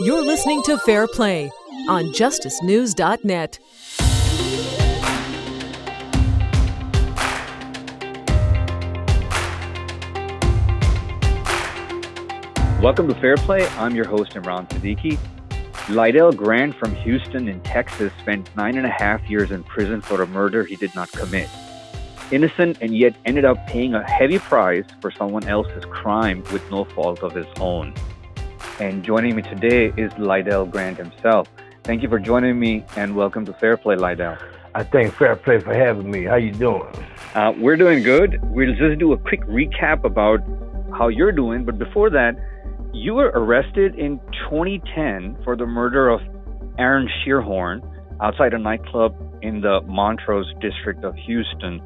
You're 0.00 0.22
listening 0.22 0.62
to 0.64 0.78
Fair 0.78 1.06
Play 1.06 1.50
on 1.88 2.06
justicenews.net. 2.06 3.58
Welcome 12.82 13.06
to 13.08 13.14
Fair 13.20 13.36
Play. 13.36 13.66
I'm 13.76 13.94
your 13.94 14.06
host, 14.06 14.32
Imran 14.32 14.68
Siddiqui. 14.70 15.18
Lydell 15.88 16.34
Grant 16.34 16.74
from 16.74 16.94
Houston 16.96 17.46
in 17.46 17.60
Texas 17.60 18.12
spent 18.20 18.54
nine 18.56 18.76
and 18.78 18.86
a 18.86 18.90
half 18.90 19.22
years 19.28 19.50
in 19.50 19.62
prison 19.62 20.00
for 20.00 20.22
a 20.22 20.26
murder 20.26 20.64
he 20.64 20.76
did 20.76 20.94
not 20.94 21.12
commit. 21.12 21.48
Innocent 22.32 22.78
and 22.80 22.96
yet 22.96 23.14
ended 23.26 23.44
up 23.44 23.66
paying 23.66 23.94
a 23.94 24.02
heavy 24.02 24.38
price 24.38 24.86
for 25.00 25.10
someone 25.10 25.46
else's 25.46 25.84
crime 25.84 26.42
with 26.50 26.68
no 26.70 26.84
fault 26.84 27.22
of 27.22 27.34
his 27.34 27.46
own. 27.60 27.94
And 28.80 29.04
joining 29.04 29.36
me 29.36 29.42
today 29.42 29.92
is 29.96 30.10
Lydell 30.14 30.70
Grant 30.70 30.96
himself. 30.96 31.46
Thank 31.84 32.02
you 32.02 32.08
for 32.08 32.18
joining 32.18 32.58
me 32.58 32.84
and 32.96 33.14
welcome 33.14 33.44
to 33.44 33.52
Fair 33.52 33.76
Play, 33.76 33.96
Lydell. 33.96 34.38
I 34.74 34.82
thank 34.82 35.14
Fair 35.14 35.36
Play 35.36 35.60
for 35.60 35.74
having 35.74 36.10
me. 36.10 36.24
How 36.24 36.36
you 36.36 36.52
doing? 36.52 36.90
Uh, 37.34 37.52
we're 37.58 37.76
doing 37.76 38.02
good. 38.02 38.40
We'll 38.44 38.74
just 38.74 38.98
do 38.98 39.12
a 39.12 39.18
quick 39.18 39.42
recap 39.42 40.04
about 40.04 40.40
how 40.96 41.08
you're 41.08 41.32
doing. 41.32 41.64
But 41.64 41.78
before 41.78 42.08
that, 42.10 42.34
you 42.94 43.14
were 43.14 43.30
arrested 43.34 43.94
in 43.94 44.18
2010 44.50 45.42
for 45.44 45.54
the 45.54 45.66
murder 45.66 46.08
of 46.08 46.20
Aaron 46.78 47.08
Scheerhoorn 47.20 47.82
outside 48.22 48.54
a 48.54 48.58
nightclub 48.58 49.14
in 49.42 49.60
the 49.60 49.80
Montrose 49.86 50.50
district 50.60 51.04
of 51.04 51.14
Houston. 51.16 51.82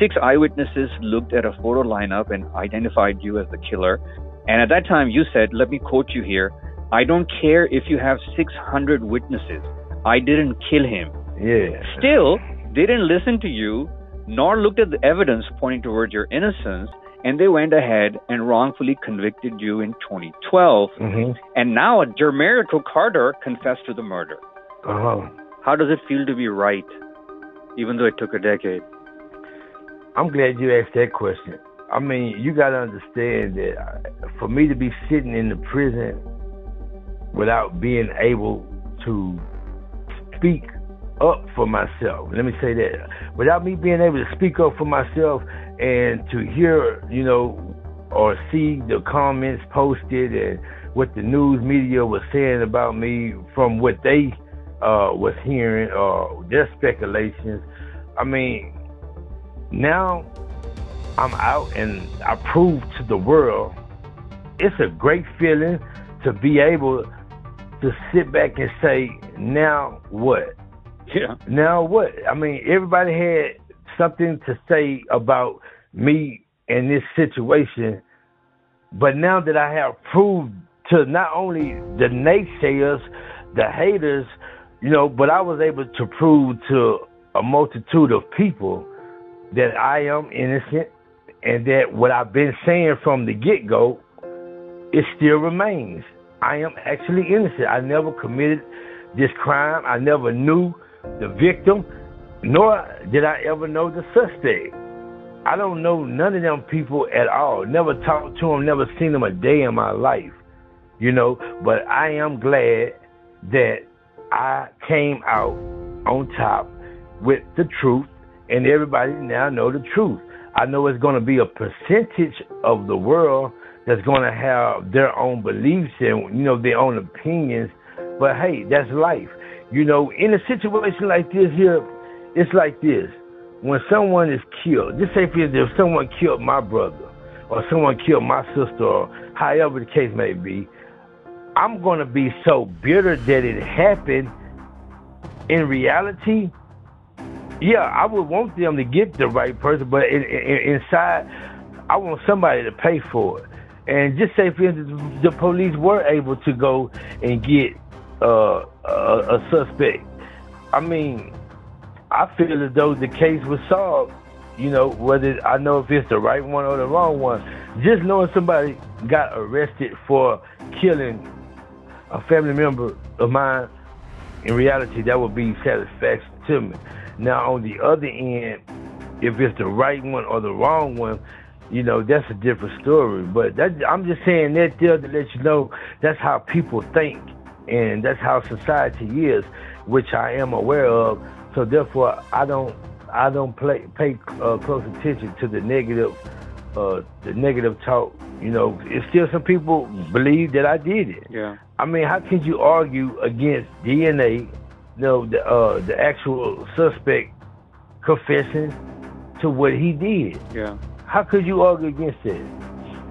Six 0.00 0.16
eyewitnesses 0.20 0.90
looked 1.00 1.32
at 1.32 1.44
a 1.44 1.52
photo 1.52 1.82
lineup 1.82 2.30
and 2.30 2.46
identified 2.56 3.18
you 3.20 3.38
as 3.38 3.46
the 3.50 3.58
killer. 3.58 4.00
And 4.46 4.60
at 4.60 4.68
that 4.68 4.86
time, 4.86 5.08
you 5.08 5.22
said, 5.32 5.50
let 5.52 5.70
me 5.70 5.78
quote 5.78 6.10
you 6.10 6.22
here 6.22 6.52
I 6.92 7.04
don't 7.04 7.30
care 7.40 7.66
if 7.66 7.84
you 7.88 7.98
have 7.98 8.18
600 8.36 9.02
witnesses. 9.02 9.62
I 10.06 10.18
didn't 10.18 10.56
kill 10.70 10.84
him. 10.84 11.10
Yeah. 11.40 11.82
Still, 11.98 12.38
they 12.74 12.82
didn't 12.82 13.08
listen 13.08 13.40
to 13.40 13.48
you 13.48 13.88
nor 14.26 14.60
looked 14.60 14.78
at 14.78 14.90
the 14.90 15.04
evidence 15.04 15.44
pointing 15.58 15.82
towards 15.82 16.12
your 16.12 16.26
innocence 16.30 16.90
and 17.24 17.40
they 17.40 17.48
went 17.48 17.72
ahead 17.72 18.18
and 18.28 18.46
wrongfully 18.46 18.96
convicted 19.02 19.54
you 19.58 19.80
in 19.80 19.92
2012. 20.08 20.90
Mm-hmm. 21.00 21.32
And 21.56 21.74
now 21.74 22.02
a 22.02 22.06
Jermarico 22.06 22.82
Carter 22.84 23.34
confessed 23.42 23.80
to 23.86 23.94
the 23.94 24.02
murder. 24.02 24.36
Uh-huh. 24.86 25.28
How 25.64 25.74
does 25.74 25.88
it 25.90 25.98
feel 26.06 26.26
to 26.26 26.34
be 26.34 26.48
right, 26.48 26.84
even 27.78 27.96
though 27.96 28.04
it 28.04 28.14
took 28.18 28.34
a 28.34 28.38
decade? 28.38 28.82
I'm 30.16 30.30
glad 30.30 30.60
you 30.60 30.78
asked 30.78 30.94
that 30.94 31.12
question. 31.14 31.58
I 31.94 32.00
mean, 32.00 32.40
you 32.40 32.52
got 32.52 32.70
to 32.70 32.78
understand 32.78 33.54
that 33.54 33.74
uh, 33.78 34.28
for 34.40 34.48
me 34.48 34.66
to 34.66 34.74
be 34.74 34.90
sitting 35.08 35.32
in 35.36 35.48
the 35.48 35.56
prison 35.70 36.20
without 37.32 37.80
being 37.80 38.08
able 38.20 38.66
to 39.04 39.38
speak 40.36 40.64
up 41.20 41.46
for 41.54 41.68
myself, 41.68 42.30
let 42.34 42.44
me 42.44 42.52
say 42.60 42.74
that, 42.74 43.08
without 43.36 43.64
me 43.64 43.76
being 43.76 44.00
able 44.00 44.18
to 44.18 44.28
speak 44.34 44.58
up 44.58 44.76
for 44.76 44.84
myself 44.84 45.42
and 45.78 46.28
to 46.32 46.38
hear, 46.52 47.00
you 47.12 47.22
know, 47.22 47.54
or 48.10 48.34
see 48.50 48.80
the 48.88 49.00
comments 49.06 49.62
posted 49.72 50.34
and 50.34 50.58
what 50.94 51.14
the 51.14 51.22
news 51.22 51.62
media 51.62 52.04
was 52.04 52.22
saying 52.32 52.62
about 52.62 52.96
me 52.96 53.34
from 53.54 53.78
what 53.78 53.94
they 54.02 54.34
uh, 54.82 55.14
was 55.14 55.34
hearing 55.44 55.90
or 55.92 56.44
their 56.50 56.68
speculations. 56.76 57.62
I 58.18 58.24
mean, 58.24 58.72
now 59.70 60.24
I'm 61.16 61.34
out 61.34 61.72
and 61.76 62.08
I 62.24 62.36
prove 62.52 62.82
to 62.98 63.04
the 63.08 63.16
world 63.16 63.74
it's 64.58 64.74
a 64.80 64.88
great 64.88 65.24
feeling 65.38 65.78
to 66.24 66.32
be 66.32 66.58
able 66.58 67.04
to 67.82 67.90
sit 68.12 68.32
back 68.32 68.58
and 68.58 68.70
say, 68.82 69.10
now 69.38 70.00
what? 70.10 70.54
Yeah. 71.14 71.34
Now 71.48 71.82
what? 71.82 72.12
I 72.28 72.34
mean, 72.34 72.62
everybody 72.66 73.12
had 73.12 73.76
something 73.98 74.40
to 74.46 74.58
say 74.68 75.02
about 75.10 75.60
me 75.92 76.46
in 76.68 76.88
this 76.88 77.02
situation, 77.14 78.00
but 78.92 79.16
now 79.16 79.40
that 79.40 79.56
I 79.56 79.72
have 79.74 79.94
proved 80.12 80.52
to 80.90 81.04
not 81.04 81.30
only 81.34 81.74
the 81.98 82.08
naysayers, 82.10 83.00
the 83.54 83.70
haters, 83.70 84.26
you 84.80 84.90
know, 84.90 85.08
but 85.08 85.30
I 85.30 85.40
was 85.40 85.60
able 85.60 85.84
to 85.84 86.06
prove 86.18 86.56
to 86.68 86.98
a 87.34 87.42
multitude 87.42 88.12
of 88.12 88.22
people 88.36 88.86
that 89.54 89.76
I 89.76 90.06
am 90.06 90.30
innocent 90.32 90.88
and 91.44 91.66
that 91.66 91.92
what 91.92 92.10
I've 92.10 92.32
been 92.32 92.52
saying 92.66 92.96
from 93.02 93.26
the 93.26 93.34
get 93.34 93.66
go, 93.68 94.00
it 94.92 95.04
still 95.16 95.36
remains. 95.36 96.04
I 96.40 96.56
am 96.56 96.74
actually 96.84 97.24
innocent. 97.28 97.66
I 97.68 97.80
never 97.80 98.12
committed 98.12 98.60
this 99.16 99.30
crime. 99.42 99.84
I 99.86 99.98
never 99.98 100.32
knew 100.32 100.74
the 101.20 101.28
victim, 101.28 101.84
nor 102.42 102.86
did 103.12 103.24
I 103.24 103.42
ever 103.46 103.68
know 103.68 103.90
the 103.90 104.02
suspect. 104.14 104.74
I 105.46 105.56
don't 105.56 105.82
know 105.82 106.04
none 106.04 106.34
of 106.34 106.42
them 106.42 106.62
people 106.70 107.06
at 107.14 107.28
all. 107.28 107.66
Never 107.66 107.94
talked 108.04 108.38
to 108.40 108.48
them, 108.48 108.64
never 108.64 108.86
seen 108.98 109.12
them 109.12 109.22
a 109.22 109.30
day 109.30 109.62
in 109.62 109.74
my 109.74 109.90
life, 109.90 110.32
you 110.98 111.12
know. 111.12 111.36
But 111.62 111.86
I 111.86 112.12
am 112.14 112.40
glad 112.40 112.94
that 113.52 113.76
I 114.32 114.68
came 114.88 115.20
out 115.26 115.56
on 116.06 116.28
top 116.38 116.70
with 117.20 117.40
the 117.58 117.64
truth, 117.80 118.06
and 118.48 118.66
everybody 118.66 119.12
now 119.12 119.50
know 119.50 119.70
the 119.70 119.84
truth. 119.94 120.20
I 120.56 120.66
know 120.66 120.86
it's 120.86 121.00
going 121.00 121.16
to 121.16 121.20
be 121.20 121.38
a 121.38 121.46
percentage 121.46 122.34
of 122.62 122.86
the 122.86 122.96
world 122.96 123.52
that's 123.86 124.02
going 124.02 124.22
to 124.22 124.32
have 124.32 124.92
their 124.92 125.16
own 125.18 125.42
beliefs 125.42 125.92
and 126.00 126.36
you 126.36 126.44
know 126.44 126.60
their 126.60 126.78
own 126.78 126.96
opinions. 126.96 127.70
But 128.18 128.36
hey, 128.36 128.64
that's 128.70 128.90
life. 128.90 129.28
You 129.72 129.84
know, 129.84 130.12
in 130.12 130.32
a 130.32 130.38
situation 130.46 131.08
like 131.08 131.32
this 131.32 131.50
here, 131.56 131.84
it's 132.36 132.52
like 132.54 132.80
this. 132.80 133.10
When 133.62 133.80
someone 133.90 134.32
is 134.32 134.40
killed, 134.62 134.98
just 134.98 135.12
say 135.14 135.26
for 135.26 135.42
instance, 135.42 135.70
if 135.70 135.76
someone 135.76 136.08
killed 136.20 136.40
my 136.40 136.60
brother 136.60 137.08
or 137.50 137.64
someone 137.68 137.98
killed 138.06 138.22
my 138.22 138.44
sister 138.54 138.84
or 138.84 139.32
however 139.34 139.80
the 139.80 139.86
case 139.86 140.12
may 140.14 140.34
be, 140.34 140.68
I'm 141.56 141.82
going 141.82 141.98
to 141.98 142.06
be 142.06 142.34
so 142.46 142.66
bitter 142.82 143.16
that 143.16 143.44
it 143.44 143.62
happened. 143.62 144.30
In 145.48 145.68
reality, 145.68 146.50
yeah, 147.60 147.82
I 147.82 148.06
would 148.06 148.22
want 148.22 148.56
them 148.56 148.76
to 148.76 148.84
get 148.84 149.14
the 149.14 149.28
right 149.28 149.58
person, 149.58 149.88
but 149.88 150.04
in, 150.08 150.22
in, 150.22 150.74
inside, 150.74 151.28
I 151.88 151.96
want 151.96 152.20
somebody 152.26 152.62
to 152.64 152.72
pay 152.72 153.00
for 153.12 153.40
it. 153.40 153.46
And 153.86 154.16
just 154.16 154.34
say, 154.34 154.50
for 154.50 154.64
instance, 154.64 155.22
the 155.22 155.30
police 155.30 155.76
were 155.76 156.02
able 156.02 156.36
to 156.36 156.52
go 156.52 156.90
and 157.22 157.44
get 157.44 157.76
uh, 158.22 158.64
a, 158.84 159.36
a 159.36 159.48
suspect. 159.50 160.04
I 160.72 160.80
mean, 160.80 161.32
I 162.10 162.26
feel 162.36 162.62
as 162.62 162.72
though 162.72 162.94
the 162.94 163.08
case 163.08 163.44
was 163.44 163.60
solved. 163.68 164.12
You 164.56 164.70
know, 164.70 164.90
whether 164.90 165.44
I 165.44 165.58
know 165.58 165.80
if 165.80 165.90
it's 165.90 166.08
the 166.08 166.18
right 166.18 166.42
one 166.42 166.64
or 166.64 166.76
the 166.76 166.86
wrong 166.86 167.18
one. 167.18 167.42
Just 167.82 168.04
knowing 168.04 168.30
somebody 168.32 168.78
got 169.08 169.36
arrested 169.36 169.96
for 170.06 170.40
killing 170.80 171.28
a 172.10 172.20
family 172.22 172.54
member 172.54 172.96
of 173.18 173.30
mine, 173.30 173.68
in 174.44 174.54
reality, 174.54 175.02
that 175.02 175.18
would 175.18 175.34
be 175.34 175.54
satisfaction 175.64 176.30
to 176.46 176.60
me. 176.60 176.76
Now, 177.18 177.52
on 177.52 177.62
the 177.62 177.80
other 177.80 178.06
end, 178.06 178.62
if 179.22 179.38
it's 179.40 179.56
the 179.58 179.66
right 179.66 180.02
one 180.02 180.24
or 180.24 180.40
the 180.40 180.52
wrong 180.52 180.96
one, 180.96 181.20
you 181.70 181.82
know, 181.82 182.02
that's 182.02 182.28
a 182.30 182.34
different 182.34 182.80
story. 182.82 183.22
But 183.22 183.56
that, 183.56 183.72
I'm 183.88 184.06
just 184.06 184.24
saying 184.24 184.54
that 184.54 184.78
there 184.78 184.98
to 184.98 185.08
let 185.08 185.34
you 185.34 185.42
know 185.42 185.70
that's 186.02 186.18
how 186.18 186.38
people 186.38 186.82
think 186.82 187.20
and 187.68 188.04
that's 188.04 188.20
how 188.20 188.42
society 188.42 189.26
is, 189.26 189.44
which 189.86 190.12
I 190.12 190.32
am 190.32 190.52
aware 190.52 190.86
of. 190.86 191.22
So 191.54 191.64
therefore, 191.64 192.22
I 192.32 192.44
don't 192.44 192.74
I 193.10 193.30
don't 193.30 193.56
play, 193.56 193.86
pay 193.94 194.18
uh, 194.42 194.58
close 194.58 194.84
attention 194.96 195.34
to 195.40 195.48
the 195.48 195.60
negative 195.60 196.16
uh, 196.76 197.02
the 197.22 197.32
negative 197.32 197.80
talk. 197.84 198.12
You 198.42 198.50
know, 198.50 198.78
it's 198.84 199.08
still 199.08 199.28
some 199.30 199.42
people 199.42 199.86
believe 200.12 200.52
that 200.52 200.66
I 200.66 200.76
did 200.76 201.10
it. 201.10 201.26
Yeah. 201.30 201.56
I 201.78 201.86
mean, 201.86 202.04
how 202.04 202.20
can 202.20 202.44
you 202.44 202.60
argue 202.60 203.18
against 203.20 203.70
DNA? 203.84 204.48
You 204.96 205.02
know, 205.02 205.26
the 205.26 205.44
uh, 205.44 205.80
the 205.80 205.98
actual 206.00 206.68
suspect 206.76 207.32
confessing 208.04 208.72
to 209.40 209.50
what 209.50 209.72
he 209.72 209.92
did. 209.92 210.40
Yeah. 210.54 210.76
How 211.06 211.22
could 211.22 211.46
you 211.46 211.62
argue 211.62 211.88
against 211.88 212.22
that? 212.24 212.64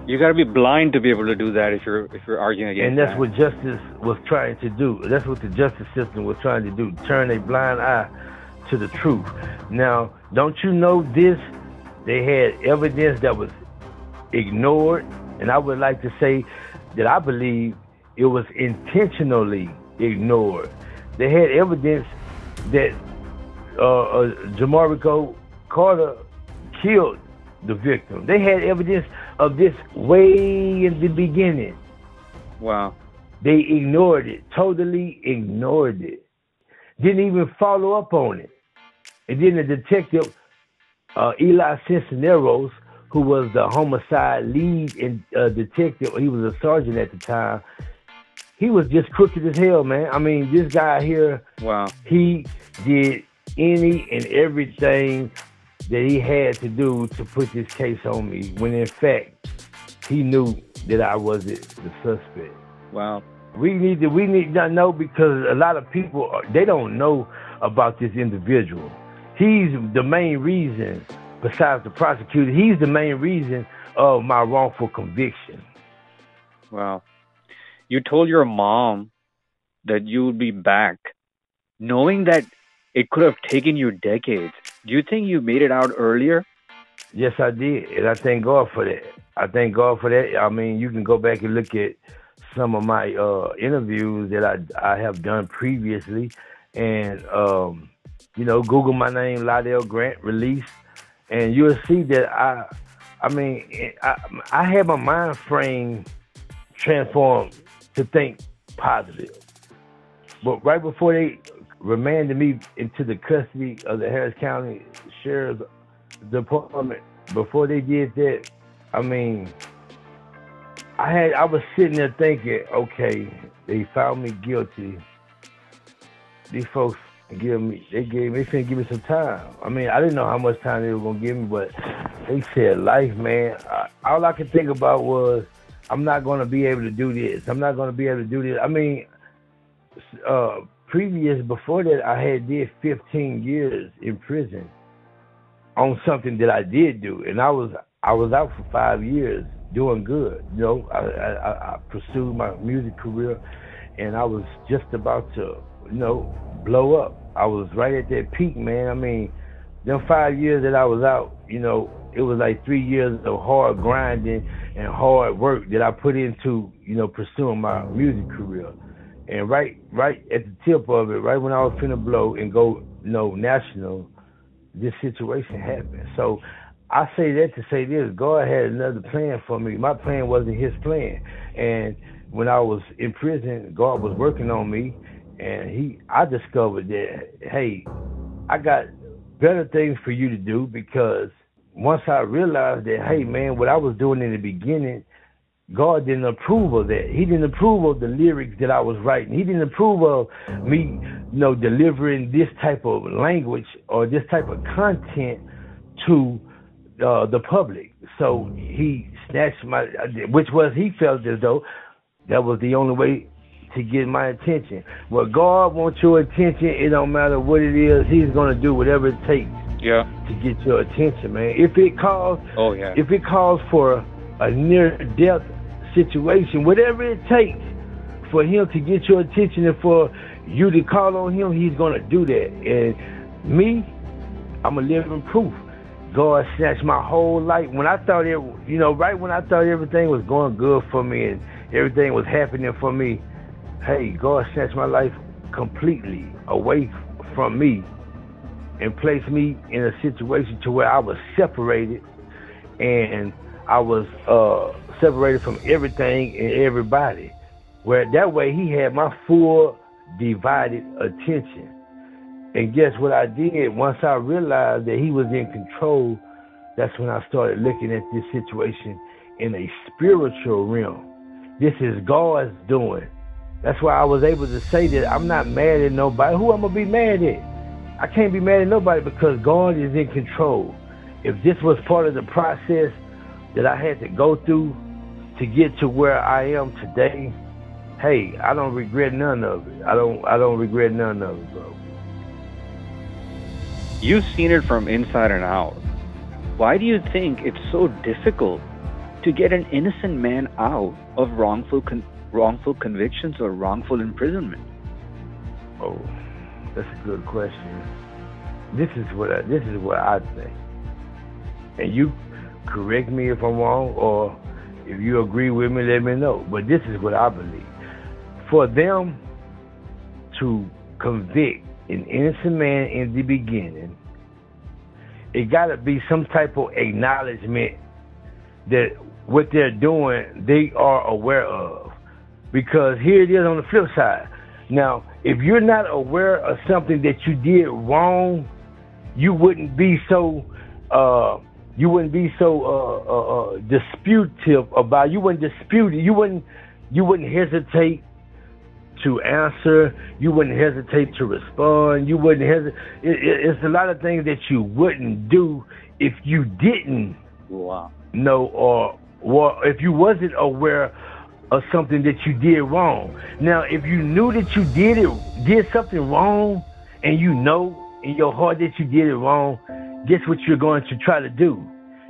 You 0.05 0.19
got 0.19 0.29
to 0.29 0.33
be 0.33 0.43
blind 0.43 0.93
to 0.93 0.99
be 0.99 1.09
able 1.09 1.25
to 1.27 1.35
do 1.35 1.53
that 1.53 1.71
if 1.73 1.85
you're 1.85 2.05
if 2.15 2.21
you're 2.27 2.39
arguing 2.39 2.71
against. 2.71 2.83
It. 2.83 2.87
And 2.87 2.97
that's 2.97 3.11
that. 3.11 3.19
what 3.19 3.33
justice 3.35 3.81
was 4.01 4.17
trying 4.25 4.57
to 4.57 4.69
do. 4.69 4.99
That's 5.05 5.25
what 5.25 5.41
the 5.41 5.49
justice 5.49 5.87
system 5.95 6.25
was 6.25 6.37
trying 6.41 6.63
to 6.63 6.71
do: 6.71 6.91
turn 7.05 7.31
a 7.31 7.39
blind 7.39 7.79
eye 7.79 8.09
to 8.69 8.77
the 8.77 8.87
truth. 8.89 9.25
Now, 9.69 10.13
don't 10.33 10.57
you 10.63 10.73
know 10.73 11.03
this? 11.13 11.39
They 12.05 12.23
had 12.23 12.65
evidence 12.65 13.21
that 13.21 13.37
was 13.37 13.51
ignored, 14.33 15.05
and 15.39 15.49
I 15.49 15.57
would 15.57 15.79
like 15.79 16.01
to 16.01 16.13
say 16.19 16.43
that 16.95 17.07
I 17.07 17.19
believe 17.19 17.77
it 18.17 18.25
was 18.25 18.45
intentionally 18.55 19.69
ignored. 19.99 20.69
They 21.17 21.29
had 21.29 21.51
evidence 21.51 22.07
that 22.71 22.93
uh, 23.77 24.01
uh, 24.01 24.35
Jermarico 24.57 25.35
Carter 25.69 26.15
killed 26.81 27.17
the 27.65 27.75
victim. 27.75 28.25
They 28.25 28.39
had 28.39 28.63
evidence 28.63 29.05
of 29.39 29.57
this 29.57 29.73
way 29.95 30.85
in 30.85 30.99
the 30.99 31.07
beginning. 31.07 31.77
Wow. 32.59 32.95
They 33.41 33.59
ignored 33.59 34.27
it, 34.27 34.43
totally 34.55 35.19
ignored 35.23 36.01
it. 36.01 36.25
Didn't 37.01 37.25
even 37.27 37.53
follow 37.59 37.93
up 37.93 38.13
on 38.13 38.39
it. 38.39 38.49
And 39.27 39.41
then 39.41 39.55
the 39.55 39.63
detective, 39.63 40.35
uh, 41.15 41.33
Eli 41.41 41.77
Cisneros, 41.87 42.71
who 43.09 43.21
was 43.21 43.51
the 43.53 43.67
homicide 43.67 44.45
lead 44.45 44.95
and 44.95 45.23
uh, 45.35 45.49
detective, 45.49 46.15
he 46.17 46.27
was 46.27 46.53
a 46.53 46.57
sergeant 46.59 46.97
at 46.97 47.11
the 47.11 47.17
time. 47.17 47.61
He 48.63 48.69
was 48.69 48.87
just 48.87 49.11
crooked 49.11 49.45
as 49.45 49.57
hell, 49.57 49.83
man. 49.83 50.07
I 50.09 50.19
mean, 50.19 50.49
this 50.53 50.71
guy 50.71 51.03
here, 51.03 51.43
wow, 51.61 51.85
he 52.05 52.45
did 52.85 53.23
any 53.57 54.07
and 54.09 54.25
everything 54.27 55.29
that 55.89 56.05
he 56.07 56.17
had 56.17 56.55
to 56.59 56.69
do 56.69 57.07
to 57.07 57.25
put 57.25 57.51
this 57.51 57.67
case 57.73 57.99
on 58.05 58.29
me. 58.29 58.53
When 58.59 58.73
in 58.73 58.85
fact, 58.85 59.49
he 60.07 60.23
knew 60.23 60.55
that 60.87 61.01
I 61.01 61.17
wasn't 61.17 61.59
the 61.75 61.91
suspect. 62.01 62.55
Wow. 62.93 63.21
We 63.57 63.73
need 63.73 63.99
to 63.99 64.07
we 64.07 64.27
need 64.27 64.53
to 64.53 64.69
know 64.69 64.93
because 64.93 65.45
a 65.49 65.55
lot 65.55 65.75
of 65.75 65.91
people 65.91 66.31
they 66.53 66.63
don't 66.63 66.97
know 66.97 67.27
about 67.61 67.99
this 67.99 68.13
individual. 68.13 68.89
He's 69.35 69.73
the 69.93 70.03
main 70.03 70.37
reason, 70.37 71.05
besides 71.41 71.83
the 71.83 71.89
prosecutor, 71.89 72.49
he's 72.49 72.79
the 72.79 72.87
main 72.87 73.15
reason 73.15 73.67
of 73.97 74.23
my 74.23 74.41
wrongful 74.41 74.87
conviction. 74.87 75.61
Wow. 76.71 77.03
You 77.93 78.01
told 78.01 78.27
your 78.27 78.43
mom 78.43 79.11
that 79.85 80.07
you 80.07 80.25
would 80.25 80.39
be 80.39 80.49
back, 80.49 80.97
knowing 81.79 82.23
that 82.23 82.43
it 82.95 83.11
could 83.11 83.21
have 83.21 83.39
taken 83.47 83.77
you 83.77 83.91
decades. 83.91 84.53
Do 84.83 84.93
you 84.93 85.03
think 85.07 85.27
you 85.27 85.41
made 85.41 85.61
it 85.61 85.71
out 85.71 85.91
earlier? 85.95 86.43
Yes, 87.13 87.33
I 87.37 87.51
did, 87.51 87.91
and 87.91 88.07
I 88.07 88.15
thank 88.15 88.45
God 88.45 88.71
for 88.73 88.83
that. 88.83 89.03
I 89.37 89.45
thank 89.45 89.75
God 89.75 89.99
for 89.99 90.09
that. 90.09 90.35
I 90.35 90.49
mean, 90.49 90.79
you 90.79 90.89
can 90.89 91.03
go 91.03 91.19
back 91.19 91.43
and 91.43 91.53
look 91.53 91.75
at 91.75 91.91
some 92.55 92.73
of 92.73 92.83
my 92.83 93.13
uh, 93.13 93.53
interviews 93.59 94.31
that 94.31 94.43
I 94.43 94.55
I 94.93 94.97
have 94.97 95.21
done 95.21 95.45
previously, 95.45 96.31
and 96.73 97.23
um, 97.27 97.91
you 98.35 98.43
know, 98.43 98.63
Google 98.63 98.93
my 98.93 99.11
name, 99.11 99.41
Lydell 99.41 99.87
Grant, 99.87 100.17
release, 100.23 100.65
and 101.29 101.53
you'll 101.53 101.77
see 101.87 102.01
that 102.13 102.25
I, 102.33 102.65
I 103.21 103.29
mean, 103.29 103.93
I 104.01 104.15
I 104.51 104.63
had 104.63 104.87
my 104.87 104.95
mind 104.95 105.37
frame 105.37 106.05
transformed 106.73 107.53
to 107.95 108.03
think 108.05 108.39
positive, 108.77 109.37
but 110.43 110.63
right 110.65 110.81
before 110.81 111.13
they 111.13 111.39
remanded 111.79 112.37
me 112.37 112.59
into 112.77 113.03
the 113.03 113.15
custody 113.15 113.77
of 113.85 113.99
the 113.99 114.09
Harris 114.09 114.35
County 114.39 114.83
Sheriff's 115.21 115.63
Department, 116.31 117.01
before 117.33 117.67
they 117.67 117.81
did 117.81 118.13
that, 118.15 118.49
I 118.93 119.01
mean, 119.01 119.51
I 120.99 121.11
had 121.11 121.33
I 121.33 121.45
was 121.45 121.61
sitting 121.75 121.93
there 121.93 122.13
thinking, 122.17 122.63
okay, 122.71 123.27
they 123.67 123.87
found 123.93 124.23
me 124.23 124.31
guilty. 124.31 124.97
These 126.51 126.65
folks 126.73 126.97
give 127.39 127.61
me 127.61 127.87
they 127.91 128.03
gave 128.03 128.31
me 128.31 128.43
they 128.43 128.45
finna 128.45 128.67
give 128.69 128.77
me 128.77 128.85
some 128.89 129.01
time. 129.01 129.55
I 129.63 129.69
mean, 129.69 129.89
I 129.89 129.99
didn't 129.99 130.15
know 130.15 130.25
how 130.25 130.37
much 130.37 130.59
time 130.61 130.83
they 130.83 130.93
were 130.93 130.99
gonna 130.99 131.19
give 131.19 131.37
me, 131.37 131.45
but 131.45 131.71
they 132.27 132.43
said 132.53 132.79
life, 132.79 133.15
man. 133.15 133.57
I, 133.69 133.89
all 134.05 134.23
I 134.23 134.33
could 134.33 134.51
think 134.51 134.69
about 134.69 135.03
was 135.03 135.45
I'm 135.93 136.03
not 136.03 136.23
gonna 136.23 136.47
be 136.47 136.65
able 136.65 136.81
to 136.81 136.89
do 136.89 137.13
this. 137.13 137.47
I'm 137.47 137.59
not 137.59 137.75
gonna 137.75 137.91
be 137.91 138.07
able 138.07 138.21
to 138.21 138.25
do 138.25 138.41
this. 138.41 138.57
I 138.59 138.67
mean, 138.67 139.05
uh, 140.27 140.61
previous 140.87 141.39
before 141.45 141.83
that, 141.83 142.03
I 142.03 142.19
had 142.19 142.47
did 142.47 142.71
15 142.81 143.43
years 143.43 143.91
in 144.01 144.17
prison 144.17 144.67
on 145.77 146.01
something 146.03 146.39
that 146.39 146.49
I 146.49 146.63
did 146.63 146.99
do, 146.99 147.23
and 147.27 147.39
I 147.39 147.51
was 147.51 147.69
I 148.01 148.13
was 148.13 148.33
out 148.33 148.51
for 148.57 148.65
five 148.71 149.03
years 149.03 149.45
doing 149.75 150.03
good. 150.03 150.43
You 150.55 150.61
know, 150.61 150.89
I, 150.91 150.97
I, 150.97 151.73
I 151.75 151.79
pursued 151.91 152.35
my 152.35 152.55
music 152.55 152.97
career, 152.97 153.39
and 153.99 154.15
I 154.15 154.23
was 154.23 154.43
just 154.67 154.85
about 154.93 155.31
to, 155.35 155.57
you 155.91 155.99
know, 155.99 156.33
blow 156.65 156.95
up. 156.95 157.15
I 157.35 157.45
was 157.45 157.69
right 157.75 157.93
at 157.93 158.09
that 158.09 158.31
peak, 158.31 158.57
man. 158.57 158.87
I 158.87 158.95
mean, 158.95 159.31
them 159.85 160.03
five 160.07 160.39
years 160.39 160.63
that 160.63 160.73
I 160.73 160.85
was 160.85 161.03
out, 161.03 161.37
you 161.53 161.59
know, 161.59 161.87
it 162.13 162.21
was 162.21 162.39
like 162.39 162.65
three 162.65 162.81
years 162.81 163.19
of 163.25 163.39
hard 163.39 163.79
grinding 163.79 164.43
and 164.75 164.87
hard 164.87 165.37
work 165.37 165.69
that 165.69 165.83
I 165.83 165.91
put 165.91 166.15
into, 166.15 166.73
you 166.83 166.95
know, 166.95 167.07
pursuing 167.07 167.61
my 167.61 167.85
music 167.85 168.27
career. 168.27 168.71
And 169.27 169.47
right, 169.47 169.77
right 169.91 170.23
at 170.33 170.45
the 170.45 170.55
tip 170.65 170.89
of 170.89 171.11
it, 171.11 171.17
right 171.17 171.37
when 171.37 171.53
I 171.53 171.61
was 171.61 171.73
finna 171.79 172.03
blow 172.03 172.33
and 172.33 172.51
go, 172.51 172.81
you 173.03 173.11
know, 173.11 173.35
national, 173.35 174.09
this 174.73 174.93
situation 174.99 175.59
happened. 175.59 176.07
So 176.15 176.39
I 176.89 177.05
say 177.15 177.31
that 177.33 177.51
to 177.55 177.63
say 177.69 177.85
this: 177.85 178.09
God 178.15 178.47
had 178.47 178.65
another 178.65 179.03
plan 179.11 179.39
for 179.45 179.59
me. 179.59 179.77
My 179.77 179.93
plan 179.93 180.27
wasn't 180.27 180.59
His 180.59 180.73
plan, 180.81 181.21
and 181.55 181.95
when 182.31 182.47
I 182.47 182.59
was 182.59 182.81
in 182.97 183.13
prison, 183.13 183.73
God 183.75 184.01
was 184.01 184.17
working 184.17 184.49
on 184.49 184.71
me, 184.71 184.97
and 185.39 185.69
He, 185.69 185.99
I 186.09 186.25
discovered 186.25 186.87
that 186.89 187.29
hey, 187.41 187.87
I 188.49 188.57
got 188.57 188.85
better 189.39 189.69
things 189.71 189.97
for 190.03 190.11
you 190.11 190.29
to 190.29 190.37
do 190.37 190.67
because 190.67 191.29
once 191.75 192.01
I 192.07 192.19
realized 192.19 192.85
that 192.85 193.05
hey 193.07 193.23
man, 193.23 193.57
what 193.57 193.67
I 193.67 193.77
was 193.77 193.95
doing 193.97 194.21
in 194.21 194.31
the 194.31 194.37
beginning, 194.37 195.03
God 195.73 196.05
didn't 196.05 196.25
approve 196.25 196.73
of 196.73 196.87
that. 196.87 197.09
He 197.11 197.25
didn't 197.25 197.45
approve 197.45 197.85
of 197.85 197.99
the 197.99 198.07
lyrics 198.07 198.55
that 198.59 198.69
I 198.69 198.79
was 198.79 198.97
writing. 199.03 199.33
He 199.33 199.43
didn't 199.43 199.61
approve 199.61 200.03
of 200.03 200.27
me, 200.63 200.99
you 201.31 201.39
know, 201.39 201.55
delivering 201.55 202.31
this 202.31 202.49
type 202.61 202.85
of 202.85 203.03
language 203.11 203.65
or 203.87 204.05
this 204.05 204.23
type 204.29 204.49
of 204.49 204.63
content 204.75 205.39
to 206.07 206.39
uh, 207.03 207.25
the 207.25 207.39
public. 207.49 207.95
So 208.19 208.51
he 208.55 209.09
snatched 209.29 209.63
my, 209.65 209.85
which 210.29 210.47
was 210.53 210.73
he 210.75 210.91
felt 210.99 211.25
as 211.25 211.39
though 211.41 211.63
that 212.29 212.43
was 212.43 212.59
the 212.61 212.75
only 212.75 212.95
way 212.95 213.27
to 213.75 213.83
get 213.83 214.07
my 214.07 214.27
attention. 214.27 214.83
Well, 215.09 215.25
God 215.25 215.73
wants 215.73 215.99
your 216.03 216.19
attention. 216.19 216.67
It 216.67 216.89
don't 216.89 217.11
matter 217.11 217.39
what 217.39 217.61
it 217.61 217.75
is. 217.75 218.05
He's 218.11 218.29
gonna 218.33 218.53
do 218.53 218.73
whatever 218.73 219.07
it 219.07 219.17
takes. 219.27 219.49
Yeah. 219.83 220.03
To 220.27 220.33
get 220.41 220.59
your 220.65 220.79
attention, 220.81 221.33
man. 221.33 221.53
If 221.57 221.77
it 221.77 221.99
calls. 221.99 222.39
Oh 222.57 222.73
yeah. 222.73 222.93
If 222.95 223.11
it 223.11 223.25
calls 223.25 223.59
for 223.69 224.05
a 224.39 224.49
near 224.49 224.97
death 225.19 225.43
situation, 225.93 226.63
whatever 226.63 227.03
it 227.03 227.19
takes 227.27 227.59
for 228.31 228.43
him 228.43 228.67
to 228.73 228.79
get 228.79 229.03
your 229.07 229.19
attention 229.19 229.67
and 229.67 229.75
for 229.81 230.09
you 230.47 230.71
to 230.71 230.81
call 230.83 231.15
on 231.17 231.33
him, 231.33 231.51
he's 231.51 231.77
gonna 231.77 231.99
do 231.99 232.25
that. 232.25 232.47
And 232.47 232.95
me, 233.43 233.85
I'm 234.63 234.77
a 234.77 234.81
living 234.81 235.21
proof. 235.31 235.53
God 236.15 236.45
snatched 236.57 236.83
my 236.83 237.03
whole 237.05 237.41
life. 237.41 237.69
When 237.71 237.87
I 237.87 237.97
thought 238.05 238.25
it, 238.25 238.37
you 238.67 238.77
know, 238.77 238.93
right 238.93 239.17
when 239.17 239.31
I 239.31 239.41
thought 239.41 239.65
everything 239.65 240.09
was 240.09 240.23
going 240.27 240.57
good 240.57 240.83
for 240.91 241.03
me 241.03 241.25
and 241.25 241.41
everything 241.73 242.13
was 242.13 242.25
happening 242.25 242.71
for 242.79 242.93
me, 242.93 243.19
hey, 243.85 244.15
God 244.19 244.45
snatched 244.53 244.75
my 244.75 244.85
life 244.85 245.11
completely 245.53 246.25
away 246.47 246.89
from 247.35 247.57
me 247.57 247.83
and 248.83 248.95
placed 248.97 249.29
me 249.29 249.55
in 249.71 249.85
a 249.85 249.91
situation 250.01 250.59
to 250.63 250.71
where 250.71 250.91
I 250.91 250.99
was 250.99 251.15
separated 251.37 252.01
and 252.79 253.31
I 253.69 253.79
was 253.79 254.05
uh, 254.27 254.77
separated 254.99 255.41
from 255.41 255.57
everything 255.65 256.35
and 256.37 256.65
everybody. 256.65 257.31
Where 257.83 258.05
that 258.11 258.33
way 258.33 258.53
he 258.53 258.71
had 258.71 258.93
my 258.93 259.15
full 259.25 259.77
divided 260.19 260.83
attention. 260.99 261.69
And 262.55 262.75
guess 262.75 262.91
what 262.99 263.13
I 263.13 263.25
did? 263.25 263.69
Once 263.69 263.97
I 264.03 264.15
realized 264.15 264.85
that 264.85 264.99
he 265.01 265.11
was 265.11 265.27
in 265.27 265.49
control, 265.51 266.19
that's 266.77 266.97
when 266.99 267.09
I 267.09 267.25
started 267.29 267.59
looking 267.59 267.91
at 267.93 268.03
this 268.13 268.23
situation 268.31 268.99
in 269.39 269.55
a 269.55 269.69
spiritual 269.87 270.67
realm. 270.67 271.55
This 271.59 271.73
is 271.79 272.03
God's 272.05 272.51
doing. 272.67 273.07
That's 273.63 273.81
why 273.81 273.97
I 273.97 274.03
was 274.03 274.23
able 274.23 274.47
to 274.47 274.59
say 274.71 274.87
that 274.89 275.07
I'm 275.09 275.27
not 275.27 275.47
mad 275.47 275.81
at 275.81 275.93
nobody. 275.93 276.35
Who 276.35 276.51
I'm 276.51 276.61
gonna 276.61 276.73
be 276.73 276.85
mad 276.85 277.23
at? 277.23 277.52
I 278.03 278.07
can't 278.07 278.33
be 278.33 278.41
mad 278.41 278.59
at 278.59 278.67
nobody 278.67 278.99
because 278.99 279.39
God 279.39 279.77
is 279.77 279.95
in 279.95 280.09
control. 280.11 280.75
If 281.23 281.41
this 281.41 281.55
was 281.63 281.77
part 281.87 282.05
of 282.05 282.15
the 282.15 282.23
process 282.23 282.91
that 283.55 283.65
I 283.65 283.77
had 283.77 284.01
to 284.01 284.09
go 284.09 284.35
through 284.35 284.75
to 285.39 285.45
get 285.45 285.77
to 285.79 285.87
where 285.87 286.19
I 286.19 286.51
am 286.51 286.75
today, 286.75 287.33
hey, 288.01 288.37
I 288.43 288.53
don't 288.55 288.75
regret 288.75 289.13
none 289.13 289.45
of 289.45 289.65
it. 289.69 289.83
I 289.83 289.95
don't 289.95 290.21
I 290.27 290.35
don't 290.35 290.59
regret 290.59 290.91
none 290.91 291.23
of 291.23 291.39
it, 291.39 291.53
bro. 291.53 291.73
You've 294.01 294.25
seen 294.35 294.51
it 294.51 294.65
from 294.65 294.89
inside 294.89 295.31
and 295.31 295.45
out. 295.45 295.77
Why 296.57 296.77
do 296.77 296.83
you 296.83 296.99
think 297.13 297.39
it's 297.43 297.71
so 297.71 297.87
difficult 298.03 298.59
to 299.23 299.31
get 299.31 299.53
an 299.53 299.65
innocent 299.71 300.15
man 300.15 300.49
out 300.57 300.93
of 301.15 301.31
wrongful 301.31 301.81
con- 301.81 302.03
wrongful 302.33 302.73
convictions 302.73 303.35
or 303.39 303.51
wrongful 303.51 304.01
imprisonment? 304.01 304.61
Oh, 305.79 306.01
that's 306.75 306.87
a 306.89 307.05
good 307.05 307.23
question. 307.25 307.92
This 308.77 308.89
is 308.97 309.05
what 309.15 309.31
I, 309.31 309.41
this 309.43 309.61
is 309.63 309.79
what 309.81 309.99
I 309.99 310.19
think, 310.35 310.51
and 311.79 311.93
you 311.95 312.11
correct 312.67 313.09
me 313.09 313.31
if 313.31 313.37
I'm 313.37 313.57
wrong, 313.57 313.93
or 313.95 314.35
if 314.85 314.99
you 314.99 315.21
agree 315.21 315.51
with 315.51 315.71
me, 315.71 315.83
let 315.83 315.99
me 315.99 316.15
know. 316.15 316.45
But 316.51 316.67
this 316.67 316.81
is 316.89 317.01
what 317.01 317.13
I 317.13 317.29
believe. 317.29 317.65
For 318.49 318.67
them 318.67 319.19
to 320.39 320.65
convict 320.99 321.65
an 321.89 322.05
innocent 322.05 322.55
man 322.55 322.87
in 322.87 323.13
the 323.15 323.21
beginning, 323.21 323.95
it 325.33 325.51
got 325.51 325.67
to 325.67 325.77
be 325.77 325.99
some 326.09 326.25
type 326.33 326.57
of 326.57 326.69
acknowledgement 326.75 327.77
that 328.69 328.89
what 329.27 329.47
they're 329.51 329.71
doing, 329.71 330.45
they 330.47 330.71
are 330.75 331.07
aware 331.07 331.45
of. 331.47 331.91
because 332.53 332.97
here 333.03 333.23
it 333.23 333.31
is 333.31 333.45
on 333.45 333.57
the 333.57 333.63
flip 333.69 333.85
side. 333.95 334.29
Now, 334.69 335.03
if 335.23 335.41
you're 335.41 335.59
not 335.59 335.89
aware 335.89 336.37
of 336.37 336.57
something 336.69 337.01
that 337.01 337.17
you 337.27 337.35
did 337.35 337.67
wrong, 337.67 338.47
you 339.15 339.33
wouldn't 339.33 339.75
be 339.75 339.99
so 340.09 340.45
uh, 340.91 341.39
you 341.75 341.89
wouldn't 341.89 342.13
be 342.13 342.33
so 342.37 342.63
uh, 342.63 343.11
uh, 343.11 343.55
uh 343.55 343.57
disputive 343.67 344.71
about. 344.73 345.11
You 345.11 345.19
wouldn't 345.19 345.41
dispute 345.41 345.93
it. 345.93 346.03
You 346.03 346.13
wouldn't 346.13 346.43
you 346.91 347.03
wouldn't 347.03 347.31
hesitate 347.31 348.03
to 349.03 349.21
answer. 349.21 349.95
You 350.19 350.31
wouldn't 350.31 350.57
hesitate 350.57 351.15
to 351.15 351.25
respond. 351.25 352.07
You 352.07 352.17
wouldn't 352.17 352.47
hesitate. 352.47 352.79
It, 353.01 353.23
it, 353.23 353.45
it's 353.45 353.63
a 353.63 353.69
lot 353.69 353.89
of 353.89 354.01
things 354.01 354.25
that 354.25 354.39
you 354.49 354.61
wouldn't 354.61 355.29
do 355.29 355.65
if 355.99 356.13
you 356.23 356.45
didn't 356.45 357.15
wow. 357.49 357.91
know 358.13 358.45
or 358.47 358.99
or 359.21 359.65
if 359.65 359.81
you 359.81 359.91
wasn't 359.91 360.33
aware 360.37 360.93
of 361.51 361.63
something 361.71 362.03
that 362.03 362.25
you 362.25 362.33
did 362.33 362.61
wrong. 362.61 363.19
Now, 363.39 363.61
if 363.61 363.85
you 363.85 364.01
knew 364.01 364.31
that 364.31 364.55
you 364.55 364.65
did 364.65 364.97
it 364.97 365.09
did 365.45 365.67
something 365.71 366.09
wrong 366.09 366.63
and 367.03 367.19
you 367.19 367.33
know 367.33 367.82
in 368.03 368.15
your 368.15 368.33
heart 368.33 368.59
that 368.59 368.71
you 368.77 368.85
did 368.85 369.07
it 369.07 369.15
wrong, 369.15 369.57
guess 370.07 370.19
what 370.27 370.39
you're 370.41 370.57
going 370.57 370.83
to 370.83 370.97
try 370.97 371.19
to 371.19 371.29
do? 371.29 371.63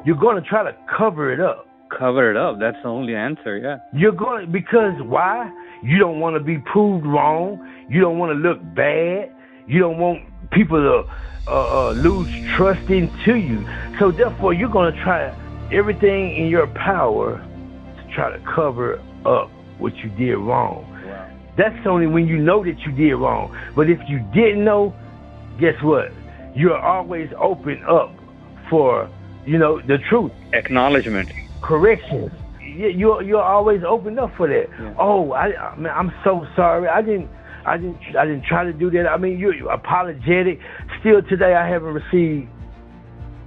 You're 0.05 0.17
going 0.17 0.41
to 0.41 0.47
try 0.47 0.63
to 0.63 0.75
cover 0.97 1.31
it 1.31 1.39
up. 1.39 1.67
Cover 1.97 2.31
it 2.31 2.37
up. 2.37 2.59
That's 2.59 2.77
the 2.83 2.89
only 2.89 3.15
answer, 3.15 3.57
yeah. 3.57 3.77
You're 3.93 4.11
going 4.13 4.51
because 4.51 4.99
why? 5.03 5.51
You 5.83 5.99
don't 5.99 6.19
want 6.19 6.35
to 6.35 6.39
be 6.39 6.57
proved 6.57 7.05
wrong. 7.05 7.59
You 7.89 8.01
don't 8.01 8.17
want 8.17 8.31
to 8.31 8.39
look 8.39 8.59
bad. 8.75 9.31
You 9.67 9.79
don't 9.79 9.99
want 9.99 10.23
people 10.51 10.77
to 10.77 11.51
uh, 11.51 11.89
uh, 11.89 11.91
lose 11.91 12.29
trust 12.55 12.89
into 12.89 13.35
you. 13.35 13.67
So 13.99 14.11
therefore, 14.11 14.53
you're 14.53 14.69
going 14.69 14.93
to 14.93 15.03
try 15.03 15.27
everything 15.71 16.35
in 16.35 16.47
your 16.47 16.67
power 16.67 17.37
to 17.37 18.15
try 18.15 18.35
to 18.35 18.43
cover 18.43 18.99
up 19.25 19.51
what 19.77 19.95
you 19.97 20.09
did 20.09 20.35
wrong. 20.37 20.89
Wow. 21.05 21.29
That's 21.57 21.85
only 21.85 22.07
when 22.07 22.27
you 22.27 22.37
know 22.37 22.63
that 22.63 22.79
you 22.79 22.91
did 22.91 23.13
wrong. 23.15 23.55
But 23.75 23.89
if 23.89 23.99
you 24.07 24.19
didn't 24.33 24.63
know, 24.63 24.95
guess 25.59 25.75
what? 25.81 26.11
You're 26.55 26.77
always 26.77 27.29
open 27.39 27.83
up 27.89 28.13
for, 28.69 29.09
you 29.45 29.57
know, 29.57 29.81
the 29.81 29.97
truth. 30.09 30.31
Acknowledgement. 30.53 31.29
Corrections. 31.61 32.31
You're 32.61 33.21
you're 33.21 33.43
always 33.43 33.81
open 33.87 34.17
up 34.17 34.31
for 34.35 34.47
that. 34.47 34.65
Yeah. 34.69 34.95
Oh, 34.99 35.33
I, 35.33 35.75
man, 35.77 35.93
I'm 35.95 36.11
so 36.23 36.45
sorry. 36.55 36.87
I 36.87 37.01
didn't. 37.01 37.29
I 37.65 37.77
didn't. 37.77 37.97
I 38.17 38.25
didn't 38.25 38.45
try 38.45 38.63
to 38.63 38.73
do 38.73 38.89
that. 38.91 39.07
I 39.07 39.17
mean, 39.17 39.37
you're, 39.37 39.53
you're 39.53 39.71
apologetic. 39.71 40.59
Still 40.99 41.21
today, 41.29 41.53
I 41.55 41.67
haven't 41.67 41.93
received 41.93 42.49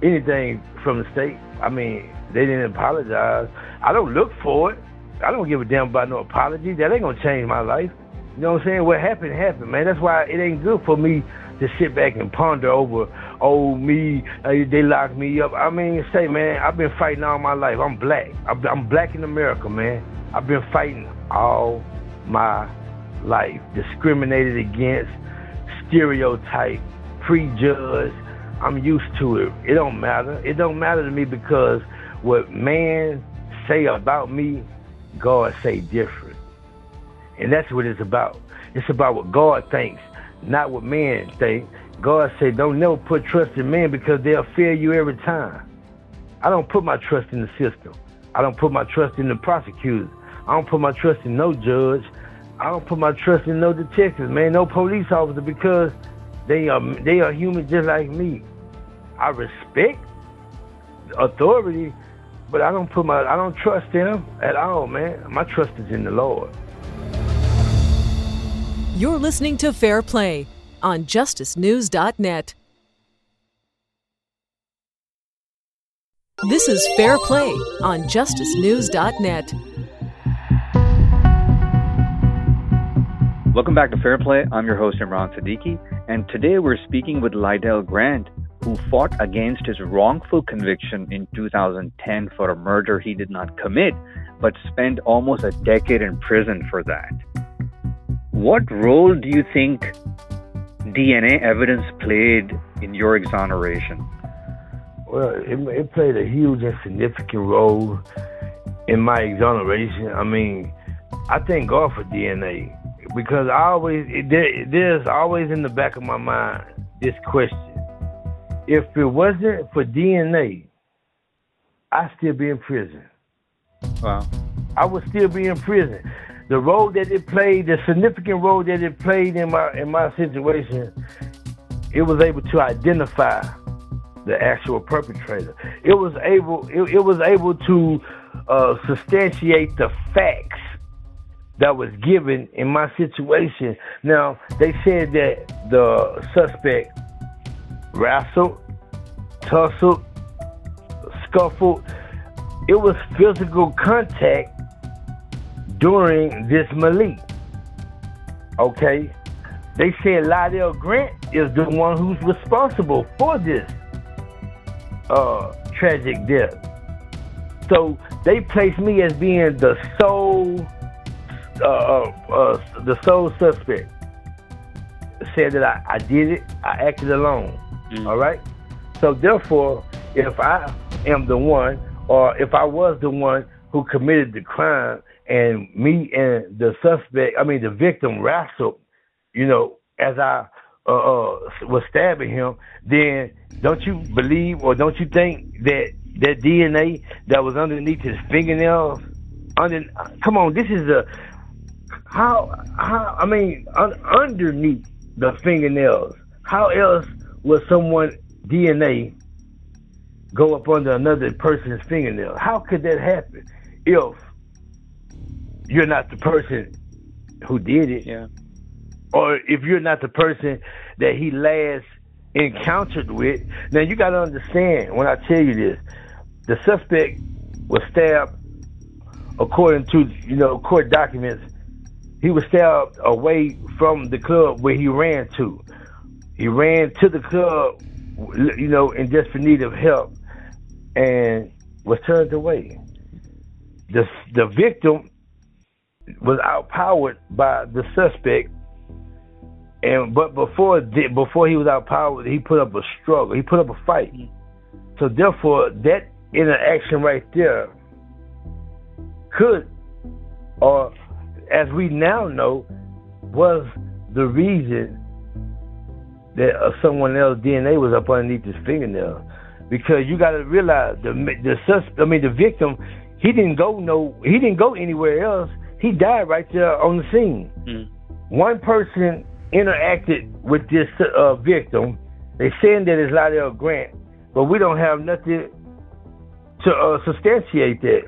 anything 0.01 0.63
from 0.83 0.99
the 0.99 1.05
state. 1.11 1.35
I 1.61 1.69
mean, 1.69 2.09
they 2.33 2.41
didn't 2.41 2.71
apologize. 2.71 3.49
I 3.83 3.91
don't 3.91 4.13
look 4.13 4.31
for 4.43 4.71
it. 4.71 4.79
I 5.25 5.31
don't 5.31 5.49
give 5.49 5.61
a 5.61 5.65
damn 5.65 5.89
about 5.89 6.09
no 6.09 6.19
apology. 6.19 6.73
That 6.73 6.91
ain't 6.91 7.01
gonna 7.01 7.21
change 7.23 7.47
my 7.47 7.61
life. 7.61 7.91
You 8.35 8.41
know 8.43 8.53
what 8.53 8.61
I'm 8.61 8.67
saying? 8.67 8.85
What 8.85 9.01
happened 9.01 9.33
happened, 9.33 9.71
man. 9.71 9.85
That's 9.85 9.99
why 9.99 10.23
it 10.23 10.39
ain't 10.39 10.63
good 10.63 10.81
for 10.85 10.95
me 10.95 11.23
to 11.59 11.67
sit 11.79 11.95
back 11.95 12.15
and 12.15 12.31
ponder 12.31 12.69
over, 12.69 13.07
oh 13.41 13.75
me, 13.75 14.23
uh, 14.45 14.49
they 14.49 14.83
locked 14.83 15.15
me 15.15 15.41
up. 15.41 15.53
I 15.53 15.69
mean, 15.69 16.05
say, 16.13 16.27
man, 16.27 16.61
I've 16.61 16.77
been 16.77 16.91
fighting 16.99 17.23
all 17.23 17.39
my 17.39 17.53
life. 17.53 17.79
I'm 17.79 17.97
black. 17.97 18.31
I'm 18.47 18.87
black 18.87 19.15
in 19.15 19.23
America, 19.23 19.69
man. 19.69 20.03
I've 20.33 20.47
been 20.47 20.63
fighting 20.71 21.09
all 21.31 21.83
my 22.25 22.69
life, 23.23 23.61
discriminated 23.73 24.57
against, 24.57 25.11
stereotyped, 25.87 26.83
prejudged. 27.21 28.13
I'm 28.61 28.83
used 28.83 29.05
to 29.19 29.37
it. 29.37 29.53
It 29.65 29.75
don't 29.75 29.99
matter. 29.99 30.45
It 30.45 30.57
don't 30.57 30.79
matter 30.79 31.03
to 31.03 31.11
me 31.11 31.25
because 31.25 31.81
what 32.21 32.51
man 32.51 33.23
say 33.67 33.85
about 33.85 34.31
me, 34.31 34.63
God 35.17 35.55
say 35.61 35.81
different. 35.81 36.35
And 37.39 37.51
that's 37.51 37.71
what 37.71 37.85
it's 37.85 38.01
about. 38.01 38.39
It's 38.73 38.89
about 38.89 39.15
what 39.15 39.31
God 39.31 39.69
thinks, 39.69 40.01
not 40.43 40.71
what 40.71 40.83
men 40.83 41.29
think. 41.37 41.69
God 42.01 42.31
said, 42.39 42.57
don't 42.57 42.79
never 42.79 42.97
put 42.97 43.25
trust 43.25 43.57
in 43.57 43.71
men 43.71 43.91
because 43.91 44.21
they'll 44.21 44.45
fail 44.55 44.77
you 44.77 44.93
every 44.93 45.17
time. 45.17 45.67
I 46.41 46.49
don't 46.49 46.69
put 46.69 46.83
my 46.83 46.97
trust 46.97 47.31
in 47.31 47.41
the 47.41 47.49
system. 47.57 47.93
I 48.35 48.41
don't 48.41 48.55
put 48.57 48.71
my 48.71 48.83
trust 48.83 49.17
in 49.17 49.27
the 49.27 49.35
prosecutors. 49.35 50.09
I 50.47 50.53
don't 50.53 50.67
put 50.67 50.79
my 50.79 50.91
trust 50.91 51.25
in 51.25 51.35
no 51.35 51.53
judge. 51.53 52.03
I 52.59 52.69
don't 52.69 52.85
put 52.85 52.97
my 52.97 53.11
trust 53.11 53.47
in 53.47 53.59
no 53.59 53.73
detectives, 53.73 54.29
man, 54.31 54.53
no 54.53 54.65
police 54.65 55.11
officer 55.11 55.41
because 55.41 55.91
they 56.47 56.69
are 56.69 56.79
they 57.03 57.19
are 57.19 57.31
human 57.31 57.67
just 57.67 57.87
like 57.87 58.09
me. 58.09 58.41
I 59.19 59.29
respect 59.29 59.99
authority, 61.17 61.93
but 62.49 62.61
I 62.61 62.71
don't 62.71 62.89
put 62.89 63.05
my 63.05 63.21
I 63.21 63.35
don't 63.35 63.55
trust 63.57 63.91
them 63.91 64.25
at 64.41 64.55
all, 64.55 64.87
man. 64.87 65.23
My 65.29 65.43
trust 65.43 65.71
is 65.77 65.91
in 65.91 66.03
the 66.03 66.11
Lord. 66.11 66.49
You're 68.97 69.19
listening 69.19 69.57
to 69.57 69.73
Fair 69.73 70.01
Play 70.01 70.47
on 70.81 71.05
justicenews.net. 71.05 72.55
This 76.49 76.67
is 76.67 76.87
Fair 76.97 77.19
Play 77.19 77.51
on 77.83 78.05
justicenews.net. 78.05 79.53
Welcome 83.53 83.75
back 83.75 83.91
to 83.91 83.97
Fair 83.97 84.17
Play. 84.17 84.45
I'm 84.51 84.65
your 84.65 84.77
host, 84.77 84.97
Imran 84.99 85.31
Siddiqui, 85.37 85.77
and 86.09 86.27
today 86.29 86.57
we're 86.57 86.83
speaking 86.87 87.21
with 87.21 87.33
Lydell 87.33 87.85
Grant, 87.85 88.29
who 88.63 88.77
fought 88.89 89.13
against 89.19 89.67
his 89.67 89.79
wrongful 89.79 90.41
conviction 90.41 91.07
in 91.11 91.27
2010 91.35 92.29
for 92.35 92.49
a 92.49 92.55
murder 92.55 92.99
he 92.99 93.13
did 93.13 93.29
not 93.29 93.59
commit, 93.59 93.93
but 94.41 94.55
spent 94.71 94.97
almost 95.01 95.43
a 95.43 95.51
decade 95.51 96.01
in 96.01 96.17
prison 96.19 96.67
for 96.71 96.83
that. 96.85 97.11
What 98.37 98.69
role 98.69 99.15
do 99.15 99.27
you 99.27 99.43
think 99.51 99.81
DNA 100.93 101.41
evidence 101.41 101.83
played 101.99 102.51
in 102.83 102.93
your 102.93 103.15
exoneration? 103.15 104.07
Well, 105.07 105.29
it, 105.29 105.59
it 105.75 105.91
played 105.91 106.15
a 106.15 106.23
huge 106.23 106.61
and 106.61 106.77
significant 106.83 107.33
role 107.33 107.99
in 108.87 108.99
my 109.01 109.17
exoneration. 109.17 110.09
I 110.09 110.23
mean, 110.23 110.71
I 111.29 111.39
thank 111.39 111.69
God 111.69 111.93
for 111.95 112.03
DNA 112.03 112.77
because 113.15 113.49
I 113.49 113.69
always 113.69 114.05
there, 114.29 114.65
there's 114.67 115.07
always 115.07 115.49
in 115.49 115.63
the 115.63 115.69
back 115.69 115.95
of 115.95 116.03
my 116.03 116.17
mind 116.17 116.63
this 117.01 117.15
question: 117.25 117.57
If 118.67 118.85
it 118.95 119.05
wasn't 119.05 119.73
for 119.73 119.83
DNA, 119.83 120.67
I'd 121.91 122.11
still 122.19 122.33
be 122.33 122.51
in 122.51 122.59
prison. 122.59 123.01
Wow. 124.03 124.27
I 124.77 124.85
would 124.85 125.09
still 125.09 125.27
be 125.27 125.47
in 125.47 125.57
prison. 125.57 126.07
The 126.49 126.59
role 126.59 126.89
that 126.91 127.11
it 127.11 127.27
played, 127.27 127.67
the 127.67 127.77
significant 127.85 128.41
role 128.41 128.63
that 128.63 128.81
it 128.81 128.99
played 128.99 129.35
in 129.35 129.51
my 129.51 129.71
in 129.73 129.91
my 129.91 130.15
situation, 130.15 130.93
it 131.93 132.03
was 132.03 132.21
able 132.21 132.41
to 132.41 132.61
identify 132.61 133.41
the 134.25 134.41
actual 134.41 134.79
perpetrator. 134.79 135.55
It 135.83 135.93
was 135.93 136.13
able 136.23 136.67
it, 136.69 136.93
it 136.93 137.03
was 137.03 137.19
able 137.21 137.55
to 137.55 138.01
uh, 138.47 138.75
substantiate 138.87 139.75
the 139.77 139.89
facts 140.13 140.59
that 141.59 141.75
was 141.75 141.89
given 142.03 142.47
in 142.53 142.67
my 142.67 142.91
situation. 142.97 143.75
Now, 144.03 144.39
they 144.59 144.73
said 144.85 145.11
that 145.13 145.47
the 145.71 146.21
suspect 146.33 146.99
wrestled, 147.93 148.57
tussled, 149.41 150.03
scuffled. 151.27 151.83
It 152.67 152.79
was 152.79 152.95
physical 153.17 153.71
contact 153.71 154.56
during 155.77 156.47
this 156.47 156.67
melee. 156.73 157.17
Okay? 158.59 159.11
They 159.77 159.91
said 160.03 160.23
Lydell 160.25 160.77
Grant 160.79 161.13
is 161.33 161.53
the 161.55 161.65
one 161.69 161.97
who's 161.97 162.21
responsible 162.23 163.05
for 163.17 163.37
this 163.37 163.69
uh, 165.09 165.53
tragic 165.73 166.25
death. 166.27 166.55
So 167.69 167.97
they 168.23 168.41
placed 168.41 168.79
me 168.79 169.01
as 169.01 169.13
being 169.13 169.57
the 169.57 169.77
sole 169.99 170.65
uh, 171.61 171.65
uh, 171.65 172.11
uh, 172.29 172.83
the 172.83 173.01
sole 173.01 173.33
suspect 173.39 173.91
said 175.33 175.53
that 175.53 175.63
I, 175.63 175.81
I 175.87 175.97
did 175.97 176.33
it, 176.33 176.43
I 176.63 176.87
acted 176.87 177.11
alone. 177.11 177.59
Mm. 177.91 178.07
All 178.07 178.17
right? 178.17 178.39
So 179.01 179.13
therefore, 179.13 179.83
if 180.15 180.39
I 180.39 180.73
am 181.05 181.25
the 181.25 181.37
one, 181.37 181.79
or 182.07 182.37
if 182.37 182.53
I 182.53 182.63
was 182.63 182.99
the 183.01 183.09
one 183.09 183.45
who 183.71 183.83
committed 183.85 184.33
the 184.33 184.41
crime, 184.41 185.01
and 185.27 185.73
me 185.75 186.11
and 186.13 186.57
the 186.57 186.73
suspect, 186.81 187.35
I 187.39 187.43
mean 187.43 187.61
the 187.61 187.69
victim 187.69 188.21
wrestled, 188.21 188.79
you 189.33 189.47
know, 189.47 189.77
as 189.99 190.17
I 190.17 190.47
uh, 190.87 190.91
uh, 190.91 191.39
was 191.63 191.83
stabbing 191.89 192.29
him, 192.29 192.55
then 192.85 193.31
don't 193.61 193.81
you 193.81 194.05
believe 194.15 194.61
or 194.61 194.75
don't 194.75 194.95
you 194.99 195.07
think 195.13 195.63
that 195.63 195.87
that 196.19 196.41
DNA 196.41 197.01
that 197.27 197.43
was 197.43 197.55
underneath 197.55 198.01
his 198.01 198.15
fingernails, 198.31 199.01
under, 199.61 199.81
come 200.23 200.37
on, 200.37 200.53
this 200.53 200.65
is 200.69 200.87
a 200.89 201.03
how 202.05 202.51
how 202.77 203.15
I 203.19 203.25
mean 203.25 203.65
un, 203.75 203.93
underneath 204.05 204.85
the 205.17 205.31
fingernails. 205.43 206.15
How 206.43 206.67
else 206.69 207.05
would 207.43 207.61
someone 207.69 208.17
DNA 208.47 209.15
go 210.33 210.55
up 210.55 210.67
under 210.69 210.91
another 210.91 211.31
person's 211.37 211.81
fingernail? 211.89 212.35
How 212.39 212.59
could 212.59 212.83
that 212.83 212.99
happen 212.99 213.45
if 213.85 214.15
you're 215.67 215.85
not 215.87 216.09
the 216.09 216.17
person 216.17 216.71
who 217.47 217.59
did 217.59 217.89
it. 217.91 218.03
Yeah. 218.05 218.27
Or 219.13 219.37
if 219.37 219.61
you're 219.63 219.79
not 219.79 220.01
the 220.01 220.09
person 220.09 220.59
that 220.99 221.13
he 221.17 221.31
last 221.31 221.85
encountered 222.35 223.11
with. 223.11 223.41
Now 223.71 223.81
you 223.81 223.95
got 223.95 224.11
to 224.11 224.19
understand 224.19 224.95
when 224.95 225.07
I 225.07 225.15
tell 225.27 225.41
you 225.41 225.55
this, 225.55 225.79
the 226.47 226.55
suspect 226.65 227.21
was 227.67 227.81
stabbed, 227.91 228.33
according 229.39 229.85
to 229.91 230.05
you 230.25 230.35
know 230.35 230.59
court 230.59 230.89
documents. 230.89 231.43
He 232.21 232.29
was 232.31 232.43
stabbed 232.49 232.97
away 233.03 233.59
from 233.77 234.09
the 234.09 234.19
club 234.19 234.61
where 234.61 234.75
he 234.75 234.87
ran 234.87 235.29
to. 235.37 235.63
He 236.35 236.47
ran 236.47 236.91
to 237.01 237.09
the 237.09 237.19
club, 237.19 237.75
you 238.57 238.67
know, 238.67 238.91
in 238.91 239.09
desperate 239.09 239.43
need 239.43 239.61
of 239.61 239.73
help, 239.73 240.15
and 240.95 241.51
was 241.83 241.99
turned 242.05 242.33
away. 242.33 242.79
The 243.89 244.03
the 244.33 244.47
victim 244.47 245.09
was 246.21 246.39
outpowered 246.43 247.17
by 247.31 247.65
the 247.65 247.83
suspect 247.95 248.49
and 249.83 250.13
but 250.13 250.33
before 250.33 250.81
before 250.81 251.47
he 251.47 251.55
was 251.55 251.67
outpowered, 251.67 252.25
he 252.25 252.39
put 252.39 252.59
up 252.59 252.73
a 252.73 252.81
struggle. 253.01 253.35
He 253.35 253.41
put 253.41 253.59
up 253.59 253.69
a 253.69 253.85
fight. 253.85 254.11
So 254.99 255.07
therefore, 255.07 255.69
that 255.83 256.09
interaction 256.33 257.01
right 257.01 257.23
there 257.35 257.69
could, 259.37 259.69
or 260.61 260.93
as 261.53 261.67
we 261.75 261.89
now 261.89 262.27
know, 262.27 262.65
was 263.21 263.67
the 264.15 264.25
reason 264.25 264.99
that 266.35 266.55
uh, 266.55 266.71
someone 266.81 267.15
else's 267.15 267.43
DNA 267.43 267.79
was 267.79 267.93
up 267.95 268.09
underneath 268.09 268.43
his 268.43 268.55
fingernail. 268.65 269.23
Because 269.69 270.07
you 270.07 270.17
got 270.17 270.31
to 270.31 270.43
realize 270.43 270.95
the 271.03 271.13
the 271.43 271.53
sus, 271.67 271.83
I 271.99 272.05
mean 272.05 272.21
the 272.23 272.29
victim, 272.29 272.77
he 273.19 273.31
didn't 273.31 273.57
go 273.57 273.79
no, 273.79 274.15
he 274.23 274.39
didn't 274.39 274.57
go 274.57 274.73
anywhere 274.73 275.23
else. 275.23 275.51
He 275.79 275.91
died 275.91 276.27
right 276.27 276.47
there 276.51 276.81
on 276.81 276.97
the 276.97 277.03
scene. 277.11 277.51
Mm. 277.67 277.89
One 278.29 278.59
person 278.59 279.25
interacted 279.53 280.29
with 280.41 280.63
this 280.69 280.87
uh, 281.15 281.35
victim. 281.35 281.97
They 282.37 282.49
saying 282.61 282.85
that 282.85 282.99
it's 282.99 283.13
Lydell 283.13 283.57
Grant, 283.57 283.95
but 284.33 284.45
we 284.45 284.59
don't 284.59 284.77
have 284.77 284.99
nothing 284.99 285.49
to 286.63 286.71
uh, 286.71 286.97
substantiate 287.05 287.81
that. 287.81 288.01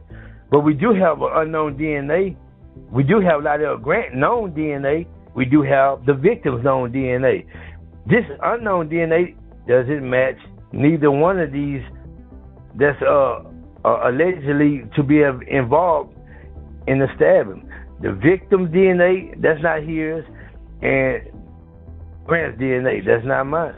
But 0.51 0.61
we 0.61 0.73
do 0.73 0.93
have 0.93 1.21
an 1.21 1.29
unknown 1.33 1.77
DNA. 1.77 2.35
We 2.91 3.03
do 3.03 3.19
have 3.21 3.41
Lydell 3.41 3.81
Grant 3.81 4.15
known 4.15 4.51
DNA. 4.51 5.07
We 5.35 5.45
do 5.45 5.61
have 5.61 6.05
the 6.05 6.13
victim's 6.13 6.63
known 6.63 6.91
DNA. 6.91 7.45
This 8.07 8.25
unknown 8.43 8.89
DNA 8.89 9.35
doesn't 9.67 10.07
match 10.09 10.37
neither 10.71 11.11
one 11.11 11.39
of 11.39 11.51
these 11.51 11.81
that's 12.75 13.01
uh, 13.01 13.43
uh, 13.85 14.09
allegedly 14.09 14.83
to 14.95 15.03
be 15.03 15.21
involved 15.49 16.13
in 16.89 16.99
the 16.99 17.07
stabbing. 17.15 17.69
The 18.01 18.13
victim's 18.13 18.69
DNA, 18.69 19.39
that's 19.41 19.61
not 19.61 19.83
his 19.83 20.25
and 20.81 21.21
Grant's 22.25 22.59
DNA. 22.59 23.05
That's 23.05 23.25
not 23.25 23.43
mine. 23.45 23.75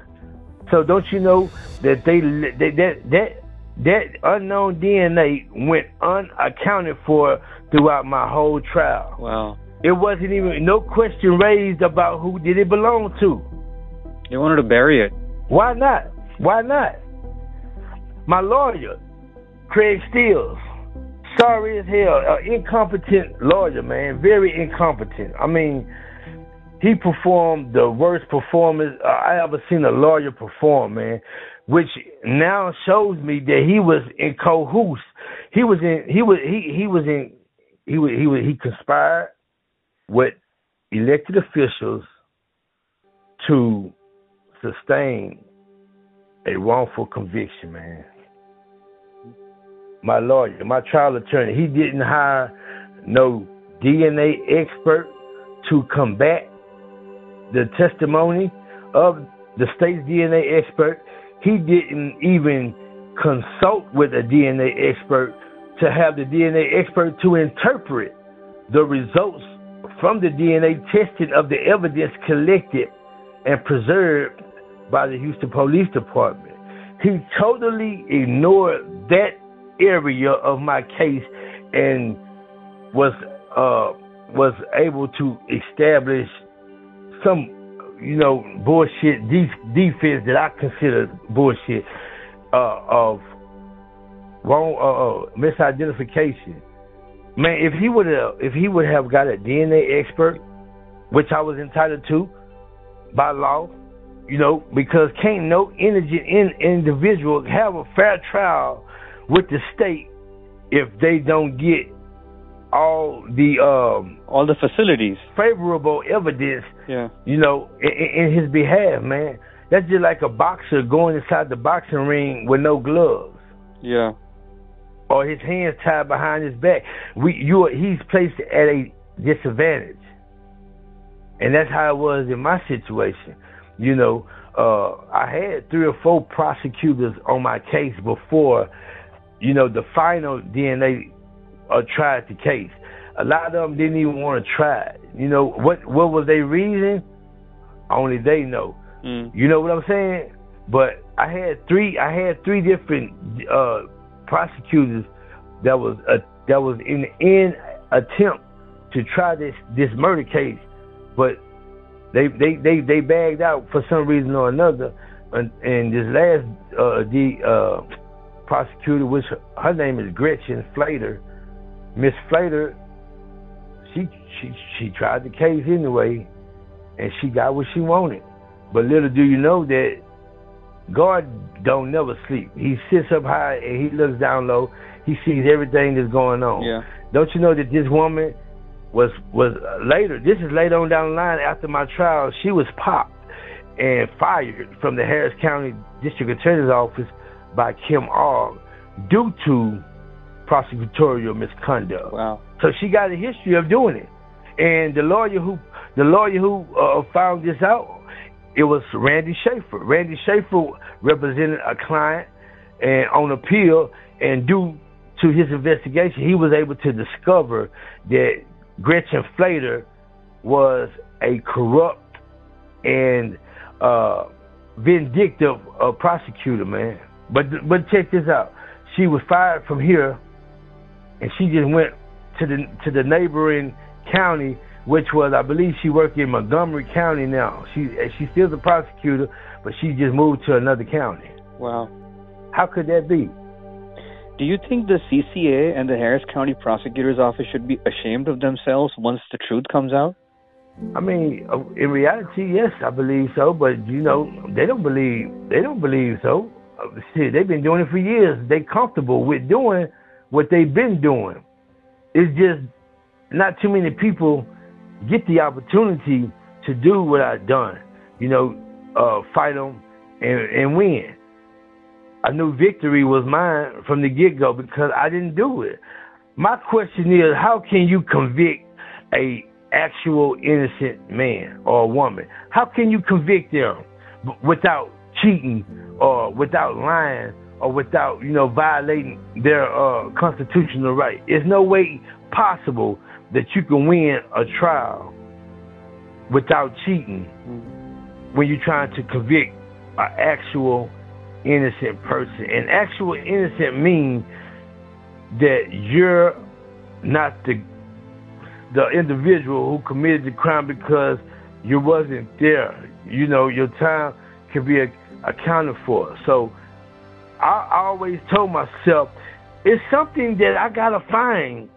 So 0.70 0.84
don't 0.84 1.06
you 1.12 1.20
know 1.20 1.50
that 1.82 2.06
they 2.06 2.22
that 2.22 2.76
that 2.78 3.12
that, 3.12 3.44
that 3.84 4.04
unknown 4.24 4.80
DNA 4.80 5.48
went 5.68 5.88
unaccounted 6.02 6.98
for 7.06 7.42
throughout 7.72 8.06
my 8.06 8.30
whole 8.30 8.62
trial. 8.62 9.16
Wow. 9.20 9.58
It 9.84 9.92
wasn't 9.92 10.32
even 10.32 10.64
no 10.64 10.80
question 10.80 11.38
raised 11.38 11.82
about 11.82 12.20
who 12.20 12.40
did 12.40 12.58
it 12.58 12.70
belong 12.70 13.16
to. 13.20 13.42
They 14.30 14.38
wanted 14.38 14.58
to 14.58 14.64
bury 14.64 15.04
it. 15.04 15.12
Why 15.50 15.74
not? 15.74 16.12
Why 16.38 16.62
not? 16.62 16.96
My 18.28 18.40
lawyer, 18.40 19.00
Craig 19.70 20.00
Steels, 20.10 20.58
sorry 21.40 21.80
as 21.80 21.86
hell, 21.86 22.22
an 22.26 22.54
incompetent 22.54 23.42
lawyer, 23.42 23.82
man, 23.82 24.22
very 24.22 24.54
incompetent. 24.54 25.34
I 25.40 25.48
mean, 25.48 25.88
he 26.82 26.96
performed 26.96 27.74
the 27.74 27.90
worst 27.90 28.28
performance 28.30 29.00
uh, 29.04 29.08
I 29.08 29.44
ever 29.44 29.62
seen 29.70 29.86
a 29.86 29.92
lawyer 29.92 30.32
perform, 30.32 30.96
man. 30.96 31.22
Which 31.68 31.88
now 32.26 32.74
shows 32.86 33.18
me 33.20 33.40
that 33.46 33.66
he 33.68 33.80
was 33.80 34.02
in 34.18 34.36
cahoots. 34.42 35.02
He 35.54 35.64
was 35.64 35.78
in. 35.82 36.04
He 36.12 36.22
was. 36.22 36.40
He 36.44 36.76
he 36.76 36.88
was 36.88 37.04
in. 37.06 37.32
He 37.86 37.98
was. 37.98 38.12
He 38.18 38.26
was. 38.26 38.42
He 38.44 38.56
conspired 38.56 39.30
with 40.10 40.34
elected 40.92 41.38
officials 41.38 42.04
to 43.48 43.94
sustain 44.62 45.44
a 46.48 46.58
wrongful 46.58 47.06
conviction, 47.06 47.72
man. 47.72 48.06
My 50.04 50.20
lawyer, 50.20 50.64
my 50.66 50.82
trial 50.82 51.16
attorney, 51.16 51.54
he 51.54 51.68
didn't 51.68 52.02
hire 52.02 52.52
no 53.06 53.46
DNA 53.84 54.34
expert 54.50 55.08
to 55.70 55.84
combat 55.94 56.50
the 57.54 57.66
testimony 57.78 58.52
of 58.94 59.18
the 59.58 59.66
state's 59.76 60.02
DNA 60.08 60.60
expert. 60.60 61.02
He 61.44 61.58
didn't 61.58 62.18
even 62.22 62.74
consult 63.22 63.86
with 63.94 64.14
a 64.14 64.24
DNA 64.24 64.90
expert 64.90 65.36
to 65.80 65.92
have 65.92 66.16
the 66.16 66.24
DNA 66.24 66.80
expert 66.80 67.16
to 67.22 67.36
interpret 67.36 68.16
the 68.72 68.82
results 68.84 69.44
from 70.00 70.22
the 70.22 70.28
DNA 70.28 70.82
testing 70.92 71.32
of 71.36 71.50
the 71.50 71.58
evidence 71.58 72.12
collected 72.26 72.88
and 73.46 73.64
preserved 73.66 74.42
by 74.92 75.08
the 75.08 75.18
Houston 75.18 75.50
Police 75.50 75.88
Department. 75.94 76.56
He 77.02 77.18
totally 77.40 78.06
ignored 78.10 78.86
that 79.10 79.41
area 79.80 80.32
of 80.32 80.60
my 80.60 80.82
case 80.82 81.24
and 81.74 82.18
was 82.94 83.14
uh, 83.56 83.98
was 84.34 84.54
able 84.74 85.08
to 85.08 85.38
establish 85.50 86.28
some, 87.24 87.98
you 88.02 88.16
know, 88.16 88.44
bullshit 88.66 89.28
de- 89.30 89.74
defense 89.74 90.24
that 90.26 90.38
I 90.38 90.50
consider 90.60 91.08
bullshit 91.30 91.84
uh, 92.54 92.82
of 92.90 93.20
wrong 94.44 94.76
uh, 94.80 95.28
uh 95.28 95.38
misidentification. 95.38 96.62
Man, 97.38 97.58
if 97.60 97.74
he 97.80 97.90
would 97.90 98.08
have, 98.08 98.36
if 98.40 98.54
he 98.54 98.68
would 98.68 98.86
have 98.86 99.10
got 99.10 99.28
a 99.28 99.38
DNA 99.38 100.02
expert, 100.04 100.40
which 101.12 101.28
I 101.36 101.42
was 101.42 101.58
entitled 101.58 102.04
to 102.10 102.30
by 103.16 103.32
law, 103.32 103.70
you 104.28 104.38
know, 104.38 104.64
because 104.74 105.10
can't 105.22 105.44
no 105.44 105.72
indigent 105.74 106.28
in, 106.28 106.52
individual 106.60 107.44
have 107.44 107.76
a 107.76 107.84
fair 107.96 108.22
trial 108.32 108.86
with 109.32 109.46
the 109.50 109.60
state 109.74 110.08
if 110.72 110.90
they 111.00 111.18
don't 111.18 111.58
get 111.58 111.88
all 112.74 113.24
the 113.28 113.60
um, 113.64 114.20
all 114.28 114.46
the 114.46 114.56
facilities, 114.56 115.18
favorable 115.36 116.04
evidence. 116.10 116.66
Yeah. 116.88 117.08
You 117.26 117.38
know, 117.38 117.70
in, 117.82 118.26
in, 118.26 118.38
his 118.38 118.52
behalf, 118.52 119.02
man. 119.02 119.40
That's 119.70 119.88
just 119.88 120.02
like 120.02 120.22
a 120.22 120.28
boxer 120.28 120.82
going 120.82 121.16
inside 121.16 121.48
the 121.50 121.56
boxing 121.56 122.00
ring 122.00 122.46
with 122.46 122.60
no 122.60 122.78
gloves. 122.78 123.38
Yeah. 123.82 124.12
Or 125.10 125.26
his 125.26 125.40
hands 125.42 125.76
tied 125.84 126.10
behind 126.10 126.44
his 126.44 126.56
back. 126.56 126.84
We, 127.16 127.34
you, 127.34 127.70
he's 127.72 128.00
placed 128.10 128.40
at 128.52 128.68
a 128.68 128.92
disadvantage, 129.18 129.98
and 131.40 131.56
that's 131.56 131.70
how 131.70 131.96
it 131.96 131.98
was 131.98 132.28
in 132.30 132.40
my 132.40 132.62
situation. 132.68 133.36
You 133.78 133.96
know, 133.96 134.28
uh, 134.58 134.96
I 135.14 135.32
had 135.32 135.70
three 135.70 135.86
or 135.86 135.98
four 136.04 136.22
prosecutors 136.22 137.16
on 137.28 137.42
my 137.42 137.60
case 137.60 137.96
before, 138.04 138.70
you 139.42 139.54
know, 139.54 139.68
the 139.68 139.82
final 139.94 140.40
DNA 140.40 141.12
or 141.70 141.84
tried 141.96 142.28
the 142.30 142.36
case. 142.36 142.70
A 143.20 143.24
lot 143.26 143.48
of 143.48 143.54
them 143.54 143.78
didn't 143.78 144.00
even 144.00 144.22
want 144.22 144.46
to 144.46 144.52
try 144.56 144.82
it. 144.82 145.02
You 145.18 145.28
know 145.28 145.46
what? 145.46 145.86
What 145.86 146.12
was 146.12 146.28
their 146.28 146.46
reason? 146.46 147.04
Only 147.90 148.18
they 148.18 148.42
know. 148.42 148.76
Mm. 149.04 149.32
You 149.36 149.48
know 149.48 149.60
what 149.60 149.72
I'm 149.72 149.84
saying? 149.88 150.34
But 150.70 151.04
I 151.18 151.28
had 151.28 151.68
three. 151.68 151.98
I 151.98 152.14
had 152.14 152.44
three 152.46 152.62
different 152.62 153.14
uh, 153.52 153.82
prosecutors 154.28 155.06
that 155.64 155.78
was 155.78 155.98
a, 156.08 156.18
that 156.48 156.62
was 156.62 156.80
in 156.86 157.06
in 157.20 157.54
attempt 157.92 158.46
to 158.94 159.04
try 159.16 159.36
this 159.36 159.56
this 159.76 159.90
murder 159.96 160.24
case, 160.24 160.60
but 161.18 161.34
they 162.14 162.28
they 162.28 162.56
they 162.56 162.80
they 162.80 163.02
bagged 163.02 163.42
out 163.42 163.68
for 163.72 163.84
some 163.90 164.08
reason 164.08 164.36
or 164.36 164.50
another. 164.50 164.94
And, 165.34 165.50
and 165.64 165.94
this 165.94 166.06
last 166.12 166.46
uh, 166.78 167.04
the 167.10 167.40
uh, 167.40 168.01
prosecutor, 168.52 169.06
which 169.06 169.24
her 169.56 169.74
name 169.74 169.98
is 169.98 170.14
Gretchen 170.14 170.66
Flader, 170.76 171.22
Miss 171.96 172.12
Flader, 172.30 172.76
she 173.94 174.10
she 174.42 174.52
she 174.78 174.90
tried 174.90 175.24
the 175.24 175.30
case 175.30 175.64
anyway, 175.66 176.28
and 177.00 177.12
she 177.22 177.30
got 177.30 177.56
what 177.56 177.66
she 177.74 177.80
wanted. 177.80 178.22
But 178.74 178.86
little 178.86 179.08
do 179.08 179.24
you 179.24 179.38
know 179.38 179.66
that 179.68 180.02
God 180.92 181.24
don't 181.64 181.92
never 181.92 182.20
sleep. 182.28 182.52
He 182.58 182.76
sits 182.92 183.08
up 183.16 183.24
high 183.24 183.56
and 183.64 183.90
he 183.90 183.96
looks 183.96 184.20
down 184.20 184.48
low. 184.48 184.70
He 185.06 185.16
sees 185.26 185.46
everything 185.48 185.96
that's 185.96 186.12
going 186.12 186.44
on. 186.44 186.62
Yeah. 186.64 186.82
Don't 187.14 187.30
you 187.34 187.40
know 187.40 187.56
that 187.56 187.72
this 187.72 187.88
woman 187.88 188.34
was 188.92 189.12
was 189.32 189.56
uh, 189.56 189.80
later? 189.88 190.20
This 190.20 190.44
is 190.44 190.52
later 190.52 190.76
on 190.76 190.90
down 190.90 191.12
the 191.12 191.16
line 191.16 191.40
after 191.40 191.70
my 191.70 191.86
trial. 191.96 192.32
She 192.44 192.52
was 192.52 192.68
popped 192.76 193.16
and 193.80 194.10
fired 194.20 194.76
from 194.82 194.98
the 194.98 195.04
Harris 195.04 195.34
County 195.42 195.74
District 196.04 196.30
Attorney's 196.30 196.70
Office 196.70 197.08
by 197.56 197.74
Kim 197.88 198.04
Ogg 198.10 198.60
due 199.10 199.34
to 199.46 199.84
prosecutorial 200.48 201.36
misconduct. 201.36 202.14
Wow. 202.14 202.42
So 202.62 202.70
she 202.80 202.90
got 202.90 203.12
a 203.12 203.16
history 203.16 203.56
of 203.56 203.70
doing 203.70 203.96
it. 203.96 204.10
And 204.58 204.94
the 204.96 205.02
lawyer 205.02 205.40
who 205.40 205.58
the 205.96 206.04
lawyer 206.04 206.40
who 206.40 206.66
uh, 206.78 207.02
found 207.14 207.48
this 207.48 207.62
out, 207.62 208.02
it 208.56 208.64
was 208.64 208.82
Randy 208.94 209.36
Schaffer. 209.44 209.84
Randy 209.84 210.18
Schaffer 210.26 210.72
represented 211.02 211.60
a 211.60 211.76
client 211.88 212.28
and 212.82 213.08
on 213.10 213.32
appeal, 213.32 213.92
and 214.20 214.48
due 214.48 214.78
to 215.22 215.28
his 215.30 215.48
investigation, 215.52 216.28
he 216.28 216.36
was 216.36 216.52
able 216.52 216.76
to 216.76 216.92
discover 216.92 217.70
that 218.10 218.32
Gretchen 218.82 219.24
Flader 219.38 219.86
was 220.44 220.90
a 221.22 221.40
corrupt 221.46 222.18
and 222.84 223.38
uh, 223.80 224.26
vindictive 224.78 225.58
uh, 225.80 225.92
prosecutor, 225.92 226.66
man. 226.66 227.00
But 227.34 227.46
but 227.68 227.90
check 227.90 228.12
this 228.12 228.28
out. 228.28 228.54
She 228.96 229.08
was 229.08 229.22
fired 229.28 229.64
from 229.68 229.80
here, 229.80 230.20
and 231.22 231.32
she 231.38 231.46
just 231.46 231.70
went 231.70 231.94
to 232.40 232.46
the 232.46 232.68
to 232.84 232.92
the 232.92 233.04
neighboring 233.04 233.76
county, 234.12 234.58
which 234.86 235.08
was 235.14 235.34
I 235.34 235.42
believe 235.42 235.74
she 235.82 235.90
worked 235.90 236.18
in 236.18 236.30
Montgomery 236.30 236.86
County 236.94 237.26
now. 237.26 237.66
She 237.74 237.88
she's 238.18 238.28
still 238.32 238.50
the 238.50 238.58
prosecutor, 238.58 239.28
but 239.64 239.74
she 239.82 239.94
just 239.94 240.14
moved 240.14 240.44
to 240.48 240.58
another 240.58 240.84
county. 240.84 241.30
Wow. 241.60 241.90
How 242.54 242.68
could 242.68 242.88
that 242.88 243.08
be? 243.08 243.30
Do 244.38 244.46
you 244.46 244.58
think 244.68 244.88
the 244.88 244.98
CCA 245.12 245.78
and 245.78 245.88
the 245.88 245.96
Harris 245.96 246.24
County 246.34 246.56
Prosecutor's 246.56 247.20
Office 247.20 247.46
should 247.52 247.68
be 247.68 247.80
ashamed 247.86 248.28
of 248.28 248.40
themselves 248.40 248.92
once 248.98 249.22
the 249.32 249.38
truth 249.48 249.66
comes 249.72 249.94
out? 249.94 250.16
I 250.96 251.00
mean, 251.00 251.48
uh, 251.52 251.60
in 251.76 251.92
reality, 251.92 252.52
yes, 252.54 252.72
I 252.84 252.90
believe 252.90 253.30
so. 253.36 253.54
But 253.54 253.88
you 253.88 254.02
know, 254.02 254.32
they 254.56 254.66
don't 254.66 254.82
believe. 254.82 255.30
They 255.50 255.62
don't 255.62 255.80
believe 255.80 256.18
so. 256.24 256.50
See, 257.16 257.30
they've 257.30 257.48
been 257.48 257.64
doing 257.64 257.82
it 257.82 257.90
for 257.90 257.98
years. 257.98 258.38
They 258.50 258.62
comfortable 258.62 259.26
with 259.26 259.48
doing 259.48 259.88
what 260.30 260.48
they've 260.50 260.74
been 260.74 261.02
doing. 261.02 261.44
It's 262.14 262.32
just 262.38 262.62
not 263.32 263.56
too 263.62 263.70
many 263.70 263.92
people 263.92 264.46
get 265.10 265.26
the 265.28 265.40
opportunity 265.40 266.32
to 266.66 266.74
do 266.74 267.02
what 267.02 267.22
I've 267.22 267.48
done. 267.48 267.80
You 268.20 268.30
know, 268.30 268.56
uh, 268.96 269.22
fight 269.34 269.54
them 269.56 269.82
and, 270.22 270.40
and 270.56 270.78
win. 270.78 271.16
I 272.24 272.32
knew 272.32 272.56
victory 272.56 273.04
was 273.04 273.26
mine 273.28 273.84
from 273.88 274.02
the 274.02 274.10
get 274.10 274.38
go 274.38 274.54
because 274.54 274.92
I 274.96 275.10
didn't 275.10 275.36
do 275.36 275.64
it. 275.64 275.80
My 276.36 276.56
question 276.56 277.12
is, 277.12 277.34
how 277.36 277.64
can 277.68 277.88
you 277.88 278.02
convict 278.02 278.66
a 279.14 279.44
actual 279.74 280.36
innocent 280.44 281.10
man 281.10 281.62
or 281.66 281.92
woman? 281.92 282.26
How 282.50 282.66
can 282.66 282.92
you 282.92 283.00
convict 283.02 283.52
them 283.52 283.84
without 284.44 284.92
cheating 285.22 285.66
or 286.02 286.34
without 286.34 286.76
lying 286.76 287.34
or 287.62 287.72
without 287.72 288.20
you 288.22 288.32
know 288.32 288.48
violating 288.48 289.22
their 289.44 289.64
uh, 289.72 290.10
constitutional 290.20 290.94
right? 290.94 291.22
There's 291.28 291.48
no 291.48 291.62
way 291.62 292.02
possible 292.32 293.00
that 293.34 293.46
you 293.56 293.64
can 293.64 293.88
win 293.88 294.18
a 294.36 294.44
trial 294.60 295.14
without 296.34 296.74
cheating 296.86 297.24
when 298.34 298.48
you're 298.48 298.64
trying 298.64 298.94
to 298.96 299.04
convict 299.04 299.54
an 299.98 300.12
actual 300.18 300.90
innocent 301.46 302.02
person. 302.04 302.46
And 302.50 302.70
actual 302.70 303.14
innocent 303.14 303.80
means 303.82 304.24
that 305.40 305.64
you're 305.72 306.36
not 307.04 307.44
the 307.46 307.62
the 308.74 308.88
individual 308.90 309.78
who 309.78 309.84
committed 309.86 310.24
the 310.24 310.32
crime 310.32 310.66
because 310.66 311.18
you 311.64 311.80
wasn't 311.80 312.28
there. 312.40 312.90
You 313.06 313.28
know, 313.28 313.50
your 313.50 313.68
time 313.80 314.14
can 314.54 314.66
be 314.66 314.80
accounted 315.24 315.76
for. 315.86 316.18
So 316.26 316.52
I, 317.40 317.68
I 317.72 317.78
always 317.88 318.20
told 318.34 318.52
myself 318.52 319.10
it's 319.66 319.82
something 319.92 320.38
that 320.38 320.58
I 320.58 320.70
gotta 320.70 321.04
find 321.12 321.70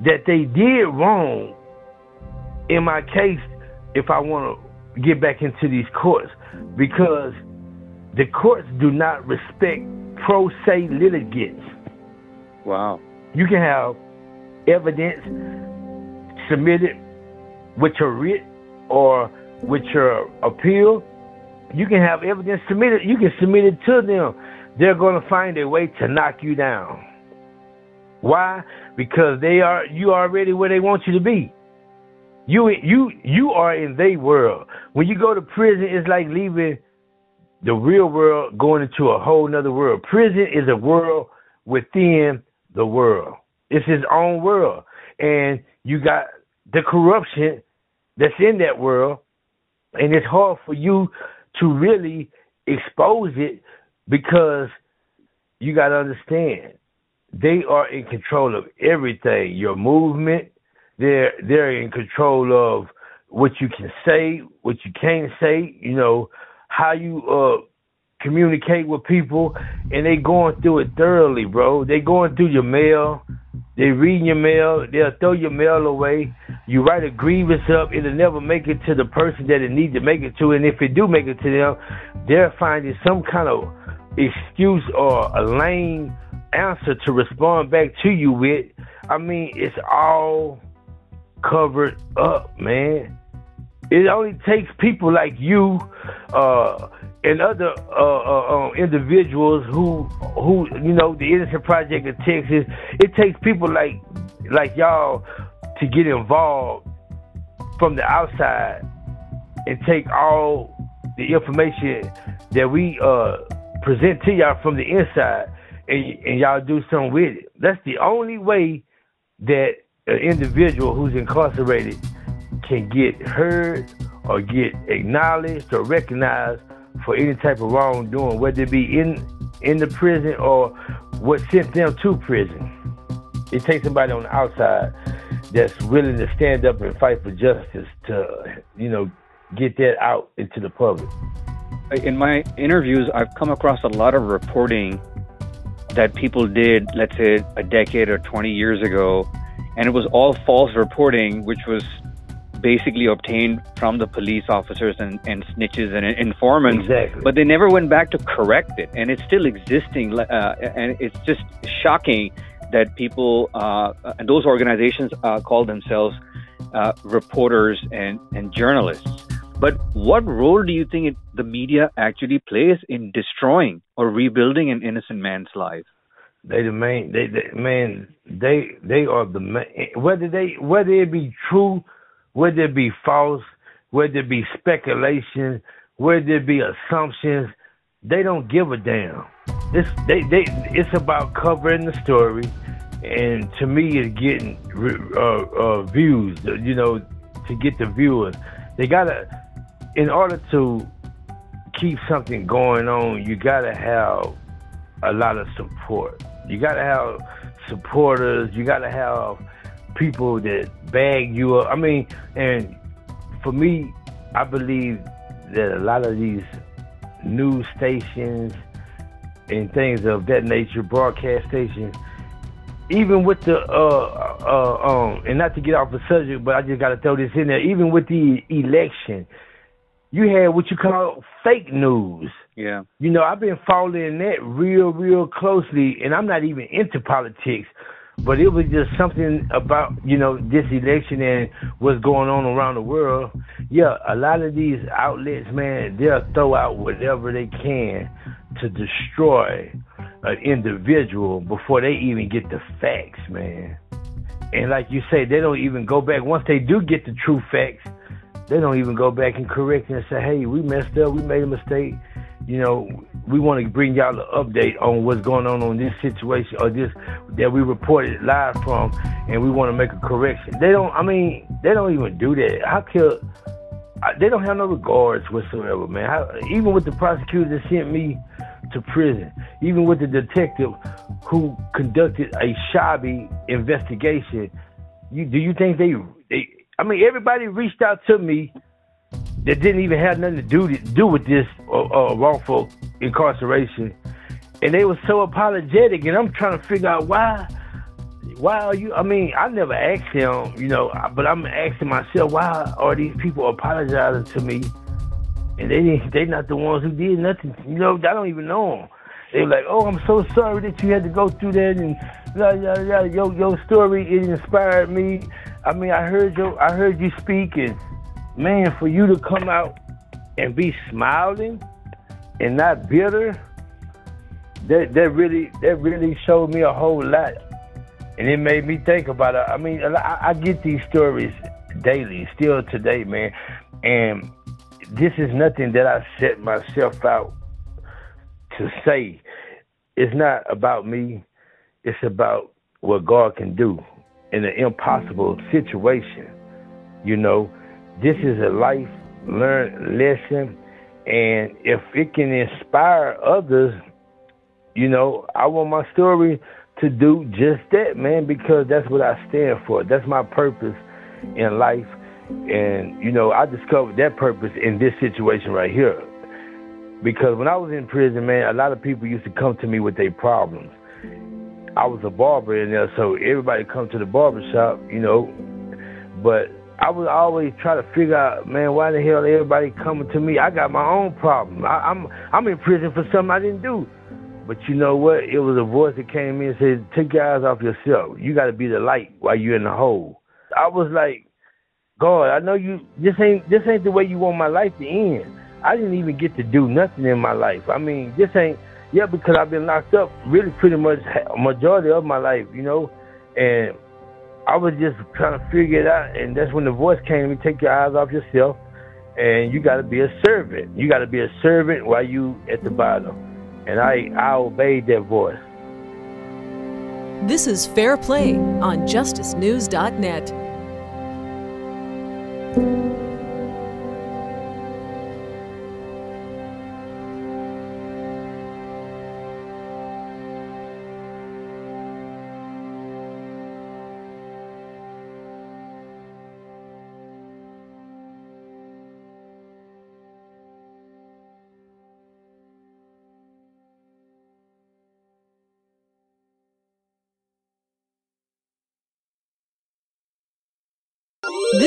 that 0.00 0.24
they 0.26 0.44
did 0.44 0.84
wrong 0.84 1.54
in 2.68 2.84
my 2.84 3.02
case 3.02 3.40
if 3.94 4.10
I 4.10 4.18
want 4.18 4.58
to 4.94 5.02
get 5.02 5.20
back 5.20 5.42
into 5.42 5.68
these 5.68 5.86
courts 6.00 6.30
because 6.76 7.32
the 8.16 8.26
courts 8.26 8.68
do 8.80 8.90
not 8.90 9.26
respect 9.26 9.82
pro 10.24 10.48
se 10.66 10.88
litigants. 10.90 11.62
Wow. 12.64 13.00
You 13.34 13.46
can 13.46 13.58
have 13.58 13.96
evidence 14.68 15.22
submitted 16.50 16.96
with 17.78 17.92
your 17.98 18.12
writ 18.12 18.42
or 18.88 19.30
with 19.62 19.82
your 19.94 20.28
appeal. 20.42 21.02
You 21.74 21.86
can 21.86 22.00
have 22.00 22.22
evidence 22.22 22.60
submitted. 22.68 23.02
You 23.04 23.16
can 23.16 23.32
submit 23.40 23.64
it 23.64 23.78
to 23.86 24.02
them. 24.06 24.34
They're 24.78 24.94
going 24.94 25.20
to 25.20 25.28
find 25.28 25.56
a 25.58 25.68
way 25.68 25.86
to 26.00 26.08
knock 26.08 26.38
you 26.42 26.54
down. 26.54 27.04
Why? 28.20 28.62
Because 28.96 29.40
they 29.40 29.60
are 29.60 29.84
you 29.86 30.12
already 30.12 30.52
where 30.52 30.68
they 30.68 30.80
want 30.80 31.02
you 31.06 31.12
to 31.14 31.20
be. 31.20 31.52
You 32.46 32.68
you 32.70 33.10
you 33.24 33.50
are 33.50 33.74
in 33.74 33.96
their 33.96 34.18
world. 34.18 34.66
When 34.92 35.06
you 35.06 35.18
go 35.18 35.34
to 35.34 35.42
prison, 35.42 35.86
it's 35.88 36.08
like 36.08 36.26
leaving 36.28 36.78
the 37.64 37.72
real 37.72 38.06
world 38.06 38.58
going 38.58 38.82
into 38.82 39.10
a 39.10 39.22
whole 39.22 39.48
nother 39.48 39.72
world. 39.72 40.02
Prison 40.02 40.46
is 40.52 40.68
a 40.68 40.76
world 40.76 41.28
within 41.64 42.42
the 42.74 42.84
world. 42.84 43.36
It's 43.70 43.86
his 43.86 44.00
own 44.10 44.42
world. 44.42 44.84
And 45.18 45.60
you 45.84 46.00
got 46.00 46.26
the 46.72 46.80
corruption 46.86 47.62
that's 48.16 48.34
in 48.38 48.58
that 48.58 48.78
world. 48.78 49.18
And 49.94 50.14
it's 50.14 50.26
hard 50.26 50.58
for 50.64 50.74
you 50.74 51.08
to 51.60 51.72
really 51.72 52.30
expose 52.66 53.32
it 53.36 53.62
because 54.08 54.68
you 55.60 55.74
got 55.74 55.88
to 55.88 55.96
understand 55.96 56.74
they 57.32 57.62
are 57.68 57.88
in 57.88 58.04
control 58.04 58.56
of 58.56 58.64
everything. 58.80 59.56
Your 59.56 59.76
movement, 59.76 60.48
they're 60.98 61.32
they're 61.46 61.80
in 61.80 61.90
control 61.90 62.52
of 62.52 62.88
what 63.28 63.52
you 63.60 63.68
can 63.68 63.90
say, 64.04 64.42
what 64.62 64.76
you 64.84 64.92
can't 65.00 65.30
say. 65.40 65.74
You 65.80 65.96
know, 65.96 66.28
how 66.68 66.92
you 66.92 67.22
uh 67.28 67.66
communicate 68.20 68.86
with 68.86 69.02
people 69.04 69.54
and 69.90 70.06
they 70.06 70.16
going 70.16 70.60
through 70.62 70.80
it 70.80 70.88
thoroughly, 70.96 71.44
bro. 71.44 71.84
They 71.84 72.00
going 72.00 72.36
through 72.36 72.52
your 72.52 72.62
mail, 72.62 73.22
they 73.76 73.86
reading 73.86 74.26
your 74.26 74.36
mail, 74.36 74.86
they'll 74.90 75.10
throw 75.18 75.32
your 75.32 75.50
mail 75.50 75.86
away. 75.86 76.32
You 76.66 76.82
write 76.82 77.02
a 77.02 77.10
grievance 77.10 77.62
up, 77.68 77.92
it'll 77.92 78.14
never 78.14 78.40
make 78.40 78.68
it 78.68 78.78
to 78.86 78.94
the 78.94 79.04
person 79.04 79.46
that 79.48 79.62
it 79.62 79.70
needs 79.70 79.94
to 79.94 80.00
make 80.00 80.22
it 80.22 80.36
to, 80.38 80.52
and 80.52 80.64
if 80.64 80.80
it 80.80 80.94
do 80.94 81.08
make 81.08 81.26
it 81.26 81.40
to 81.42 81.50
them, 81.50 81.76
they're 82.28 82.54
finding 82.58 82.96
some 83.06 83.22
kind 83.24 83.48
of 83.48 83.72
excuse 84.16 84.84
or 84.96 85.36
a 85.36 85.58
lame 85.58 86.16
answer 86.52 86.94
to 87.04 87.12
respond 87.12 87.70
back 87.70 87.88
to 88.02 88.10
you 88.10 88.32
with. 88.32 88.66
I 89.08 89.18
mean, 89.18 89.52
it's 89.56 89.76
all 89.90 90.60
covered 91.42 92.00
up, 92.16 92.58
man. 92.60 93.18
It 93.90 94.06
only 94.06 94.38
takes 94.46 94.70
people 94.78 95.12
like 95.12 95.34
you 95.38 95.78
uh, 96.32 96.88
and 97.24 97.42
other 97.42 97.74
uh, 97.90 98.20
uh, 98.20 98.54
um, 98.54 98.72
individuals 98.76 99.66
who, 99.70 100.04
who 100.04 100.66
you 100.82 100.92
know, 100.92 101.14
the 101.14 101.32
Innocent 101.32 101.64
Project 101.64 102.06
of 102.06 102.16
Texas. 102.18 102.64
It 103.00 103.14
takes 103.14 103.38
people 103.42 103.72
like 103.72 104.00
like 104.50 104.76
y'all 104.76 105.24
to 105.82 105.88
get 105.88 106.06
involved 106.06 106.88
from 107.80 107.96
the 107.96 108.04
outside 108.04 108.82
and 109.66 109.78
take 109.84 110.08
all 110.10 110.76
the 111.16 111.32
information 111.32 112.08
that 112.52 112.70
we 112.70 113.00
uh, 113.02 113.38
present 113.82 114.22
to 114.22 114.32
y'all 114.32 114.56
from 114.62 114.76
the 114.76 114.84
inside, 114.84 115.46
and, 115.88 116.04
and 116.24 116.38
y'all 116.38 116.60
do 116.60 116.80
something 116.88 117.12
with 117.12 117.36
it. 117.36 117.52
That's 117.58 117.80
the 117.84 117.98
only 117.98 118.38
way 118.38 118.84
that 119.40 119.70
an 120.06 120.18
individual 120.18 120.94
who's 120.94 121.14
incarcerated 121.14 121.98
can 122.68 122.88
get 122.88 123.20
heard 123.26 123.92
or 124.28 124.40
get 124.40 124.74
acknowledged 124.86 125.74
or 125.74 125.82
recognized 125.82 126.62
for 127.04 127.16
any 127.16 127.34
type 127.34 127.60
of 127.60 127.72
wrongdoing, 127.72 128.38
whether 128.38 128.62
it 128.62 128.70
be 128.70 129.00
in 129.00 129.26
in 129.62 129.78
the 129.78 129.88
prison 129.88 130.36
or 130.36 130.68
what 131.18 131.40
sent 131.50 131.74
them 131.74 131.96
to 132.02 132.16
prison. 132.18 132.70
It 133.50 133.64
takes 133.64 133.84
somebody 133.84 134.12
on 134.12 134.22
the 134.22 134.34
outside 134.34 134.92
that's 135.52 135.78
willing 135.84 136.16
to 136.16 136.30
stand 136.34 136.64
up 136.64 136.80
and 136.80 136.98
fight 136.98 137.22
for 137.22 137.30
justice 137.30 137.86
to, 138.06 138.62
you 138.76 138.88
know, 138.88 139.10
get 139.56 139.76
that 139.76 139.96
out 140.00 140.30
into 140.36 140.60
the 140.60 140.70
public. 140.70 141.08
In 142.02 142.16
my 142.16 142.42
interviews, 142.56 143.10
I've 143.14 143.34
come 143.34 143.50
across 143.50 143.80
a 143.84 143.88
lot 143.88 144.14
of 144.14 144.22
reporting 144.22 145.00
that 145.90 146.14
people 146.14 146.46
did, 146.46 146.88
let's 146.94 147.14
say, 147.16 147.44
a 147.56 147.62
decade 147.62 148.08
or 148.08 148.18
20 148.18 148.50
years 148.50 148.80
ago, 148.82 149.30
and 149.76 149.86
it 149.86 149.90
was 149.90 150.06
all 150.10 150.34
false 150.46 150.74
reporting, 150.74 151.44
which 151.44 151.60
was 151.66 151.84
basically 152.62 153.06
obtained 153.06 153.60
from 153.76 153.98
the 153.98 154.06
police 154.06 154.44
officers 154.48 154.96
and, 155.00 155.20
and 155.26 155.44
snitches 155.48 155.92
and 155.92 156.06
informants. 156.18 156.84
Exactly. 156.84 157.20
But 157.22 157.34
they 157.34 157.44
never 157.44 157.68
went 157.68 157.90
back 157.90 158.10
to 158.12 158.18
correct 158.18 158.78
it, 158.78 158.88
and 158.94 159.10
it's 159.10 159.22
still 159.24 159.44
existing. 159.44 160.18
Uh, 160.18 160.54
and 160.74 160.96
it's 160.98 161.18
just 161.26 161.42
shocking 161.82 162.30
that 162.72 162.96
people 162.96 163.50
uh, 163.54 163.92
and 164.18 164.28
those 164.28 164.44
organizations 164.44 165.12
uh, 165.22 165.40
call 165.40 165.64
themselves 165.64 166.16
uh, 166.74 166.92
reporters 167.04 167.84
and, 167.92 168.18
and 168.34 168.52
journalists. 168.52 169.08
But 169.58 169.74
what 169.94 170.24
role 170.26 170.62
do 170.64 170.72
you 170.72 170.84
think 170.84 171.06
it, 171.06 171.16
the 171.34 171.44
media 171.44 171.90
actually 171.96 172.40
plays 172.40 172.78
in 172.88 173.12
destroying 173.12 173.80
or 173.96 174.10
rebuilding 174.10 174.70
an 174.70 174.82
innocent 174.82 175.20
man's 175.20 175.48
life? 175.54 175.84
They 176.44 176.62
the 176.62 176.72
main. 176.72 177.12
They, 177.12 177.28
they 177.28 177.56
man. 177.56 178.12
They 178.26 178.70
they 178.82 179.06
are 179.06 179.24
the 179.24 179.38
main. 179.38 179.90
Whether 179.94 180.28
they 180.28 180.56
whether 180.60 180.90
it 180.90 181.12
be 181.12 181.32
true, 181.48 181.84
whether 182.32 182.62
it 182.64 182.74
be 182.74 182.90
false, 183.04 183.42
whether 183.90 184.18
it 184.18 184.28
be 184.28 184.42
speculation, 184.58 185.62
whether 185.96 186.36
it 186.36 186.46
be 186.46 186.60
assumptions, 186.60 187.48
they 188.02 188.22
don't 188.22 188.48
give 188.48 188.72
a 188.72 188.76
damn. 188.76 189.24
This 189.72 189.86
they 190.06 190.22
they. 190.22 190.44
It's 190.72 190.92
about 190.94 191.34
covering 191.34 191.86
the 191.86 191.92
story, 192.02 192.44
and 193.02 193.50
to 193.54 193.66
me, 193.66 193.98
it's 193.98 194.18
getting 194.18 194.58
uh, 195.16 195.20
uh, 195.20 195.82
views. 195.82 196.38
You 196.44 196.74
know, 196.74 196.98
to 196.98 197.56
get 197.56 197.78
the 197.78 197.86
viewers, 197.86 198.34
they 198.76 198.86
gotta. 198.86 199.40
In 199.94 200.08
order 200.08 200.40
to 200.50 200.86
keep 201.74 201.98
something 202.08 202.46
going 202.46 202.88
on, 202.88 203.24
you 203.24 203.36
gotta 203.36 203.74
have 203.74 204.34
a 205.02 205.12
lot 205.12 205.36
of 205.38 205.46
support. 205.56 206.22
You 206.48 206.58
gotta 206.58 206.82
have 206.82 207.20
supporters. 207.68 208.54
You 208.54 208.64
gotta 208.64 208.90
have 208.90 209.38
people 209.94 210.40
that 210.40 210.70
bag 210.90 211.34
you 211.34 211.56
up. 211.56 211.68
I 211.70 211.76
mean, 211.76 212.06
and 212.36 212.76
for 213.42 213.52
me, 213.52 213.92
I 214.34 214.44
believe 214.44 215.02
that 215.54 215.76
a 215.76 215.78
lot 215.78 216.06
of 216.06 216.18
these 216.18 216.42
news 217.24 217.66
stations 217.76 218.52
and 219.48 219.72
things 219.72 220.04
of 220.04 220.26
that 220.26 220.44
nature, 220.44 220.82
broadcast 220.82 221.48
stations, 221.48 221.94
even 222.90 223.24
with 223.24 223.40
the 223.42 223.58
uh 223.58 224.36
uh 224.44 224.76
um 224.86 225.22
and 225.26 225.38
not 225.38 225.54
to 225.54 225.60
get 225.60 225.74
off 225.74 225.90
the 225.90 226.00
subject, 226.08 226.44
but 226.44 226.54
I 226.54 226.62
just 226.62 226.80
gotta 226.80 226.96
throw 226.96 227.16
this 227.16 227.30
in 227.34 227.48
there, 227.48 227.60
even 227.60 227.90
with 227.90 228.08
the 228.08 228.42
election, 228.48 229.26
you 230.10 230.28
had 230.28 230.48
what 230.48 230.70
you 230.70 230.76
call 230.76 231.24
fake 231.42 231.72
news. 231.72 232.30
Yeah. 232.54 232.82
You 233.00 233.10
know, 233.10 233.22
I've 233.22 233.40
been 233.40 233.58
following 233.66 234.18
that 234.18 234.42
real, 234.42 234.92
real 234.92 235.26
closely, 235.26 235.96
and 236.04 236.14
I'm 236.14 236.26
not 236.26 236.44
even 236.44 236.66
into 236.70 237.00
politics, 237.00 237.68
but 238.18 238.38
it 238.38 238.48
was 238.48 238.66
just 238.66 238.90
something 238.96 239.48
about, 239.52 239.92
you 240.04 240.16
know, 240.16 240.36
this 240.36 240.64
election 240.70 241.22
and 241.22 241.50
what's 241.78 242.00
going 242.00 242.28
on 242.28 242.44
around 242.44 242.74
the 242.74 242.82
world. 242.82 243.30
Yeah, 243.70 243.96
a 244.08 244.14
lot 244.14 244.42
of 244.42 244.54
these 244.54 244.78
outlets, 244.96 245.48
man, 245.52 245.96
they'll 245.96 246.24
throw 246.34 246.54
out 246.54 246.78
whatever 246.78 247.32
they 247.32 247.46
can 247.46 248.10
to 248.60 248.68
destroy 248.68 249.72
an 250.24 250.38
individual 250.38 251.40
before 251.40 251.80
they 251.80 251.92
even 251.92 252.28
get 252.28 252.48
the 252.50 252.60
facts, 252.80 253.20
man. 253.28 253.76
And 254.52 254.70
like 254.70 254.88
you 254.90 255.00
say, 255.10 255.24
they 255.24 255.40
don't 255.40 255.58
even 255.58 255.86
go 255.86 256.00
back. 256.00 256.22
Once 256.22 256.44
they 256.46 256.58
do 256.58 256.82
get 256.82 257.06
the 257.06 257.14
true 257.24 257.42
facts, 257.50 257.88
they 258.48 258.60
don't 258.60 258.78
even 258.78 258.94
go 258.94 259.10
back 259.10 259.36
and 259.36 259.48
correct 259.48 259.88
and 259.88 260.04
say, 260.10 260.20
hey, 260.20 260.44
we 260.46 260.60
messed 260.60 260.96
up, 260.98 261.12
we 261.12 261.22
made 261.22 261.42
a 261.42 261.46
mistake. 261.46 261.94
You 262.46 262.58
know, 262.58 263.04
we 263.26 263.38
want 263.38 263.62
to 263.64 263.70
bring 263.70 263.94
y'all 263.94 264.18
an 264.18 264.26
update 264.34 264.80
on 264.80 265.04
what's 265.04 265.20
going 265.20 265.46
on 265.46 265.62
on 265.62 265.76
this 265.76 265.92
situation 266.02 266.56
or 266.60 266.70
this 266.70 266.90
that 267.36 267.52
we 267.52 267.60
reported 267.60 268.22
live 268.22 268.54
from, 268.64 268.92
and 269.28 269.42
we 269.42 269.50
want 269.50 269.70
to 269.70 269.76
make 269.76 269.92
a 269.92 270.06
correction. 270.06 270.54
They 270.60 270.72
don't. 270.72 270.92
I 270.92 271.02
mean, 271.02 271.46
they 271.62 271.72
don't 271.72 271.94
even 271.94 272.18
do 272.18 272.34
that. 272.34 272.62
How 272.66 272.80
could 272.80 273.20
they 274.18 274.28
don't 274.28 274.44
have 274.44 274.56
no 274.56 274.66
regards 274.66 275.30
whatsoever, 275.30 275.86
man. 275.86 276.08
Even 276.50 276.72
with 276.72 276.84
the 276.84 276.92
prosecutor 276.92 277.48
that 277.48 277.68
sent 277.70 277.92
me 277.92 278.18
to 278.72 278.80
prison, 278.80 279.32
even 279.62 279.84
with 279.84 280.00
the 280.00 280.06
detective 280.06 280.70
who 281.24 281.56
conducted 281.74 282.34
a 282.40 282.54
shabby 282.72 283.28
investigation, 283.48 284.50
you, 285.12 285.24
do 285.26 285.38
you 285.38 285.54
think 285.54 285.78
they, 285.78 285.92
they? 286.30 286.48
I 286.78 286.84
mean, 286.84 287.02
everybody 287.06 287.46
reached 287.46 287.82
out 287.82 288.00
to 288.08 288.18
me 288.18 288.52
that 289.44 289.60
didn't 289.60 289.82
even 289.82 289.98
have 289.98 290.18
nothing 290.18 290.36
to 290.36 290.42
do 290.42 290.68
to 290.68 290.78
do 290.78 291.06
with 291.06 291.26
this 291.26 291.46
uh, 291.68 291.82
uh, 291.82 292.14
wrongful 292.14 292.70
incarceration, 293.00 293.94
and 294.62 294.74
they 294.74 294.84
were 294.84 294.98
so 295.06 295.22
apologetic, 295.22 296.04
and 296.04 296.16
I'm 296.16 296.32
trying 296.32 296.58
to 296.58 296.64
figure 296.66 296.88
out 296.88 297.06
why. 297.06 297.46
Why 298.36 298.58
are 298.58 298.74
you? 298.74 298.92
I 298.92 299.02
mean, 299.02 299.32
I 299.38 299.48
never 299.48 299.74
asked 299.74 300.12
him, 300.12 300.54
you 300.56 300.68
know, 300.68 300.92
but 301.14 301.26
I'm 301.26 301.46
asking 301.46 301.88
myself, 301.88 302.32
why 302.32 302.72
are 302.76 302.94
these 302.94 303.14
people 303.18 303.48
apologizing 303.48 304.24
to 304.32 304.40
me? 304.40 304.62
And 305.58 305.70
they 305.70 306.02
they 306.12 306.24
not 306.24 306.48
the 306.48 306.56
ones 306.56 306.82
who 306.82 306.90
did 306.90 307.18
nothing. 307.18 307.54
You 307.66 307.78
know, 307.78 307.94
I 307.96 308.14
don't 308.14 308.28
even 308.28 308.46
know 308.46 308.76
them. 308.76 308.88
They 309.32 309.40
were 309.42 309.48
like, 309.48 309.64
oh, 309.68 309.86
I'm 309.86 310.00
so 310.06 310.26
sorry 310.34 310.60
that 310.70 310.82
you 310.82 310.90
had 310.90 311.04
to 311.04 311.08
go 311.08 311.28
through 311.28 311.52
that, 311.52 311.76
and 311.78 311.96
yeah, 312.36 312.54
yeah, 312.54 312.82
yeah. 312.82 313.02
Your 313.04 313.32
your 313.34 313.60
story 313.66 314.02
it 314.12 314.28
inspired 314.28 314.90
me. 314.90 315.22
I 315.64 315.74
mean, 315.74 315.90
I 315.90 316.02
heard 316.02 316.36
your 316.36 316.60
I 316.60 316.72
heard 316.74 317.00
you 317.00 317.10
speak, 317.18 317.56
and 317.56 317.76
man, 318.36 318.74
for 318.78 318.88
you 318.88 319.06
to 319.06 319.18
come 319.18 319.48
out 319.48 319.78
and 320.38 320.54
be 320.54 320.74
smiling 320.90 321.62
and 322.40 322.56
not 322.56 322.88
bitter, 322.88 323.40
that 324.68 324.94
that 324.94 325.10
really 325.10 325.50
that 325.60 325.76
really 325.80 326.16
showed 326.24 326.54
me 326.54 326.62
a 326.62 326.72
whole 326.72 327.04
lot, 327.04 327.34
and 328.18 328.28
it 328.28 328.38
made 328.38 328.66
me 328.66 328.78
think 328.78 329.08
about 329.08 329.34
it. 329.34 329.44
I 329.48 329.56
mean, 329.56 329.82
I, 329.82 330.28
I 330.28 330.34
get 330.34 330.62
these 330.62 330.80
stories 330.88 331.32
daily, 331.82 332.28
still 332.34 332.62
today, 332.62 333.04
man, 333.04 333.32
and 333.82 334.30
this 334.90 335.12
is 335.18 335.32
nothing 335.32 335.72
that 335.72 335.86
I 335.86 336.06
set 336.20 336.40
myself 336.40 337.04
out 337.04 337.34
to 338.58 338.70
say. 338.84 339.20
It's 339.96 340.14
not 340.14 340.42
about 340.50 340.86
me. 340.86 341.24
It's 341.84 341.98
about 342.02 342.52
what 342.80 343.04
God 343.04 343.36
can 343.36 343.54
do 343.54 343.84
in 344.32 344.44
an 344.44 344.54
impossible 344.56 345.38
situation. 345.50 346.30
You 347.04 347.16
know, 347.16 347.50
this 348.02 348.16
is 348.18 348.38
a 348.40 348.50
life 348.52 348.88
learn 349.28 349.96
lesson, 349.98 350.56
and 351.06 351.56
if 351.64 351.80
it 351.94 352.14
can 352.14 352.32
inspire 352.32 353.16
others, 353.24 353.74
you 354.74 354.88
know, 354.88 355.26
I 355.34 355.46
want 355.46 355.70
my 355.70 355.84
story 355.92 356.40
to 356.80 356.88
do 356.88 357.24
just 357.30 357.62
that, 357.70 357.96
man, 357.96 358.26
because 358.26 358.66
that's 358.68 358.88
what 358.90 359.02
I 359.02 359.14
stand 359.28 359.60
for. 359.66 359.84
That's 359.84 360.06
my 360.06 360.22
purpose 360.22 360.74
in 361.36 361.58
life. 361.58 361.86
And, 362.28 363.02
you 363.02 363.12
know, 363.12 363.30
I 363.30 363.46
discovered 363.46 363.96
that 363.98 364.16
purpose 364.16 364.50
in 364.60 364.78
this 364.78 364.92
situation 365.00 365.52
right 365.52 365.70
here. 365.70 366.00
Because 367.04 367.36
when 367.36 367.48
I 367.48 367.56
was 367.56 367.72
in 367.72 367.86
prison, 367.86 368.26
man, 368.26 368.48
a 368.48 368.52
lot 368.52 368.72
of 368.72 368.80
people 368.80 369.06
used 369.06 369.24
to 369.24 369.30
come 369.30 369.56
to 369.60 369.66
me 369.66 369.80
with 369.80 369.96
their 369.96 370.10
problems. 370.10 370.70
I 371.76 371.86
was 371.86 372.00
a 372.04 372.10
barber 372.10 372.62
in 372.62 372.70
there, 372.70 372.90
so 372.96 373.16
everybody 373.16 373.64
come 373.64 373.88
to 373.90 373.98
the 373.98 374.06
barber 374.06 374.42
shop, 374.52 374.80
you 374.90 375.00
know. 375.00 375.32
But 376.22 376.48
I 376.82 376.90
would 376.90 377.06
always 377.06 377.52
try 377.62 377.76
to 377.76 377.84
figure 377.94 378.16
out, 378.16 378.48
man, 378.48 378.72
why 378.74 378.90
the 378.90 379.00
hell 379.00 379.18
everybody 379.18 379.70
coming 379.84 380.08
to 380.08 380.18
me? 380.20 380.40
I 380.40 380.50
got 380.50 380.72
my 380.72 380.84
own 380.84 381.14
problem. 381.14 381.64
I, 381.64 381.78
I'm 381.78 382.08
I'm 382.32 382.48
in 382.48 382.58
prison 382.58 382.90
for 382.92 383.04
something 383.12 383.30
I 383.30 383.38
didn't 383.38 383.62
do. 383.62 383.86
But 384.48 384.56
you 384.68 384.74
know 384.74 384.96
what? 384.96 385.22
It 385.22 385.38
was 385.38 385.56
a 385.56 385.64
voice 385.64 385.94
that 385.96 386.10
came 386.10 386.42
in 386.42 386.48
and 386.48 386.56
said, 386.58 386.86
"Take 386.96 387.12
your 387.12 387.22
eyes 387.22 387.44
off 387.44 387.62
yourself. 387.62 388.18
You 388.18 388.34
got 388.34 388.46
to 388.46 388.52
be 388.52 388.66
the 388.66 388.80
light 388.80 389.14
while 389.20 389.36
you're 389.36 389.54
in 389.54 389.62
the 389.62 389.70
hole." 389.70 390.22
I 390.56 390.66
was 390.66 390.90
like, 390.92 391.28
"God, 392.00 392.24
I 392.24 392.40
know 392.40 392.54
you. 392.54 392.80
This 392.98 393.14
ain't 393.22 393.48
this 393.48 393.62
ain't 393.70 393.84
the 393.84 393.92
way 393.92 394.02
you 394.02 394.18
want 394.18 394.36
my 394.36 394.48
life 394.48 394.72
to 394.80 394.88
end. 394.88 395.24
I 395.64 395.76
didn't 395.76 395.94
even 395.94 396.18
get 396.18 396.36
to 396.36 396.42
do 396.42 396.66
nothing 396.66 397.04
in 397.04 397.20
my 397.20 397.32
life. 397.32 397.62
I 397.68 397.78
mean, 397.78 398.12
this 398.18 398.30
ain't 398.34 398.58
yeah 398.92 399.06
because 399.06 399.36
I've 399.38 399.50
been 399.50 399.66
locked 399.66 399.94
up 399.94 400.10
really 400.26 400.50
pretty 400.58 400.76
much 400.76 400.98
majority 401.38 401.90
of 401.92 402.02
my 402.04 402.18
life, 402.18 402.46
you 402.52 402.62
know, 402.62 402.90
and 403.36 403.76
I 404.46 404.56
was 404.56 404.74
just 404.80 404.96
trying 405.14 405.38
to 405.38 405.44
figure 405.50 405.80
it 405.80 405.86
out, 405.86 406.16
and 406.16 406.36
that's 406.36 406.52
when 406.52 406.64
the 406.64 406.72
voice 406.72 406.98
came 407.06 407.30
me: 407.30 407.36
take 407.42 407.62
your 407.62 407.72
eyes 407.72 407.94
off 407.94 408.10
yourself, 408.10 408.56
and 409.16 409.52
you 409.52 409.60
got 409.60 409.76
to 409.76 409.82
be 409.82 410.00
a 410.00 410.20
servant. 410.24 410.76
You 410.76 410.88
got 410.88 410.98
to 410.98 411.06
be 411.06 411.20
a 411.20 411.28
servant 411.42 411.86
while 411.86 412.04
you 412.04 412.40
at 412.50 412.64
the 412.64 412.70
bottom. 412.70 413.16
And 413.66 413.78
I 413.78 414.10
I 414.18 414.34
obeyed 414.34 414.86
that 414.88 415.02
voice. 415.02 415.38
This 417.28 417.46
is 417.46 417.66
Fair 417.68 417.96
Play 417.96 418.34
on 418.34 418.78
JusticeNews.net. 418.80 420.41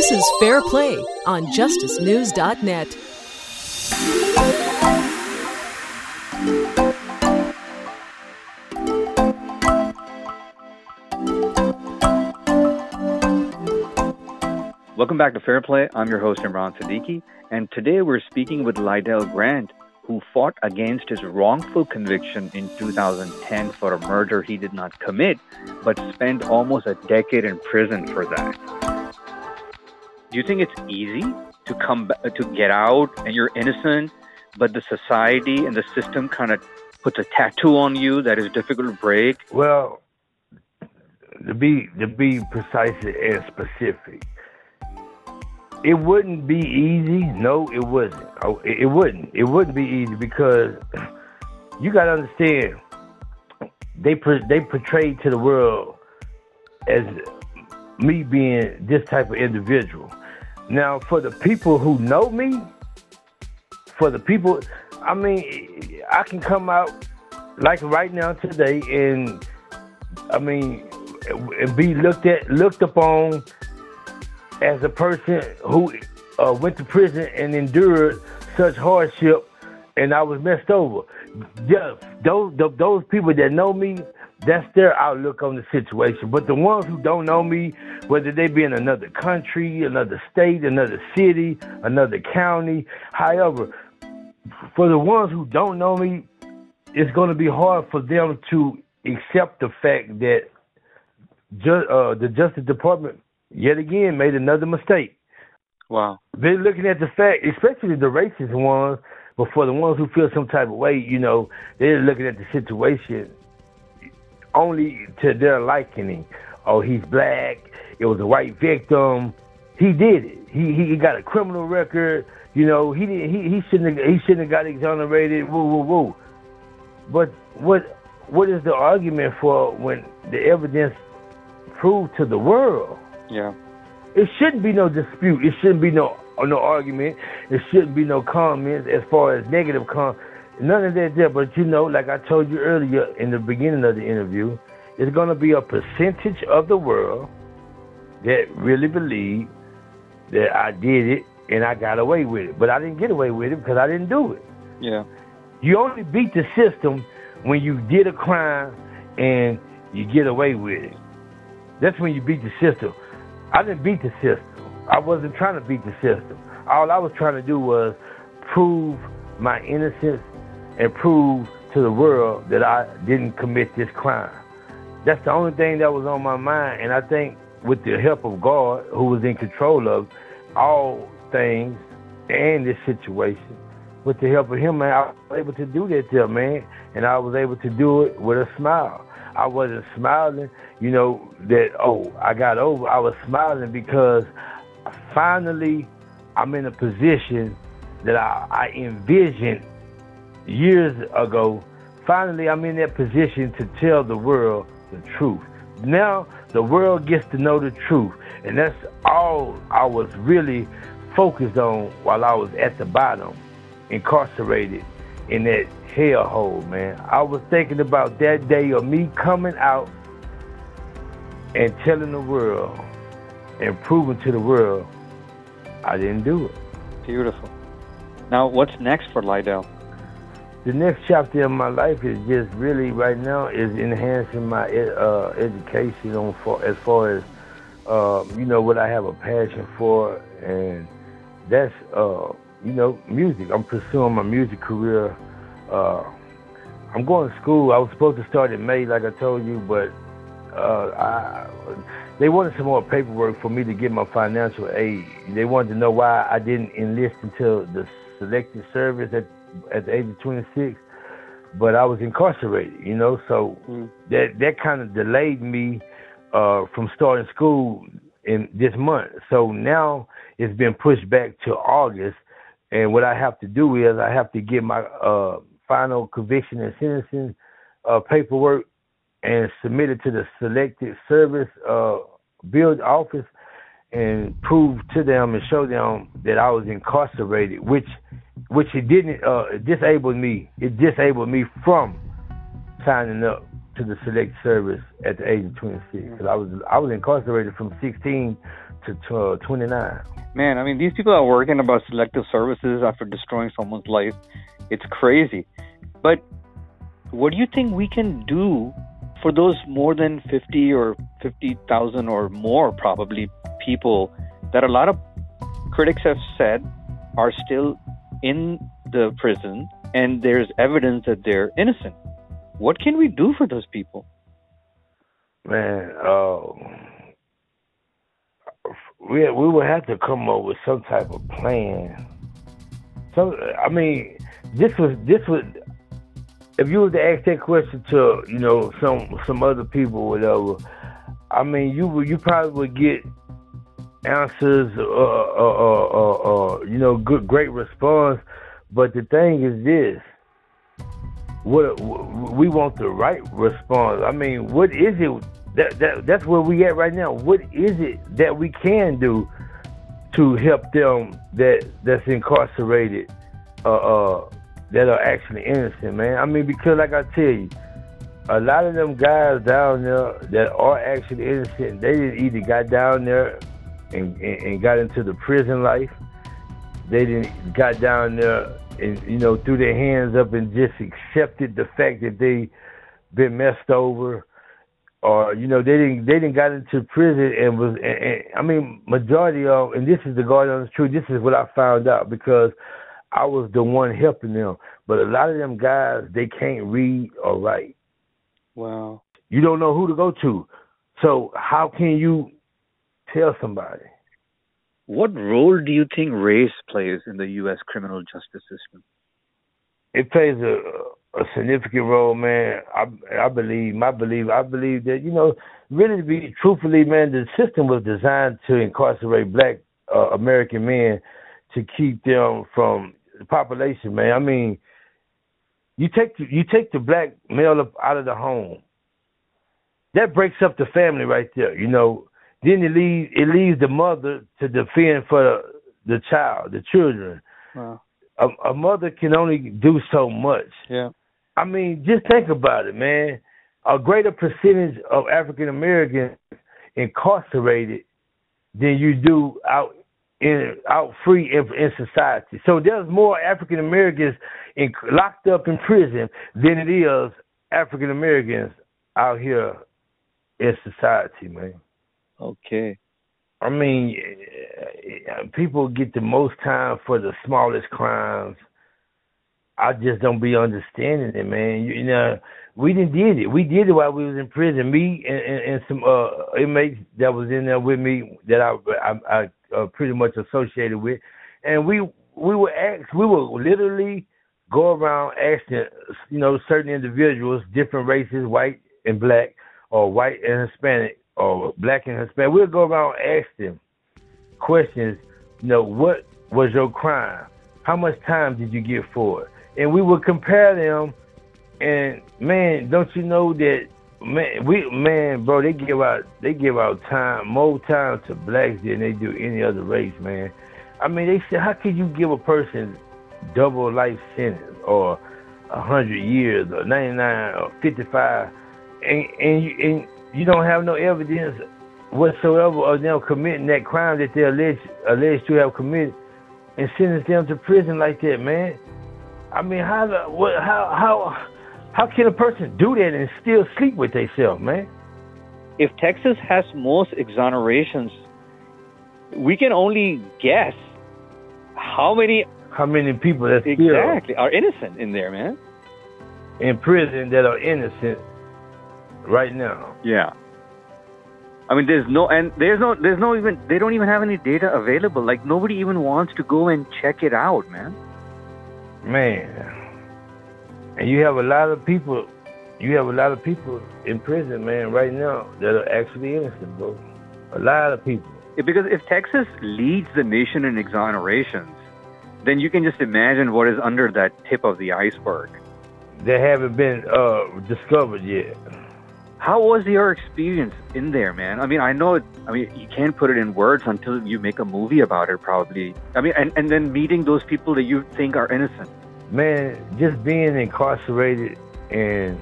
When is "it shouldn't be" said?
134.15-134.71, 135.43-135.91, 137.49-138.03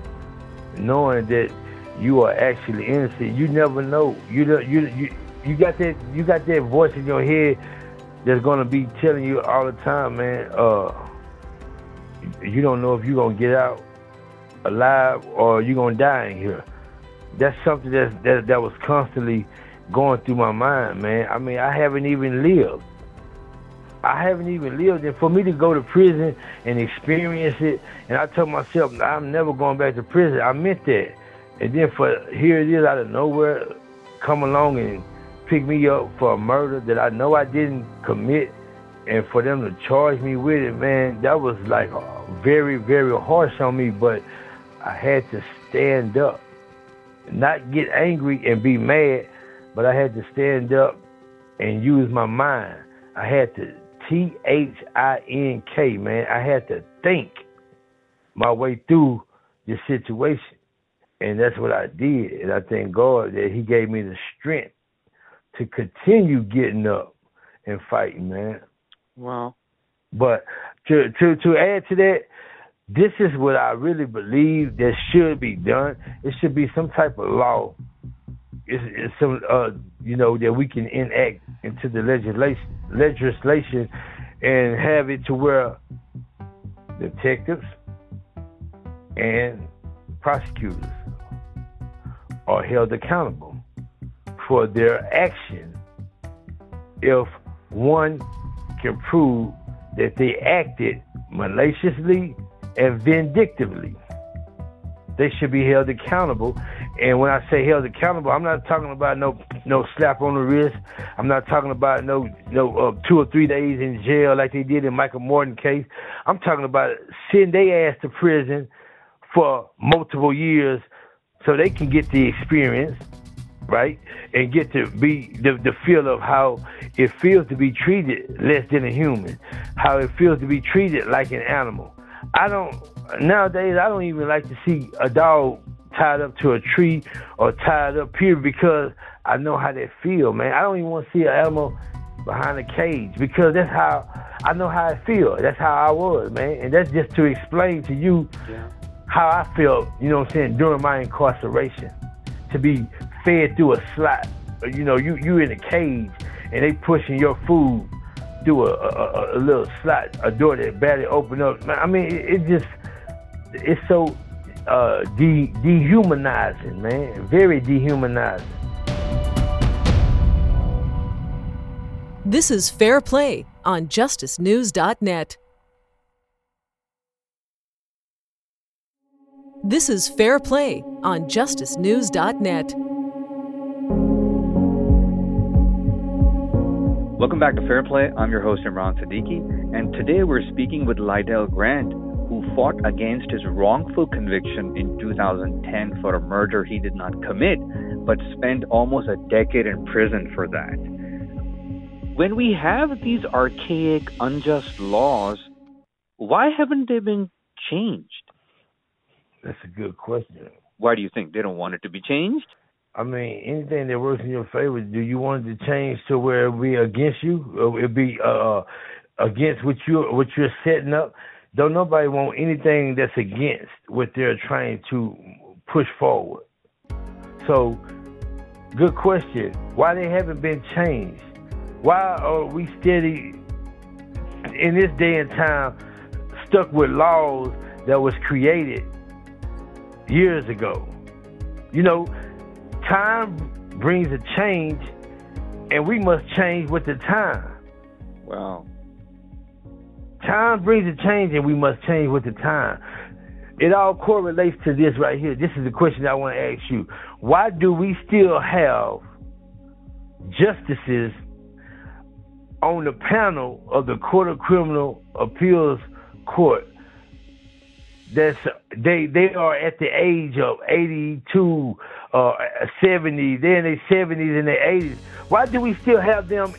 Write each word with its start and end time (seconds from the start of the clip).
knowing 0.77 1.25
that 1.25 1.51
you 1.99 2.21
are 2.23 2.33
actually 2.33 2.85
innocent, 2.85 3.35
you 3.35 3.47
never 3.47 3.81
know. 3.81 4.15
You 4.29 4.59
you 4.61 4.87
you 4.87 5.15
you 5.45 5.55
got 5.55 5.77
that 5.77 5.95
you 6.13 6.23
got 6.23 6.45
that 6.45 6.61
voice 6.63 6.93
in 6.95 7.05
your 7.05 7.23
head 7.23 7.57
that's 8.25 8.43
gonna 8.43 8.65
be 8.65 8.85
telling 8.99 9.23
you 9.23 9.41
all 9.41 9.65
the 9.65 9.71
time, 9.83 10.17
man. 10.17 10.51
Uh, 10.51 10.93
you 12.41 12.61
don't 12.61 12.81
know 12.81 12.95
if 12.95 13.05
you're 13.05 13.15
gonna 13.15 13.35
get 13.35 13.53
out 13.55 13.81
alive 14.65 15.25
or 15.27 15.61
you're 15.61 15.75
gonna 15.75 15.95
die 15.95 16.27
in 16.27 16.37
here 16.37 16.63
that's 17.37 17.57
something 17.63 17.91
that 17.91 18.45
that 18.47 18.61
was 18.61 18.73
constantly 18.81 19.45
going 19.91 20.19
through 20.21 20.35
my 20.35 20.51
mind, 20.51 21.01
man. 21.01 21.27
I 21.29 21.37
mean, 21.37 21.59
I 21.59 21.75
haven't 21.75 22.05
even 22.05 22.43
lived. 22.43 22.83
I 24.03 24.21
haven't 24.21 24.53
even 24.53 24.77
lived 24.77 25.05
it. 25.05 25.17
For 25.17 25.29
me 25.29 25.43
to 25.43 25.51
go 25.51 25.73
to 25.73 25.81
prison 25.81 26.35
and 26.65 26.79
experience 26.79 27.55
it, 27.61 27.79
and 28.09 28.17
I 28.17 28.25
told 28.27 28.49
myself 28.49 28.99
I'm 29.01 29.31
never 29.31 29.53
going 29.53 29.77
back 29.77 29.95
to 29.95 30.03
prison. 30.03 30.41
I 30.41 30.51
meant 30.51 30.85
that. 30.85 31.15
And 31.61 31.73
then 31.73 31.89
for 31.91 32.09
here 32.33 32.59
it 32.59 32.69
is 32.69 32.83
out 32.83 32.97
of 32.97 33.09
nowhere, 33.09 33.65
come 34.19 34.43
along 34.43 34.79
and 34.79 35.03
pick 35.47 35.63
me 35.63 35.87
up 35.87 36.09
for 36.17 36.33
a 36.33 36.37
murder 36.37 36.79
that 36.81 36.99
I 36.99 37.09
know 37.09 37.35
I 37.35 37.45
didn't 37.45 37.85
commit, 38.03 38.51
and 39.07 39.25
for 39.27 39.41
them 39.41 39.61
to 39.61 39.87
charge 39.87 40.19
me 40.19 40.35
with 40.35 40.61
it, 40.61 40.73
man, 40.73 41.21
that 41.21 41.39
was 41.39 41.57
like 41.67 41.89
very, 42.43 42.77
very 42.77 43.17
harsh 43.19 43.59
on 43.61 43.77
me. 43.77 43.89
But 43.89 44.21
I 44.83 44.91
had 44.91 45.29
to 45.31 45.41
stand 45.69 46.17
up, 46.17 46.41
not 47.31 47.71
get 47.71 47.87
angry 47.95 48.41
and 48.45 48.61
be 48.61 48.77
mad, 48.77 49.27
but 49.75 49.85
I 49.85 49.95
had 49.95 50.13
to 50.15 50.21
stand 50.33 50.73
up 50.73 50.99
and 51.59 51.83
use 51.83 52.11
my 52.11 52.25
mind. 52.25 52.77
I 53.15 53.25
had 53.25 53.55
to 53.55 53.73
T 54.09 54.33
H 54.45 54.75
I 54.95 55.17
N 55.29 55.63
K, 55.75 55.97
man. 55.97 56.25
I 56.29 56.39
had 56.45 56.67
to 56.67 56.83
think 57.03 57.31
my 58.35 58.51
way 58.51 58.81
through 58.87 59.23
the 59.67 59.75
situation. 59.87 60.57
And 61.21 61.39
that's 61.39 61.57
what 61.57 61.71
I 61.71 61.87
did. 61.87 62.33
And 62.41 62.51
I 62.51 62.59
thank 62.59 62.91
God 62.91 63.33
that 63.33 63.51
He 63.53 63.61
gave 63.61 63.89
me 63.89 64.01
the 64.01 64.15
strength 64.37 64.73
to 65.57 65.65
continue 65.65 66.43
getting 66.43 66.87
up 66.87 67.15
and 67.65 67.79
fighting, 67.89 68.29
man. 68.29 68.59
Wow. 69.15 69.55
But 70.11 70.43
to 70.87 71.11
to 71.19 71.35
to 71.37 71.57
add 71.57 71.83
to 71.89 71.95
that, 71.95 72.17
this 72.95 73.11
is 73.19 73.35
what 73.37 73.55
I 73.55 73.71
really 73.71 74.05
believe 74.05 74.77
that 74.77 74.93
should 75.11 75.39
be 75.39 75.55
done. 75.55 75.95
It 76.23 76.33
should 76.39 76.53
be 76.53 76.67
some 76.75 76.89
type 76.89 77.17
of 77.17 77.29
law. 77.29 77.73
It's, 78.67 78.83
it's 78.95 79.13
some 79.19 79.41
uh 79.49 79.71
you 80.03 80.15
know 80.15 80.37
that 80.37 80.53
we 80.53 80.67
can 80.67 80.87
enact 80.87 81.41
into 81.63 81.89
the 81.89 82.01
legislation 82.01 82.65
legislation 82.93 83.89
and 84.41 84.79
have 84.79 85.09
it 85.09 85.25
to 85.25 85.33
where 85.33 85.77
detectives 86.99 87.65
and 89.17 89.67
prosecutors 90.21 90.85
are 92.47 92.63
held 92.63 92.93
accountable 92.93 93.57
for 94.47 94.67
their 94.67 95.13
action 95.13 95.77
if 97.01 97.27
one 97.69 98.21
can 98.81 98.97
prove 99.09 99.53
that 99.97 100.15
they 100.17 100.35
acted 100.37 101.01
maliciously 101.31 102.35
and 102.77 103.01
vindictively. 103.01 103.95
They 105.17 105.29
should 105.39 105.51
be 105.51 105.65
held 105.65 105.89
accountable. 105.89 106.59
And 106.99 107.19
when 107.19 107.29
I 107.29 107.47
say 107.49 107.65
held 107.65 107.85
accountable, 107.85 108.31
I'm 108.31 108.43
not 108.43 108.65
talking 108.67 108.91
about 108.91 109.17
no 109.17 109.39
no 109.65 109.85
slap 109.97 110.21
on 110.21 110.35
the 110.35 110.41
wrist. 110.41 110.75
I'm 111.17 111.27
not 111.27 111.47
talking 111.47 111.71
about 111.71 112.03
no 112.03 112.27
no 112.51 112.77
uh, 112.77 113.07
two 113.07 113.19
or 113.19 113.25
three 113.27 113.47
days 113.47 113.79
in 113.79 114.01
jail 114.03 114.35
like 114.35 114.53
they 114.53 114.63
did 114.63 114.85
in 114.85 114.93
Michael 114.93 115.19
Morton 115.19 115.55
case. 115.55 115.85
I'm 116.25 116.39
talking 116.39 116.65
about 116.65 116.95
sending 117.31 117.51
their 117.51 117.89
ass 117.89 117.97
to 118.01 118.09
prison 118.09 118.67
for 119.33 119.69
multiple 119.79 120.33
years 120.33 120.81
so 121.45 121.57
they 121.57 121.69
can 121.69 121.89
get 121.89 122.09
the 122.11 122.27
experience, 122.27 122.97
right? 123.67 123.99
And 124.33 124.51
get 124.51 124.71
to 124.73 124.87
be 124.87 125.35
the, 125.41 125.59
the 125.63 125.73
feel 125.85 126.07
of 126.07 126.19
how 126.21 126.63
it 126.97 127.11
feels 127.19 127.47
to 127.49 127.55
be 127.55 127.71
treated 127.71 128.41
less 128.41 128.69
than 128.71 128.85
a 128.85 128.91
human, 128.91 129.39
how 129.75 129.97
it 129.97 130.09
feels 130.17 130.39
to 130.39 130.45
be 130.45 130.61
treated 130.61 131.07
like 131.07 131.31
an 131.31 131.41
animal. 131.41 131.93
I 132.33 132.47
don't 132.47 132.75
nowadays 133.21 133.77
I 133.77 133.87
don't 133.89 134.03
even 134.03 134.27
like 134.27 134.47
to 134.49 134.57
see 134.65 134.89
a 134.99 135.09
dog 135.09 135.59
tied 135.95 136.21
up 136.21 136.37
to 136.39 136.53
a 136.53 136.59
tree 136.59 137.03
or 137.37 137.51
tied 137.51 137.97
up 137.97 138.15
here 138.17 138.35
because 138.35 138.91
I 139.25 139.37
know 139.37 139.57
how 139.57 139.71
they 139.71 139.89
feel, 140.01 140.33
man. 140.33 140.53
I 140.53 140.61
don't 140.61 140.77
even 140.77 140.89
want 140.89 141.05
to 141.05 141.11
see 141.11 141.23
an 141.23 141.33
animal 141.33 141.77
behind 142.25 142.57
a 142.57 142.63
cage 142.63 143.13
because 143.17 143.53
that's 143.53 143.69
how 143.69 144.07
I 144.43 144.53
know 144.53 144.69
how 144.69 144.85
I 144.85 145.05
feel. 145.05 145.37
That's 145.37 145.57
how 145.57 145.73
I 145.73 145.91
was, 145.91 146.31
man. 146.31 146.59
And 146.59 146.73
that's 146.73 146.91
just 146.91 147.15
to 147.15 147.25
explain 147.25 147.83
to 147.83 147.93
you 147.93 148.27
yeah. 148.49 148.69
how 149.07 149.27
I 149.27 149.43
felt, 149.55 149.87
you 150.01 150.09
know 150.09 150.19
what 150.19 150.29
I'm 150.29 150.33
saying, 150.33 150.57
during 150.57 150.81
my 150.81 151.01
incarceration. 151.01 151.91
To 152.51 152.59
be 152.59 152.85
fed 153.25 153.55
through 153.55 153.73
a 153.73 153.83
slot. 153.95 154.27
You 154.63 154.83
know, 154.83 154.97
you 154.97 155.15
you 155.17 155.39
in 155.39 155.51
a 155.51 155.55
cage 155.55 156.11
and 156.51 156.63
they 156.63 156.73
pushing 156.73 157.19
your 157.19 157.35
food 157.47 157.89
through 158.43 158.67
a, 158.67 158.73
a, 158.73 159.37
a 159.37 159.39
little 159.39 159.67
slot, 159.81 160.15
a 160.23 160.31
door 160.31 160.55
that 160.55 160.79
barely 160.79 161.05
opened 161.05 161.41
up. 161.41 161.67
I 161.67 161.85
mean, 161.85 162.05
it, 162.05 162.25
it 162.33 162.47
just 162.47 162.65
it's 163.53 163.81
so 163.87 164.15
uh, 164.67 165.03
de- 165.17 165.47
dehumanizing, 165.63 166.81
man. 166.81 167.27
Very 167.27 167.59
dehumanizing. 167.59 168.47
This 172.25 172.51
is 172.51 172.69
Fair 172.69 173.01
Play 173.01 173.45
on 173.65 173.87
JusticeNews.net. 173.87 175.37
This 179.65 179.89
is 179.89 180.07
Fair 180.07 180.39
Play 180.39 180.83
on 181.03 181.25
JusticeNews.net. 181.25 182.73
Welcome 187.23 187.39
back 187.39 187.55
to 187.55 187.65
Fair 187.65 187.81
Play. 187.83 188.09
I'm 188.17 188.31
your 188.31 188.41
host, 188.41 188.63
Imran 188.65 188.99
Siddiqui, 188.99 189.39
and 189.73 189.93
today 189.93 190.23
we're 190.23 190.45
speaking 190.51 190.85
with 190.85 190.97
Lydell 190.97 191.49
Grant, 191.49 191.93
who 191.93 192.43
fought 192.53 192.75
against 192.85 193.31
his 193.31 193.45
wrongful 193.45 194.07
conviction 194.07 194.75
in 194.75 194.99
2010 194.99 196.01
for 196.01 196.15
a 196.15 196.19
murder 196.19 196.65
he 196.65 196.79
did 196.79 196.95
not 196.95 197.13
commit, 197.23 197.59
but 198.05 198.17
spent 198.35 198.65
almost 198.65 199.07
a 199.07 199.15
decade 199.29 199.67
in 199.67 199.85
prison 199.85 200.33
for 200.35 200.49
that. 200.49 200.75
When 202.17 202.35
we 202.35 202.51
have 202.61 202.89
these 203.01 203.23
archaic, 203.23 204.11
unjust 204.19 204.81
laws, 204.81 205.39
why 206.17 206.49
haven't 206.49 206.89
they 206.89 206.99
been 206.99 207.31
changed? 207.71 208.31
That's 209.45 209.63
a 209.63 209.67
good 209.67 209.95
question. 209.95 210.49
Why 210.77 210.95
do 210.95 211.01
you 211.01 211.09
think 211.13 211.31
they 211.31 211.41
don't 211.41 211.55
want 211.55 211.73
it 211.73 211.83
to 211.83 211.89
be 211.89 212.01
changed? 212.01 212.47
I 212.95 213.01
mean, 213.01 213.41
anything 213.43 213.87
that 213.87 213.99
works 213.99 214.21
in 214.23 214.29
your 214.29 214.45
favor, 214.45 214.79
do 214.79 214.99
you 214.99 215.17
want 215.17 215.47
it 215.47 215.57
to 215.57 215.65
change 215.65 215.99
to 216.07 216.19
where 216.19 216.47
it 216.47 216.61
be 216.61 216.75
against 216.75 217.23
you, 217.23 217.77
it 217.83 217.93
be 217.95 218.19
uh, 218.23 218.61
against 219.17 219.65
what 219.65 219.77
you 219.87 220.01
what 220.11 220.27
you're 220.37 220.53
setting 220.63 220.93
up? 220.93 221.13
Don't 221.55 221.73
nobody 221.73 222.07
want 222.07 222.37
anything 222.37 222.93
that's 222.95 223.15
against 223.17 223.71
what 223.87 224.11
they're 224.15 224.37
trying 224.47 224.81
to 224.91 225.17
push 225.67 225.87
forward. 225.97 226.43
So, 227.47 227.79
good 228.75 228.95
question. 228.95 229.53
Why 229.75 229.95
they 229.95 230.07
haven't 230.07 230.41
been 230.41 230.63
changed? 230.75 231.21
Why 231.81 231.99
are 231.99 232.45
we 232.45 232.69
steady 232.79 233.33
in 234.53 234.75
this 234.75 234.91
day 234.99 235.19
and 235.19 235.29
time 235.31 235.77
stuck 236.47 236.71
with 236.71 236.91
laws 236.91 237.51
that 237.87 237.99
was 237.99 238.13
created 238.25 238.83
years 240.07 240.47
ago? 240.47 240.87
You 241.71 241.81
know, 241.81 242.07
time 242.87 243.37
brings 243.79 244.07
a 244.07 244.19
change, 244.35 244.81
and 245.71 245.87
we 245.87 245.99
must 245.99 246.27
change 246.35 246.69
with 246.69 246.85
the 246.85 246.95
time. 246.95 247.51
Wow. 248.25 248.65
Time 250.21 250.63
brings 250.63 250.87
a 250.87 251.03
change, 251.03 251.33
and 251.33 251.45
we 251.45 251.53
must 251.53 251.81
change 251.83 252.09
with 252.09 252.23
the 252.23 252.31
time. 252.31 252.79
It 253.59 253.73
all 253.73 253.93
correlates 253.95 254.57
to 254.63 254.73
this 254.73 254.97
right 254.97 255.19
here. 255.19 255.35
This 255.35 255.51
is 255.57 255.63
the 255.63 255.71
question 255.71 256.07
I 256.07 256.13
want 256.13 256.35
to 256.35 256.41
ask 256.41 256.71
you. 256.71 256.87
Why 257.19 257.49
do 257.49 257.71
we 257.71 257.95
still 258.07 258.39
have 258.39 258.99
justices 260.31 261.11
on 262.61 262.85
the 262.85 262.93
panel 262.93 263.61
of 263.71 263.85
the 263.85 263.97
Court 263.97 264.29
of 264.29 264.39
Criminal 264.39 265.03
Appeals 265.15 265.79
Court 266.25 266.65
that's 268.13 268.37
they 268.75 269.07
they 269.07 269.33
are 269.33 269.55
at 269.55 269.79
the 269.79 269.87
age 269.87 270.37
of 270.37 270.57
82 270.67 271.41
or 271.41 271.75
uh, 272.13 272.33
70 272.81 273.37
they're 273.37 273.57
in 273.57 273.63
their 273.63 273.81
70s 273.89 274.39
and 274.39 274.47
their 274.47 274.57
80s 274.57 274.97
why 275.29 275.45
do 275.45 275.59
we 275.59 275.73
still 275.75 275.99
have 275.99 276.27
them 276.27 276.53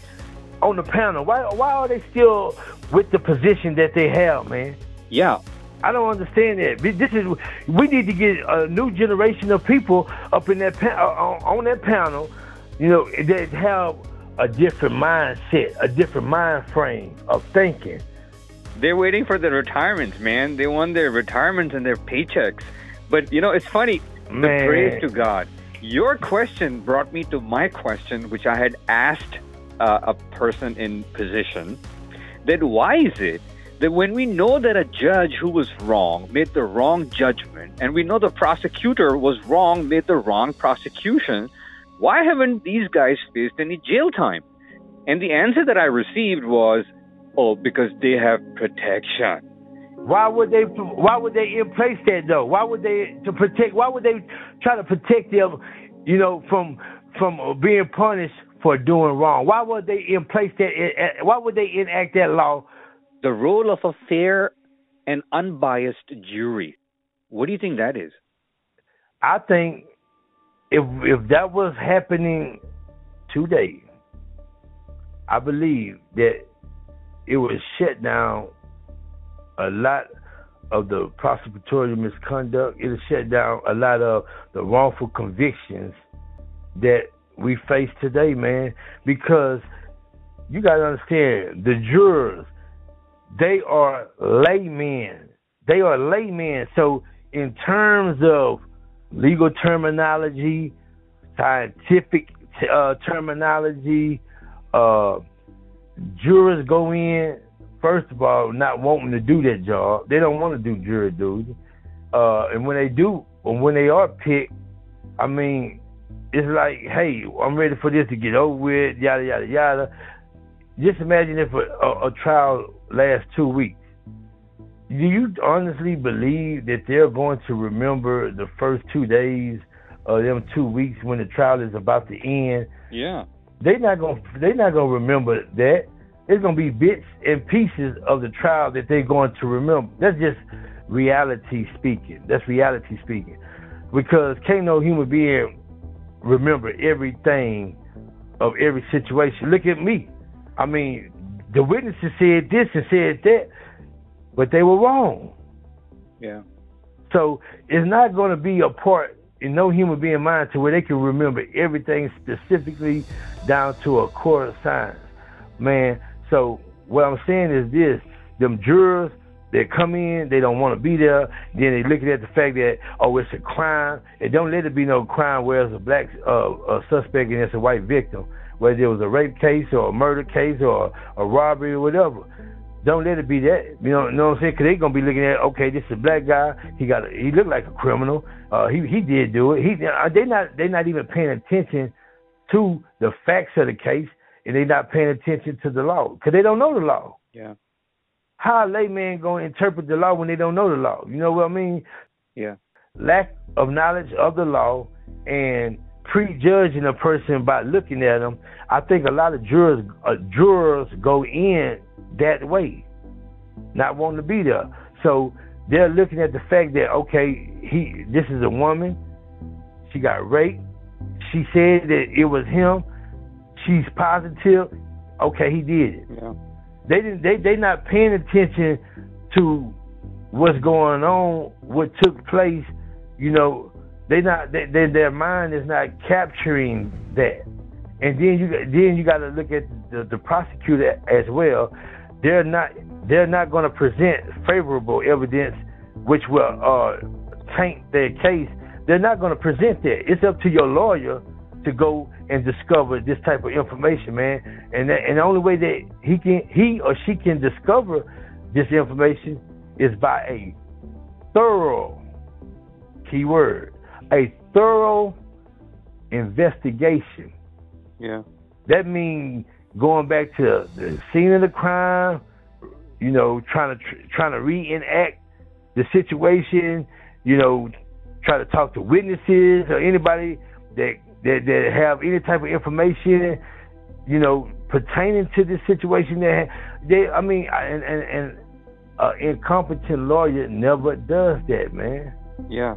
on 0.62 0.76
the 0.76 0.82
panel 0.82 1.24
why 1.24 1.42
why 1.54 1.72
are 1.72 1.88
they 1.88 2.02
still 2.10 2.56
with 2.92 3.10
the 3.10 3.18
position 3.18 3.74
that 3.74 3.94
they 3.94 4.08
have 4.08 4.48
man 4.48 4.76
yeah 5.10 5.40
I 5.84 5.92
don't 5.92 6.08
understand 6.08 6.60
that. 6.60 6.78
This 6.78 7.12
is 7.12 7.26
we 7.68 7.86
need 7.88 8.06
to 8.06 8.14
get 8.14 8.38
a 8.48 8.66
new 8.68 8.90
generation 8.90 9.52
of 9.52 9.62
people 9.64 10.10
up 10.32 10.48
in 10.48 10.56
that 10.60 10.80
pa- 10.80 10.88
uh, 10.88 11.44
on 11.44 11.64
that 11.64 11.82
panel, 11.82 12.30
you 12.78 12.88
know, 12.88 13.04
that 13.10 13.50
have 13.50 13.94
a 14.38 14.48
different 14.48 14.94
mindset, 14.94 15.76
a 15.80 15.88
different 15.88 16.26
mind 16.26 16.66
frame 16.68 17.14
of 17.28 17.44
thinking. 17.52 18.00
They're 18.78 18.96
waiting 18.96 19.26
for 19.26 19.36
their 19.36 19.50
retirements, 19.50 20.18
man. 20.18 20.56
They 20.56 20.66
want 20.66 20.94
their 20.94 21.10
retirements 21.10 21.74
and 21.74 21.84
their 21.84 21.96
paychecks. 21.96 22.62
But 23.10 23.30
you 23.30 23.42
know, 23.42 23.50
it's 23.50 23.66
funny. 23.66 24.00
Man. 24.34 24.58
The 24.58 24.66
praise 24.66 25.00
to 25.00 25.08
God. 25.08 25.48
Your 25.80 26.16
question 26.16 26.80
brought 26.80 27.12
me 27.12 27.24
to 27.24 27.40
my 27.40 27.68
question, 27.68 28.30
which 28.30 28.46
I 28.46 28.56
had 28.56 28.76
asked 28.88 29.38
uh, 29.80 30.00
a 30.02 30.14
person 30.14 30.76
in 30.76 31.04
position. 31.12 31.78
That 32.46 32.62
why 32.62 32.96
is 32.96 33.18
it 33.20 33.40
that 33.80 33.92
when 33.92 34.12
we 34.12 34.26
know 34.26 34.58
that 34.58 34.76
a 34.76 34.84
judge 34.84 35.34
who 35.34 35.50
was 35.50 35.68
wrong 35.82 36.28
made 36.32 36.52
the 36.54 36.62
wrong 36.62 37.10
judgment, 37.10 37.78
and 37.80 37.94
we 37.94 38.02
know 38.02 38.18
the 38.18 38.30
prosecutor 38.30 39.16
was 39.16 39.42
wrong, 39.44 39.88
made 39.88 40.06
the 40.06 40.16
wrong 40.16 40.52
prosecution, 40.52 41.50
why 41.98 42.22
haven't 42.24 42.64
these 42.64 42.88
guys 42.88 43.16
faced 43.32 43.54
any 43.58 43.76
jail 43.78 44.10
time? 44.10 44.42
And 45.06 45.20
the 45.20 45.32
answer 45.32 45.64
that 45.64 45.76
I 45.76 45.84
received 45.84 46.44
was 46.44 46.84
Oh, 47.36 47.56
because 47.56 47.90
they 48.00 48.12
have 48.12 48.40
protection. 48.54 49.50
Why 50.06 50.28
would 50.28 50.50
they? 50.50 50.62
Why 50.62 51.16
would 51.16 51.32
they 51.32 51.54
in 51.58 51.72
place 51.74 51.96
that 52.04 52.22
though? 52.28 52.44
Why 52.44 52.62
would 52.62 52.82
they 52.82 53.16
to 53.24 53.32
protect? 53.32 53.72
Why 53.72 53.88
would 53.88 54.02
they 54.02 54.24
try 54.62 54.76
to 54.76 54.84
protect 54.84 55.32
them? 55.32 55.56
You 56.04 56.18
know, 56.18 56.42
from 56.50 56.76
from 57.18 57.58
being 57.60 57.88
punished 57.96 58.34
for 58.62 58.76
doing 58.76 59.16
wrong. 59.16 59.46
Why 59.46 59.62
would 59.62 59.86
they 59.86 60.04
in 60.08 60.26
place 60.26 60.50
that? 60.58 60.68
Eh, 60.76 61.02
eh, 61.02 61.22
why 61.22 61.38
would 61.38 61.54
they 61.54 61.70
enact 61.74 62.14
that 62.14 62.30
law? 62.30 62.64
The 63.22 63.30
role 63.30 63.72
of 63.72 63.78
a 63.82 63.92
fair 64.06 64.52
and 65.06 65.22
unbiased 65.32 66.12
jury. 66.30 66.76
What 67.30 67.46
do 67.46 67.52
you 67.52 67.58
think 67.58 67.78
that 67.78 67.96
is? 67.96 68.12
I 69.22 69.38
think 69.38 69.84
if 70.70 70.84
if 71.02 71.28
that 71.30 71.50
was 71.50 71.74
happening 71.80 72.60
today, 73.32 73.82
I 75.28 75.38
believe 75.38 75.98
that 76.16 76.44
it 77.26 77.38
would 77.38 77.52
shut 77.78 78.02
down 78.02 78.48
a 79.58 79.70
lot 79.70 80.04
of 80.72 80.88
the 80.88 81.10
prosecutorial 81.18 81.96
misconduct. 81.98 82.78
It'll 82.80 82.98
shut 83.08 83.30
down 83.30 83.60
a 83.68 83.74
lot 83.74 84.02
of 84.02 84.24
the 84.52 84.62
wrongful 84.62 85.08
convictions 85.08 85.94
that 86.76 87.02
we 87.36 87.56
face 87.68 87.90
today, 88.00 88.34
man. 88.34 88.74
Because 89.04 89.60
you 90.50 90.60
got 90.60 90.76
to 90.76 90.84
understand, 90.84 91.64
the 91.64 91.74
jurors, 91.90 92.46
they 93.38 93.60
are 93.66 94.08
laymen. 94.20 95.28
They 95.66 95.80
are 95.80 95.98
laymen. 95.98 96.66
So, 96.76 97.02
in 97.32 97.54
terms 97.66 98.20
of 98.22 98.60
legal 99.12 99.50
terminology, 99.50 100.72
scientific 101.36 102.28
uh, 102.72 102.94
terminology, 103.06 104.20
uh, 104.72 105.18
jurors 106.22 106.64
go 106.66 106.92
in 106.92 107.38
first 107.84 108.10
of 108.10 108.22
all, 108.22 108.50
not 108.50 108.80
wanting 108.80 109.10
to 109.10 109.20
do 109.20 109.42
that 109.42 109.62
job. 109.66 110.08
They 110.08 110.18
don't 110.18 110.40
want 110.40 110.54
to 110.54 110.58
do 110.58 110.82
jury 110.82 111.10
duty. 111.10 111.54
Uh, 112.14 112.46
and 112.48 112.66
when 112.66 112.78
they 112.78 112.88
do, 112.88 113.26
or 113.42 113.58
when 113.58 113.74
they 113.74 113.90
are 113.90 114.08
picked, 114.08 114.54
I 115.18 115.26
mean, 115.26 115.80
it's 116.32 116.48
like, 116.48 116.78
hey, 116.90 117.24
I'm 117.42 117.54
ready 117.56 117.74
for 117.82 117.90
this 117.90 118.08
to 118.08 118.16
get 118.16 118.34
over 118.34 118.54
with, 118.54 118.96
yada, 118.96 119.22
yada, 119.22 119.46
yada. 119.46 119.96
Just 120.80 120.98
imagine 121.00 121.38
if 121.38 121.52
a, 121.52 121.58
a, 121.58 122.06
a 122.06 122.10
trial 122.22 122.72
lasts 122.90 123.28
two 123.36 123.48
weeks. 123.48 123.76
Do 124.88 124.96
you 124.96 125.34
honestly 125.42 125.94
believe 125.94 126.64
that 126.64 126.84
they're 126.88 127.10
going 127.10 127.40
to 127.46 127.54
remember 127.54 128.32
the 128.32 128.46
first 128.58 128.82
two 128.94 129.04
days 129.04 129.60
of 130.06 130.22
them 130.22 130.42
two 130.54 130.64
weeks 130.64 130.96
when 131.02 131.18
the 131.18 131.26
trial 131.26 131.60
is 131.60 131.74
about 131.74 132.08
to 132.08 132.14
end? 132.18 132.66
Yeah. 132.90 133.24
They're 133.60 133.78
not 133.78 133.98
gonna 134.00 134.22
they're 134.40 134.54
not 134.54 134.72
gonna 134.72 134.92
remember 134.92 135.44
that 135.56 135.86
it's 136.28 136.40
going 136.42 136.56
to 136.56 136.62
be 136.62 136.70
bits 136.70 137.04
and 137.26 137.46
pieces 137.46 137.96
of 138.06 138.22
the 138.22 138.28
trial 138.28 138.72
that 138.72 138.88
they're 138.88 139.02
going 139.02 139.34
to 139.40 139.46
remember. 139.46 139.92
That's 140.00 140.18
just 140.18 140.38
reality 140.88 141.66
speaking. 141.78 142.24
That's 142.28 142.46
reality 142.48 142.98
speaking. 143.02 143.38
Because 143.92 144.36
can't 144.46 144.64
no 144.64 144.80
human 144.80 145.08
being 145.08 145.60
remember 146.22 146.72
everything 146.80 147.76
of 148.40 148.54
every 148.60 148.84
situation. 148.90 149.50
Look 149.50 149.66
at 149.66 149.80
me. 149.82 150.08
I 150.56 150.66
mean, 150.66 151.12
the 151.52 151.62
witnesses 151.62 152.10
said 152.18 152.48
this 152.50 152.68
and 152.74 152.84
said 152.90 153.20
that, 153.24 153.48
but 154.34 154.50
they 154.50 154.62
were 154.62 154.78
wrong. 154.78 155.32
Yeah. 156.20 156.42
So 157.12 157.40
it's 157.68 157.88
not 157.88 158.14
going 158.14 158.30
to 158.30 158.36
be 158.36 158.60
a 158.60 158.70
part 158.70 159.20
in 159.40 159.54
no 159.54 159.70
human 159.70 160.00
being 160.00 160.22
mind 160.22 160.50
to 160.52 160.60
where 160.60 160.72
they 160.72 160.84
can 160.84 160.96
remember 160.96 161.44
everything 161.54 162.10
specifically 162.22 163.04
down 163.46 163.76
to 163.84 164.00
a 164.00 164.08
core 164.08 164.46
of 164.46 164.54
science. 164.62 164.98
Man, 165.58 166.00
so 166.30 166.60
what 166.86 167.04
I'm 167.04 167.18
saying 167.26 167.50
is 167.50 167.72
this: 167.72 168.00
them 168.38 168.60
jurors 168.64 169.12
they 169.54 169.64
come 169.64 169.94
in, 169.94 170.26
they 170.28 170.40
don't 170.40 170.58
want 170.58 170.74
to 170.74 170.82
be 170.82 170.96
there. 170.96 171.28
Then 171.54 171.70
they 171.70 171.88
looking 171.88 172.10
at 172.10 172.20
the 172.20 172.26
fact 172.34 172.56
that 172.56 172.78
oh, 172.98 173.16
it's 173.18 173.30
a 173.32 173.38
crime. 173.38 174.00
And 174.20 174.32
don't 174.32 174.50
let 174.50 174.66
it 174.66 174.74
be 174.74 174.84
no 174.84 175.04
crime 175.04 175.44
where 175.44 175.64
it's 175.64 175.72
a 175.72 175.78
black 175.78 176.10
uh, 176.26 176.50
a 176.50 176.80
suspect 176.90 177.30
and 177.30 177.38
it's 177.38 177.54
a 177.54 177.60
white 177.60 177.82
victim, 177.82 178.26
whether 178.58 178.82
it 178.82 178.88
was 178.88 179.00
a 179.00 179.08
rape 179.08 179.38
case 179.38 179.66
or 179.70 179.90
a 179.90 179.92
murder 179.92 180.24
case 180.24 180.60
or 180.60 180.90
a 181.16 181.24
robbery 181.24 181.72
or 181.72 181.80
whatever. 181.80 182.26
Don't 182.84 183.04
let 183.04 183.18
it 183.18 183.28
be 183.28 183.38
that. 183.40 183.78
You 183.80 183.90
know, 183.90 184.10
know 184.10 184.30
what 184.30 184.38
I'm 184.38 184.40
saying? 184.42 184.54
Because 184.54 184.66
they 184.66 184.74
gonna 184.74 184.92
be 184.92 185.02
looking 185.02 185.24
at 185.24 185.38
okay, 185.54 185.70
this 185.70 185.84
is 185.86 185.92
a 185.92 186.02
black 186.02 186.26
guy. 186.26 186.50
He 186.76 186.86
got 186.86 187.06
a, 187.06 187.10
he 187.10 187.30
looked 187.30 187.48
like 187.48 187.68
a 187.68 187.78
criminal. 187.78 188.24
Uh, 188.50 188.66
he 188.66 188.82
he 188.88 189.00
did 189.00 189.32
do 189.32 189.52
it. 189.52 189.62
He 189.62 189.76
they 189.78 190.24
not 190.24 190.56
they 190.56 190.66
not 190.66 190.88
even 190.88 191.06
paying 191.06 191.30
attention 191.30 191.92
to 192.50 192.82
the 192.98 193.12
facts 193.24 193.52
of 193.56 193.68
the 193.68 193.72
case 193.72 194.08
and 194.46 194.54
they're 194.54 194.64
not 194.64 194.90
paying 194.90 195.08
attention 195.08 195.58
to 195.62 195.70
the 195.70 195.82
law 195.82 196.08
because 196.08 196.32
they 196.32 196.42
don't 196.42 196.58
know 196.58 196.74
the 196.74 196.84
law. 196.84 197.18
Yeah. 197.32 197.54
How 198.36 198.66
a 198.66 198.68
layman 198.68 199.20
going 199.20 199.42
to 199.42 199.46
interpret 199.46 199.86
the 199.86 199.96
law 199.96 200.14
when 200.14 200.28
they 200.28 200.36
don't 200.36 200.54
know 200.54 200.68
the 200.68 200.76
law? 200.76 201.04
You 201.08 201.16
know 201.16 201.32
what 201.32 201.46
I 201.46 201.48
mean? 201.48 201.84
Yeah. 202.34 202.56
Lack 202.98 203.34
of 203.56 203.70
knowledge 203.70 204.12
of 204.18 204.36
the 204.36 204.44
law 204.44 204.86
and 205.26 205.78
prejudging 206.04 206.84
a 206.84 206.92
person 206.92 207.44
by 207.44 207.62
looking 207.62 208.02
at 208.02 208.18
them. 208.18 208.38
I 208.70 208.80
think 208.80 209.06
a 209.06 209.10
lot 209.10 209.34
of 209.34 209.44
jurors 209.44 209.84
uh, 210.06 210.16
jurors 210.34 210.88
go 211.00 211.24
in 211.24 211.78
that 212.18 212.46
way, 212.46 212.84
not 213.74 213.96
wanting 213.96 214.18
to 214.18 214.22
be 214.22 214.42
there. 214.42 214.64
So 215.02 215.32
they're 215.70 215.88
looking 215.88 216.20
at 216.20 216.32
the 216.32 216.40
fact 216.50 216.74
that 216.74 216.90
okay, 216.90 217.50
he 217.62 218.04
this 218.12 218.24
is 218.30 218.42
a 218.42 218.50
woman, 218.50 218.96
she 219.92 219.98
got 219.98 220.28
raped. 220.30 220.60
She 221.32 221.44
said 221.52 221.88
that 221.88 222.04
it 222.16 222.26
was 222.26 222.46
him 222.46 222.84
she's 223.66 223.84
positive, 223.96 224.68
okay, 225.20 225.50
he 225.50 225.62
did 225.62 225.94
it. 225.94 226.06
Yeah. 226.10 226.32
They 226.88 226.96
didn't 226.96 227.22
they 227.22 227.36
they 227.36 227.56
not 227.56 227.86
paying 227.86 228.12
attention 228.12 228.78
to 229.36 229.74
what's 230.30 230.58
going 230.60 231.02
on, 231.02 231.52
what 231.60 231.92
took 232.02 232.26
place, 232.26 232.64
you 233.18 233.30
know, 233.30 233.72
they 234.08 234.20
not 234.20 234.52
they, 234.52 234.66
they, 234.66 234.86
their 234.92 235.10
mind 235.10 235.54
is 235.54 235.66
not 235.66 235.88
capturing 236.06 236.92
that. 237.16 237.44
And 238.00 238.18
then 238.18 238.38
you 238.38 238.48
then 238.70 238.96
you 238.96 239.04
got 239.04 239.18
to 239.18 239.28
look 239.28 239.50
at 239.50 239.64
the, 239.90 240.06
the 240.10 240.18
prosecutor 240.18 241.00
as 241.08 241.24
well. 241.30 241.70
They're 242.22 242.44
not 242.44 242.70
they're 243.08 243.26
not 243.26 243.50
going 243.50 243.64
to 243.64 243.70
present 243.70 244.24
favorable 244.46 245.02
evidence 245.06 245.56
which 246.04 246.22
will 246.28 246.42
uh, 246.42 246.96
taint 247.56 247.90
their 247.92 248.10
case. 248.10 248.48
They're 248.86 248.98
not 248.98 249.20
going 249.20 249.30
to 249.30 249.40
present 249.40 249.82
that. 249.84 250.02
It's 250.06 250.22
up 250.22 250.40
to 250.42 250.50
your 250.50 250.66
lawyer 250.66 251.22
to 251.64 251.72
go 251.72 252.10
and 252.30 252.44
discover 252.44 253.00
this 253.00 253.18
type 253.24 253.44
of 253.44 253.50
information, 253.50 254.14
man. 254.14 254.40
And 254.72 254.88
that, 254.88 255.00
and 255.08 255.18
the 255.18 255.22
only 255.22 255.40
way 255.40 255.56
that 255.56 255.80
he 256.02 256.18
can 256.18 256.42
he 256.50 256.80
or 256.80 256.96
she 257.06 257.16
can 257.16 257.40
discover 257.40 258.04
this 258.54 258.66
information 258.70 259.40
is 259.78 259.90
by 260.00 260.20
a 260.22 260.54
thorough 261.32 262.00
keyword, 263.10 263.74
a 264.12 264.34
thorough 264.52 265.14
investigation. 266.10 267.32
Yeah. 267.98 268.22
That 268.68 268.86
means 268.86 269.44
going 269.78 270.08
back 270.08 270.36
to 270.36 270.68
the 270.76 270.98
scene 271.12 271.32
of 271.32 271.40
the 271.40 271.48
crime, 271.48 272.20
you 273.00 273.10
know, 273.10 273.40
trying 273.52 273.78
to 273.78 273.84
trying 274.14 274.32
to 274.32 274.40
reenact 274.40 275.20
the 275.74 275.84
situation, 275.92 276.86
you 277.24 277.36
know, 277.36 277.68
try 278.24 278.38
to 278.38 278.44
talk 278.46 278.74
to 278.74 278.80
witnesses 278.80 279.64
or 279.68 279.78
anybody 279.78 280.38
that 280.76 280.94
that, 281.24 281.40
that 281.46 281.70
have 281.74 282.00
any 282.02 282.20
type 282.20 282.42
of 282.42 282.48
information, 282.48 283.38
you 284.06 284.18
know, 284.18 284.50
pertaining 284.68 285.28
to 285.36 285.44
this 285.44 285.60
situation. 285.66 286.20
That 286.20 286.48
they, 286.88 287.08
I 287.08 287.20
mean, 287.20 287.46
and 287.52 287.82
and, 287.82 288.02
and 288.02 288.38
an 288.98 289.12
incompetent 289.20 290.00
lawyer 290.00 290.48
never 290.48 290.96
does 290.96 291.40
that, 291.48 291.72
man. 291.72 292.12
Yeah. 292.48 292.76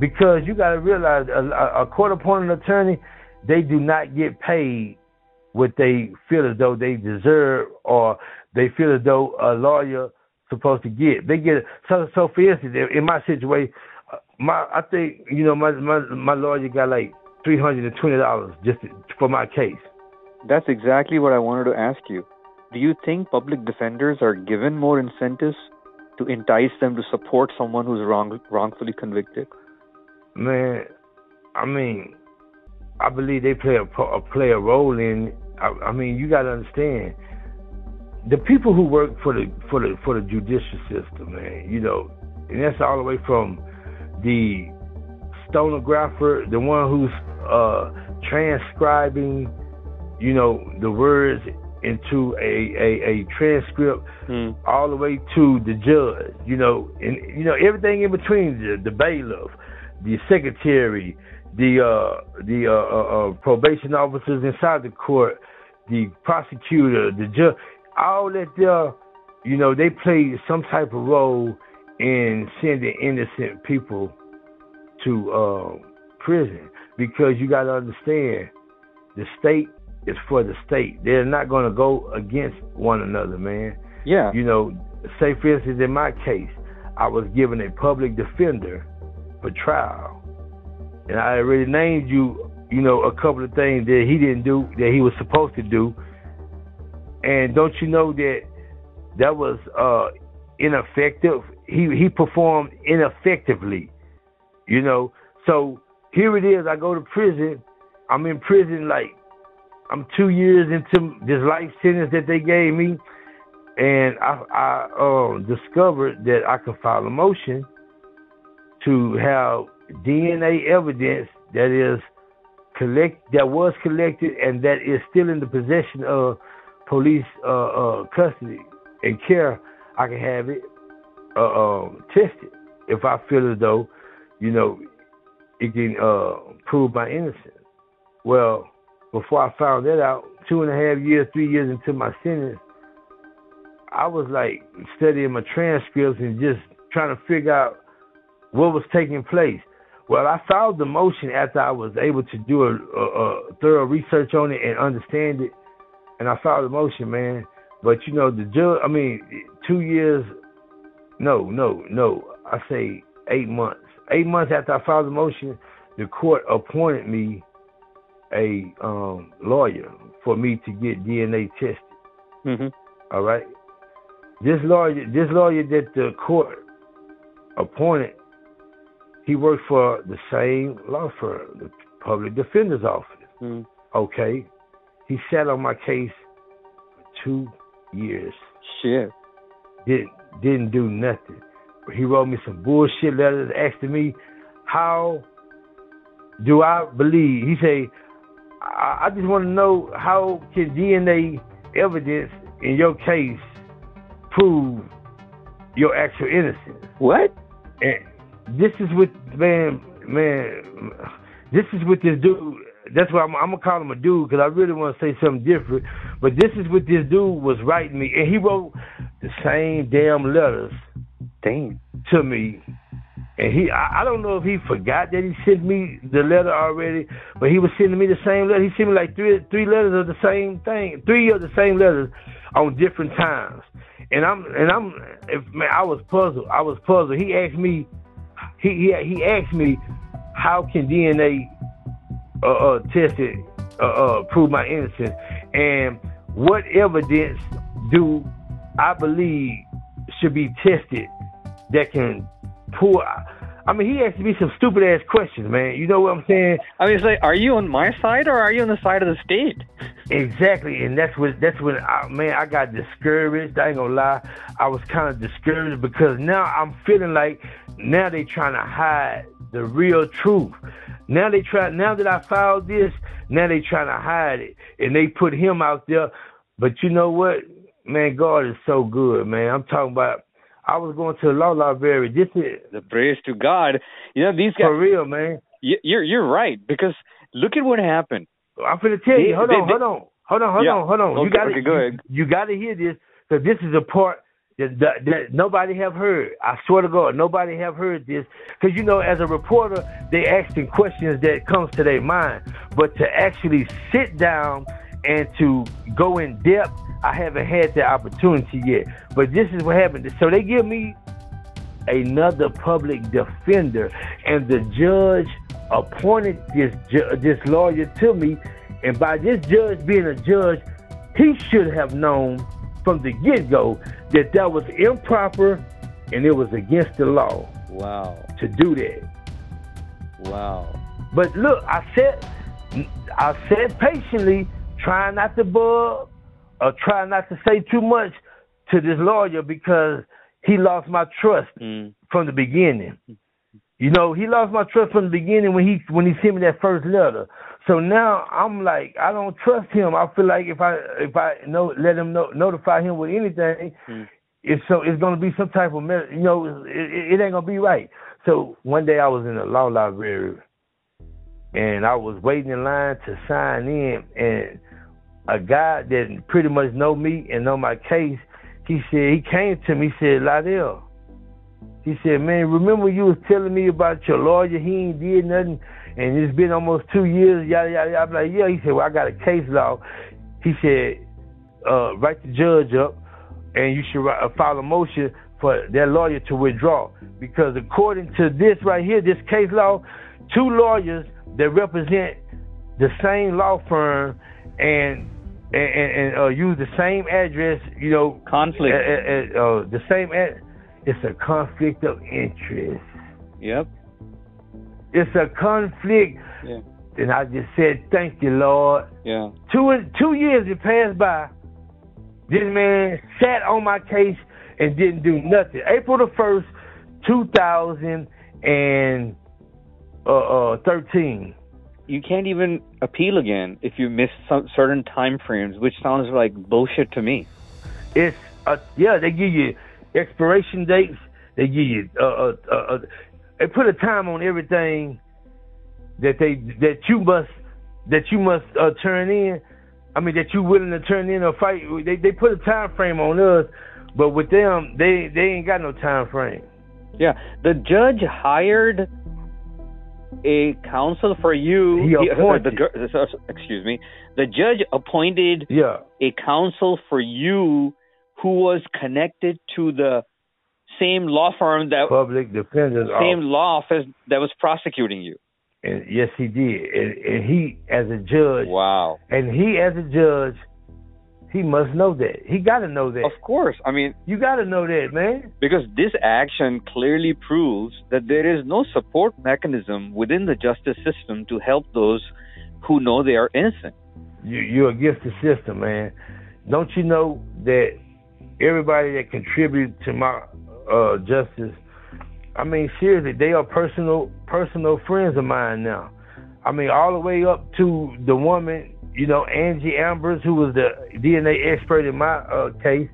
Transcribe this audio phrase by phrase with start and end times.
[0.00, 2.98] Because you got to realize, a, a court-appointed attorney,
[3.46, 4.98] they do not get paid
[5.52, 8.18] what they feel as though they deserve, or
[8.54, 10.10] they feel as though a lawyer
[10.50, 11.26] supposed to get.
[11.26, 12.08] They get so.
[12.14, 13.72] So for instance, in my situation,
[14.12, 17.12] uh, my I think you know my my my lawyer got like
[17.46, 18.78] $320 just
[19.18, 19.74] for my case.
[20.48, 22.26] That's exactly what I wanted to ask you.
[22.72, 25.56] Do you think public defenders are given more incentives
[26.18, 29.46] to entice them to support someone who's wrong, wrongfully convicted?
[30.34, 30.84] Man,
[31.54, 32.14] I mean,
[33.00, 35.32] I believe they play a, a play a role in.
[35.60, 37.14] I, I mean, you got to understand
[38.28, 41.68] the people who work for the for the for the judicial system, man.
[41.70, 42.10] You know,
[42.48, 43.58] and that's all the way from
[44.22, 44.66] the
[45.48, 47.10] stenographer, the one who's
[47.48, 47.90] uh,
[48.28, 49.48] transcribing,
[50.20, 51.42] you know, the words
[51.82, 54.56] into a a, a transcript Mm.
[54.66, 56.34] all the way to the judge.
[56.44, 59.52] You know, and you know everything in between the, the bailiff,
[60.04, 61.16] the secretary,
[61.56, 65.38] the uh, the uh, uh, uh, probation officers inside the court,
[65.88, 67.54] the prosecutor, the judge,
[67.96, 68.92] all that there.
[69.44, 71.56] You know, they play some type of role
[72.00, 74.12] in sending innocent people
[75.04, 75.88] to uh,
[76.20, 78.50] prison because you got to understand
[79.16, 79.68] the state
[80.06, 81.02] is for the state.
[81.04, 83.76] They're not going to go against one another, man.
[84.04, 84.32] Yeah.
[84.32, 84.72] You know,
[85.20, 86.50] say for instance, in my case,
[86.96, 88.86] I was given a public defender
[89.42, 90.22] for trial,
[91.08, 94.68] and I already named you, you know, a couple of things that he didn't do
[94.78, 95.94] that he was supposed to do.
[97.22, 98.40] And don't you know that
[99.18, 100.16] that was uh,
[100.58, 101.42] ineffective?
[101.66, 103.90] He he performed ineffectively,
[104.66, 105.12] you know.
[105.46, 105.80] So
[106.12, 106.66] here it is.
[106.68, 107.62] I go to prison.
[108.10, 109.14] I'm in prison like
[109.90, 112.96] I'm two years into this life sentence that they gave me,
[113.76, 117.64] and I, I um, discovered that I could file a motion
[118.84, 119.66] to have
[120.04, 122.00] DNA evidence that is
[122.76, 126.38] collect that was collected and that is still in the possession of
[126.88, 128.58] police uh, uh, custody
[129.02, 129.60] and care.
[129.98, 130.62] I can have it
[131.36, 132.50] uh, um, tested
[132.88, 133.88] if I feel as though,
[134.40, 134.78] you know,
[135.60, 137.64] it can uh, prove my innocence.
[138.24, 138.68] Well,
[139.12, 142.58] before I found that out, two and a half years, three years into my sentence,
[143.92, 144.62] I was like
[144.96, 146.60] studying my transcripts and just
[146.92, 147.78] trying to figure out
[148.50, 149.60] what was taking place.
[150.08, 153.86] Well, I filed the motion after I was able to do a, a, a thorough
[153.86, 155.50] research on it and understand it,
[156.20, 157.44] and I filed the motion, man.
[157.82, 159.20] But you know, the judge, I mean,
[159.66, 160.24] two years,
[161.18, 163.80] no, no, no, I say eight months.
[164.10, 165.58] Eight months after I filed the motion,
[165.98, 167.42] the court appointed me
[168.32, 169.90] a um, lawyer
[170.24, 171.76] for me to get DNA tested.
[172.44, 172.66] hmm
[173.12, 173.44] All right.
[174.42, 176.58] This lawyer, this lawyer that the court
[177.56, 178.12] appointed,
[179.24, 181.70] he worked for the same law firm, the
[182.04, 183.06] public defender's office.
[183.40, 183.64] Mm.
[183.94, 184.46] Okay.
[185.08, 186.10] He sat on my case
[186.94, 187.48] for two
[187.94, 188.34] years.
[188.82, 189.08] Shit.
[189.86, 190.10] Didn't
[190.42, 191.40] didn't do nothing.
[191.94, 194.14] He wrote me some bullshit letters asking me
[194.64, 195.22] how
[196.44, 197.46] do I believe.
[197.46, 197.88] He say,
[198.62, 201.40] I, I just want to know how can DNA
[201.76, 202.30] evidence
[202.62, 203.40] in your case
[204.30, 204.84] prove
[205.76, 206.84] your actual innocence.
[206.98, 207.34] What?
[207.80, 210.62] And this is what man, man,
[211.52, 212.54] this is what this dude.
[212.94, 215.16] That's why I'm, I'm gonna call him a dude because I really want to say
[215.22, 215.84] something different.
[216.20, 218.72] But this is what this dude was writing me, and he wrote
[219.20, 220.72] the same damn letters
[222.10, 222.60] To me.
[223.38, 226.52] And he, I, I don't know if he forgot that he sent me the letter
[226.52, 227.06] already,
[227.38, 228.64] but he was sending me the same letter.
[228.64, 231.78] He sent me like three, three letters of the same thing, three of the same
[231.78, 232.10] letters
[232.54, 233.62] on different times.
[234.10, 234.94] And I'm, and I'm,
[235.28, 236.46] if, man, I was puzzled.
[236.50, 237.18] I was puzzled.
[237.18, 237.86] He asked me,
[238.58, 239.78] he, he, he asked me,
[240.34, 241.48] how can DNA
[242.42, 243.36] uh, uh, tested
[243.80, 245.14] uh, uh, prove my innocence,
[245.52, 245.98] and
[246.34, 247.38] what evidence
[247.90, 248.24] do
[248.78, 249.52] I believe
[250.20, 251.06] should be tested
[251.70, 252.28] that can
[252.78, 253.02] pull?
[253.68, 255.74] I mean, he asked me some stupid ass questions, man.
[255.74, 256.58] You know what I'm saying?
[256.78, 259.02] I mean, it's like, are you on my side or are you on the side
[259.02, 259.60] of the state?
[260.08, 263.58] Exactly, and that's what that's when I, man I got discouraged.
[263.58, 264.20] I ain't gonna lie,
[264.60, 267.42] I was kind of discouraged because now I'm feeling like
[267.76, 270.52] now they trying to hide the real truth.
[271.08, 271.70] Now they try.
[271.70, 272.92] Now that I filed this,
[273.28, 276.10] now they trying to hide it, and they put him out there.
[276.56, 277.38] But you know what,
[277.84, 278.14] man?
[278.14, 279.52] God is so good, man.
[279.52, 280.22] I'm talking about.
[280.66, 282.08] I was going to the law library.
[282.08, 283.80] This is The praise to God.
[284.14, 285.40] You know, these guys, for real, man.
[285.62, 286.94] you're, you're right because
[287.34, 288.26] look at what happened.
[288.58, 289.36] I'm gonna tell They- you.
[289.36, 290.72] Hold they- on, they- hold on, hold on, hold Yeah.
[290.74, 291.10] on, hold on.
[291.12, 292.00] you Okay, got okay, go ahead.
[292.08, 292.96] You, you got to hear this
[293.28, 294.18] because this is a part
[294.58, 296.30] that, that, that nobody have heard.
[296.42, 298.24] I swear to God, nobody have heard this
[298.58, 302.42] because you know, as a reporter, they asking questions that comes to their mind,
[302.74, 304.64] but to actually sit down
[305.04, 305.64] and to
[305.94, 306.72] go in depth,
[307.02, 308.86] I haven't had that opportunity yet.
[309.14, 310.12] But this is what happened.
[310.18, 310.94] So they give me
[311.88, 313.90] another public defender,
[314.24, 315.28] and the judge
[315.70, 318.36] appointed this ju- this lawyer to me.
[318.82, 320.60] And by this judge being a judge,
[321.16, 322.44] he should have known
[322.84, 323.80] from the get go
[324.10, 325.64] that that was improper
[326.12, 328.16] and it was against the law Wow.
[328.38, 329.02] to do that.
[330.20, 330.68] Wow.
[331.14, 332.24] But look, I said,
[333.16, 334.46] I said patiently,
[334.78, 336.08] trying not to bug
[336.60, 338.12] or try not to say too much
[338.70, 340.02] to this lawyer because
[340.44, 341.94] he lost my trust Mm.
[342.10, 342.98] from the beginning.
[343.78, 346.40] You know, he lost my trust from the beginning when he when he sent me
[346.42, 347.28] that first letter.
[347.66, 349.94] So now I'm like, I don't trust him.
[349.94, 353.74] I feel like if I if I know let him know notify him with anything,
[353.88, 354.08] Mm.
[354.42, 357.46] it's so it's gonna be some type of you know it, it, it ain't gonna
[357.46, 357.90] be right.
[358.24, 360.36] So one day I was in the law library,
[361.54, 364.58] and I was waiting in line to sign in, and
[365.28, 368.18] a guy that pretty much know me and know my case,
[368.66, 370.82] he said he came to me, he said, Lydell,
[371.84, 375.60] he said, man, remember you was telling me about your lawyer, he ain't did nothing,
[375.96, 377.90] and it's been almost two years, yada yada.
[377.92, 378.06] yada.
[378.06, 378.48] I'm like, yeah.
[378.48, 379.80] He said, well, I got a case law.
[380.42, 381.06] He said,
[381.68, 382.96] uh, write the judge up,
[383.54, 388.12] and you should write, uh, file a motion for that lawyer to withdraw because according
[388.16, 389.82] to this right here, this case law,
[390.34, 391.06] two lawyers
[391.36, 392.16] that represent
[392.78, 394.18] the same law firm
[394.58, 395.08] and
[395.52, 398.74] and, and, and uh, use the same address, you know, Conflict.
[398.74, 400.12] uh, uh, uh, the same.
[400.12, 400.42] Ad-
[400.86, 402.82] it's a conflict of interest.
[403.40, 403.66] Yep.
[404.92, 406.18] It's a conflict.
[406.44, 406.58] Yeah.
[406.98, 408.86] And I just said, thank you, Lord.
[409.04, 409.30] Yeah.
[409.52, 411.28] Two two years had passed by.
[412.28, 414.16] This man sat on my case
[414.58, 415.60] and didn't do nothing.
[415.68, 416.46] April the first,
[417.06, 418.08] two thousand
[418.42, 419.14] and
[420.06, 421.34] uh, uh, thirteen.
[421.86, 426.32] You can't even appeal again if you miss some certain time frames, which sounds like
[426.34, 427.26] bullshit to me.
[427.94, 428.16] It's
[428.46, 429.56] uh, yeah, they give you
[429.94, 430.98] expiration dates.
[431.34, 432.78] They give you uh, uh, uh, uh,
[433.38, 435.00] they put a time on everything
[435.98, 437.30] that they that you must
[437.88, 439.40] that you must uh, turn in.
[439.94, 441.62] I mean that you willing to turn in or fight.
[441.84, 443.46] They they put a time frame on us,
[443.96, 446.42] but with them they they ain't got no time frame.
[446.98, 447.18] Yeah.
[447.42, 448.88] The judge hired
[450.24, 451.86] a counsel for you.
[451.88, 452.54] He appointed.
[452.56, 453.78] the, the, the- excuse me.
[454.16, 457.74] The judge appointed Yeah, a counsel for you
[458.22, 460.02] who was connected to the
[460.80, 463.24] same law firm that public defender's same office.
[463.24, 465.16] law office that was prosecuting you.
[465.62, 466.60] And yes, he did.
[466.74, 468.98] And, and he, as a judge, Wow.
[469.10, 470.36] and he, as a judge,
[471.36, 472.16] he must know that.
[472.26, 473.04] He got to know that.
[473.04, 473.56] Of course.
[473.64, 475.32] I mean, You got to know that, man.
[475.40, 481.26] because this action clearly proves that there is no support mechanism within the justice system
[481.30, 482.02] to help those
[482.66, 483.74] who know they are innocent.
[484.24, 485.92] You, you're against the system, man.
[486.50, 487.68] Don't you know that
[488.40, 490.22] everybody that contributes to my
[490.72, 491.54] uh, justice,
[492.34, 495.90] I mean, seriously, they are personal, personal friends of mine now.
[496.44, 500.54] I mean, all the way up to the woman, you know, Angie Ambers, who was
[500.54, 502.88] the DNA expert in my uh, case.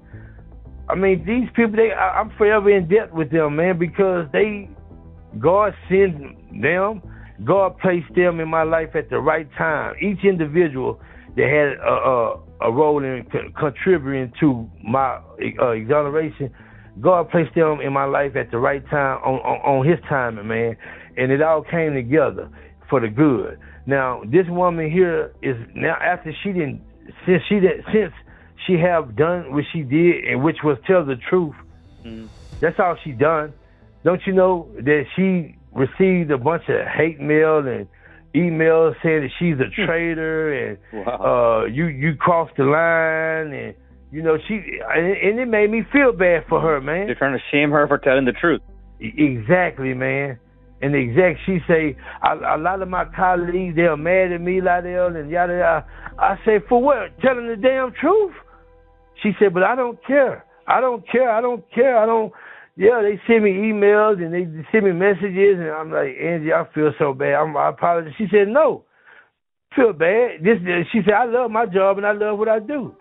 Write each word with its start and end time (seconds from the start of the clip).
I 0.89 0.97
mean, 0.97 1.25
these 1.25 1.49
people, 1.55 1.77
they, 1.77 1.93
I, 1.93 2.21
I'm 2.21 2.31
forever 2.37 2.71
in 2.71 2.89
debt 2.89 3.15
with 3.15 3.31
them, 3.31 3.57
man, 3.57 3.79
because 3.79 4.27
they, 4.33 4.69
God 5.39 5.73
sends 5.89 6.21
them, 6.51 7.03
God 7.45 7.79
placed 7.79 8.13
them 8.17 8.41
in 8.41 8.49
my 8.49 8.65
life 8.65 8.91
at 8.95 9.11
the 9.11 9.19
right 9.21 9.49
time. 9.57 9.95
Each 10.03 10.25
individual 10.25 11.01
that 11.37 11.45
had 11.45 11.79
a, 11.87 11.93
a, 11.93 12.69
a 12.69 12.73
role 12.73 13.03
in 13.03 13.25
co- 13.31 13.51
contributing 13.59 14.33
to 14.41 14.69
my 14.85 15.21
uh, 15.61 15.71
exoneration, 15.71 16.51
God 17.01 17.31
placed 17.31 17.55
them 17.55 17.81
in 17.81 17.93
my 17.93 18.05
life 18.05 18.35
at 18.35 18.51
the 18.51 18.59
right 18.59 18.85
time 18.91 19.19
on, 19.25 19.37
on, 19.41 19.79
on 19.81 19.89
His 19.89 19.99
timing, 20.09 20.49
man, 20.49 20.77
and 21.17 21.31
it 21.31 21.41
all 21.41 21.63
came 21.63 21.95
together 21.95 22.51
for 22.91 23.01
the 23.01 23.09
good. 23.09 23.59
Now, 23.87 24.23
this 24.25 24.47
woman 24.49 24.91
here 24.91 25.33
is 25.43 25.57
now 25.75 25.95
after 26.01 26.33
she 26.43 26.53
didn't 26.53 26.83
since 27.27 27.43
she 27.49 27.59
did 27.61 27.85
since 27.93 28.13
she 28.67 28.75
have 28.75 29.17
done 29.17 29.53
what 29.53 29.65
she 29.73 29.83
did 29.83 30.25
and 30.25 30.43
which 30.43 30.59
was 30.63 30.79
tell 30.87 31.05
the 31.05 31.17
truth. 31.17 31.55
Mm. 32.05 32.29
That's 32.61 32.79
all 32.79 32.97
she 33.03 33.11
done. 33.13 33.53
Don't 34.05 34.21
you 34.27 34.33
know 34.33 34.69
that 34.77 35.05
she 35.17 35.57
received 35.73 36.31
a 36.31 36.39
bunch 36.39 36.65
of 36.69 36.87
hate 36.87 37.21
mail 37.21 37.59
and 37.67 37.89
emails 38.35 38.95
saying 39.03 39.23
that 39.23 39.31
she's 39.39 39.57
a 39.61 39.69
traitor 39.87 40.53
and 40.53 40.79
Wow. 41.07 41.63
uh 41.63 41.65
you 41.67 41.87
you 41.87 42.15
crossed 42.15 42.57
the 42.57 42.65
line 42.65 43.53
and 43.53 43.75
you 44.11 44.23
know 44.23 44.39
she 44.49 44.55
and, 44.95 45.39
it 45.41 45.49
made 45.49 45.71
me 45.71 45.83
feel 45.93 46.13
bad 46.13 46.45
for 46.49 46.61
her, 46.61 46.81
man. 46.81 47.07
They're 47.07 47.15
trying 47.15 47.37
to 47.37 47.45
shame 47.51 47.71
her 47.71 47.87
for 47.89 47.99
telling 47.99 48.27
the 48.27 48.33
truth. 48.33 48.61
Exactly, 49.01 49.95
man. 49.95 50.39
And 50.83 50.93
the 50.93 50.99
exact 50.99 51.41
she 51.47 51.59
say 51.69 51.97
a, 52.23 52.57
a 52.57 52.59
lot 52.59 52.83
of 52.83 52.89
my 52.89 53.05
colleagues 53.17 53.77
they're 53.77 53.97
mad 53.97 54.33
at 54.33 54.41
me, 54.41 54.61
Lydell, 54.61 55.17
and 55.19 55.31
yada 55.31 55.53
yada. 55.53 55.87
I 56.19 56.37
say 56.45 56.59
for 56.69 56.83
what? 56.83 57.19
Telling 57.21 57.47
the 57.47 57.57
damn 57.57 57.93
truth. 57.93 58.35
She 59.23 59.33
said, 59.39 59.55
but 59.55 59.63
I 59.63 59.77
don't 59.77 60.05
care. 60.05 60.45
I 60.67 60.81
don't 60.81 61.09
care. 61.09 61.31
I 61.31 61.41
don't 61.41 61.65
care. 61.73 61.97
I 61.97 62.07
don't. 62.07 62.33
Yeah, 62.77 63.01
they 63.03 63.21
send 63.27 63.45
me 63.45 63.53
emails 63.53 64.23
and 64.23 64.33
they 64.33 64.49
send 64.73 64.87
me 64.87 64.93
messages, 64.93 65.59
and 65.61 65.71
I'm 65.71 65.93
like, 65.93 66.17
Angie, 66.21 66.53
I 66.53 66.65
feel 66.75 66.91
so 66.99 67.13
bad. 67.13 67.35
I'm, 67.35 67.57
I 67.57 67.69
apologize. 67.69 68.15
She 68.17 68.27
said, 68.31 68.49
no, 68.49 68.85
feel 69.77 69.93
bad. 69.93 70.43
This, 70.43 70.59
she 70.91 71.01
said, 71.05 71.15
I 71.15 71.27
love 71.27 71.51
my 71.51 71.67
job 71.67 71.99
and 71.99 72.07
I 72.07 72.13
love 72.13 72.39
what 72.39 72.49
I 72.49 72.59
do. 72.59 72.97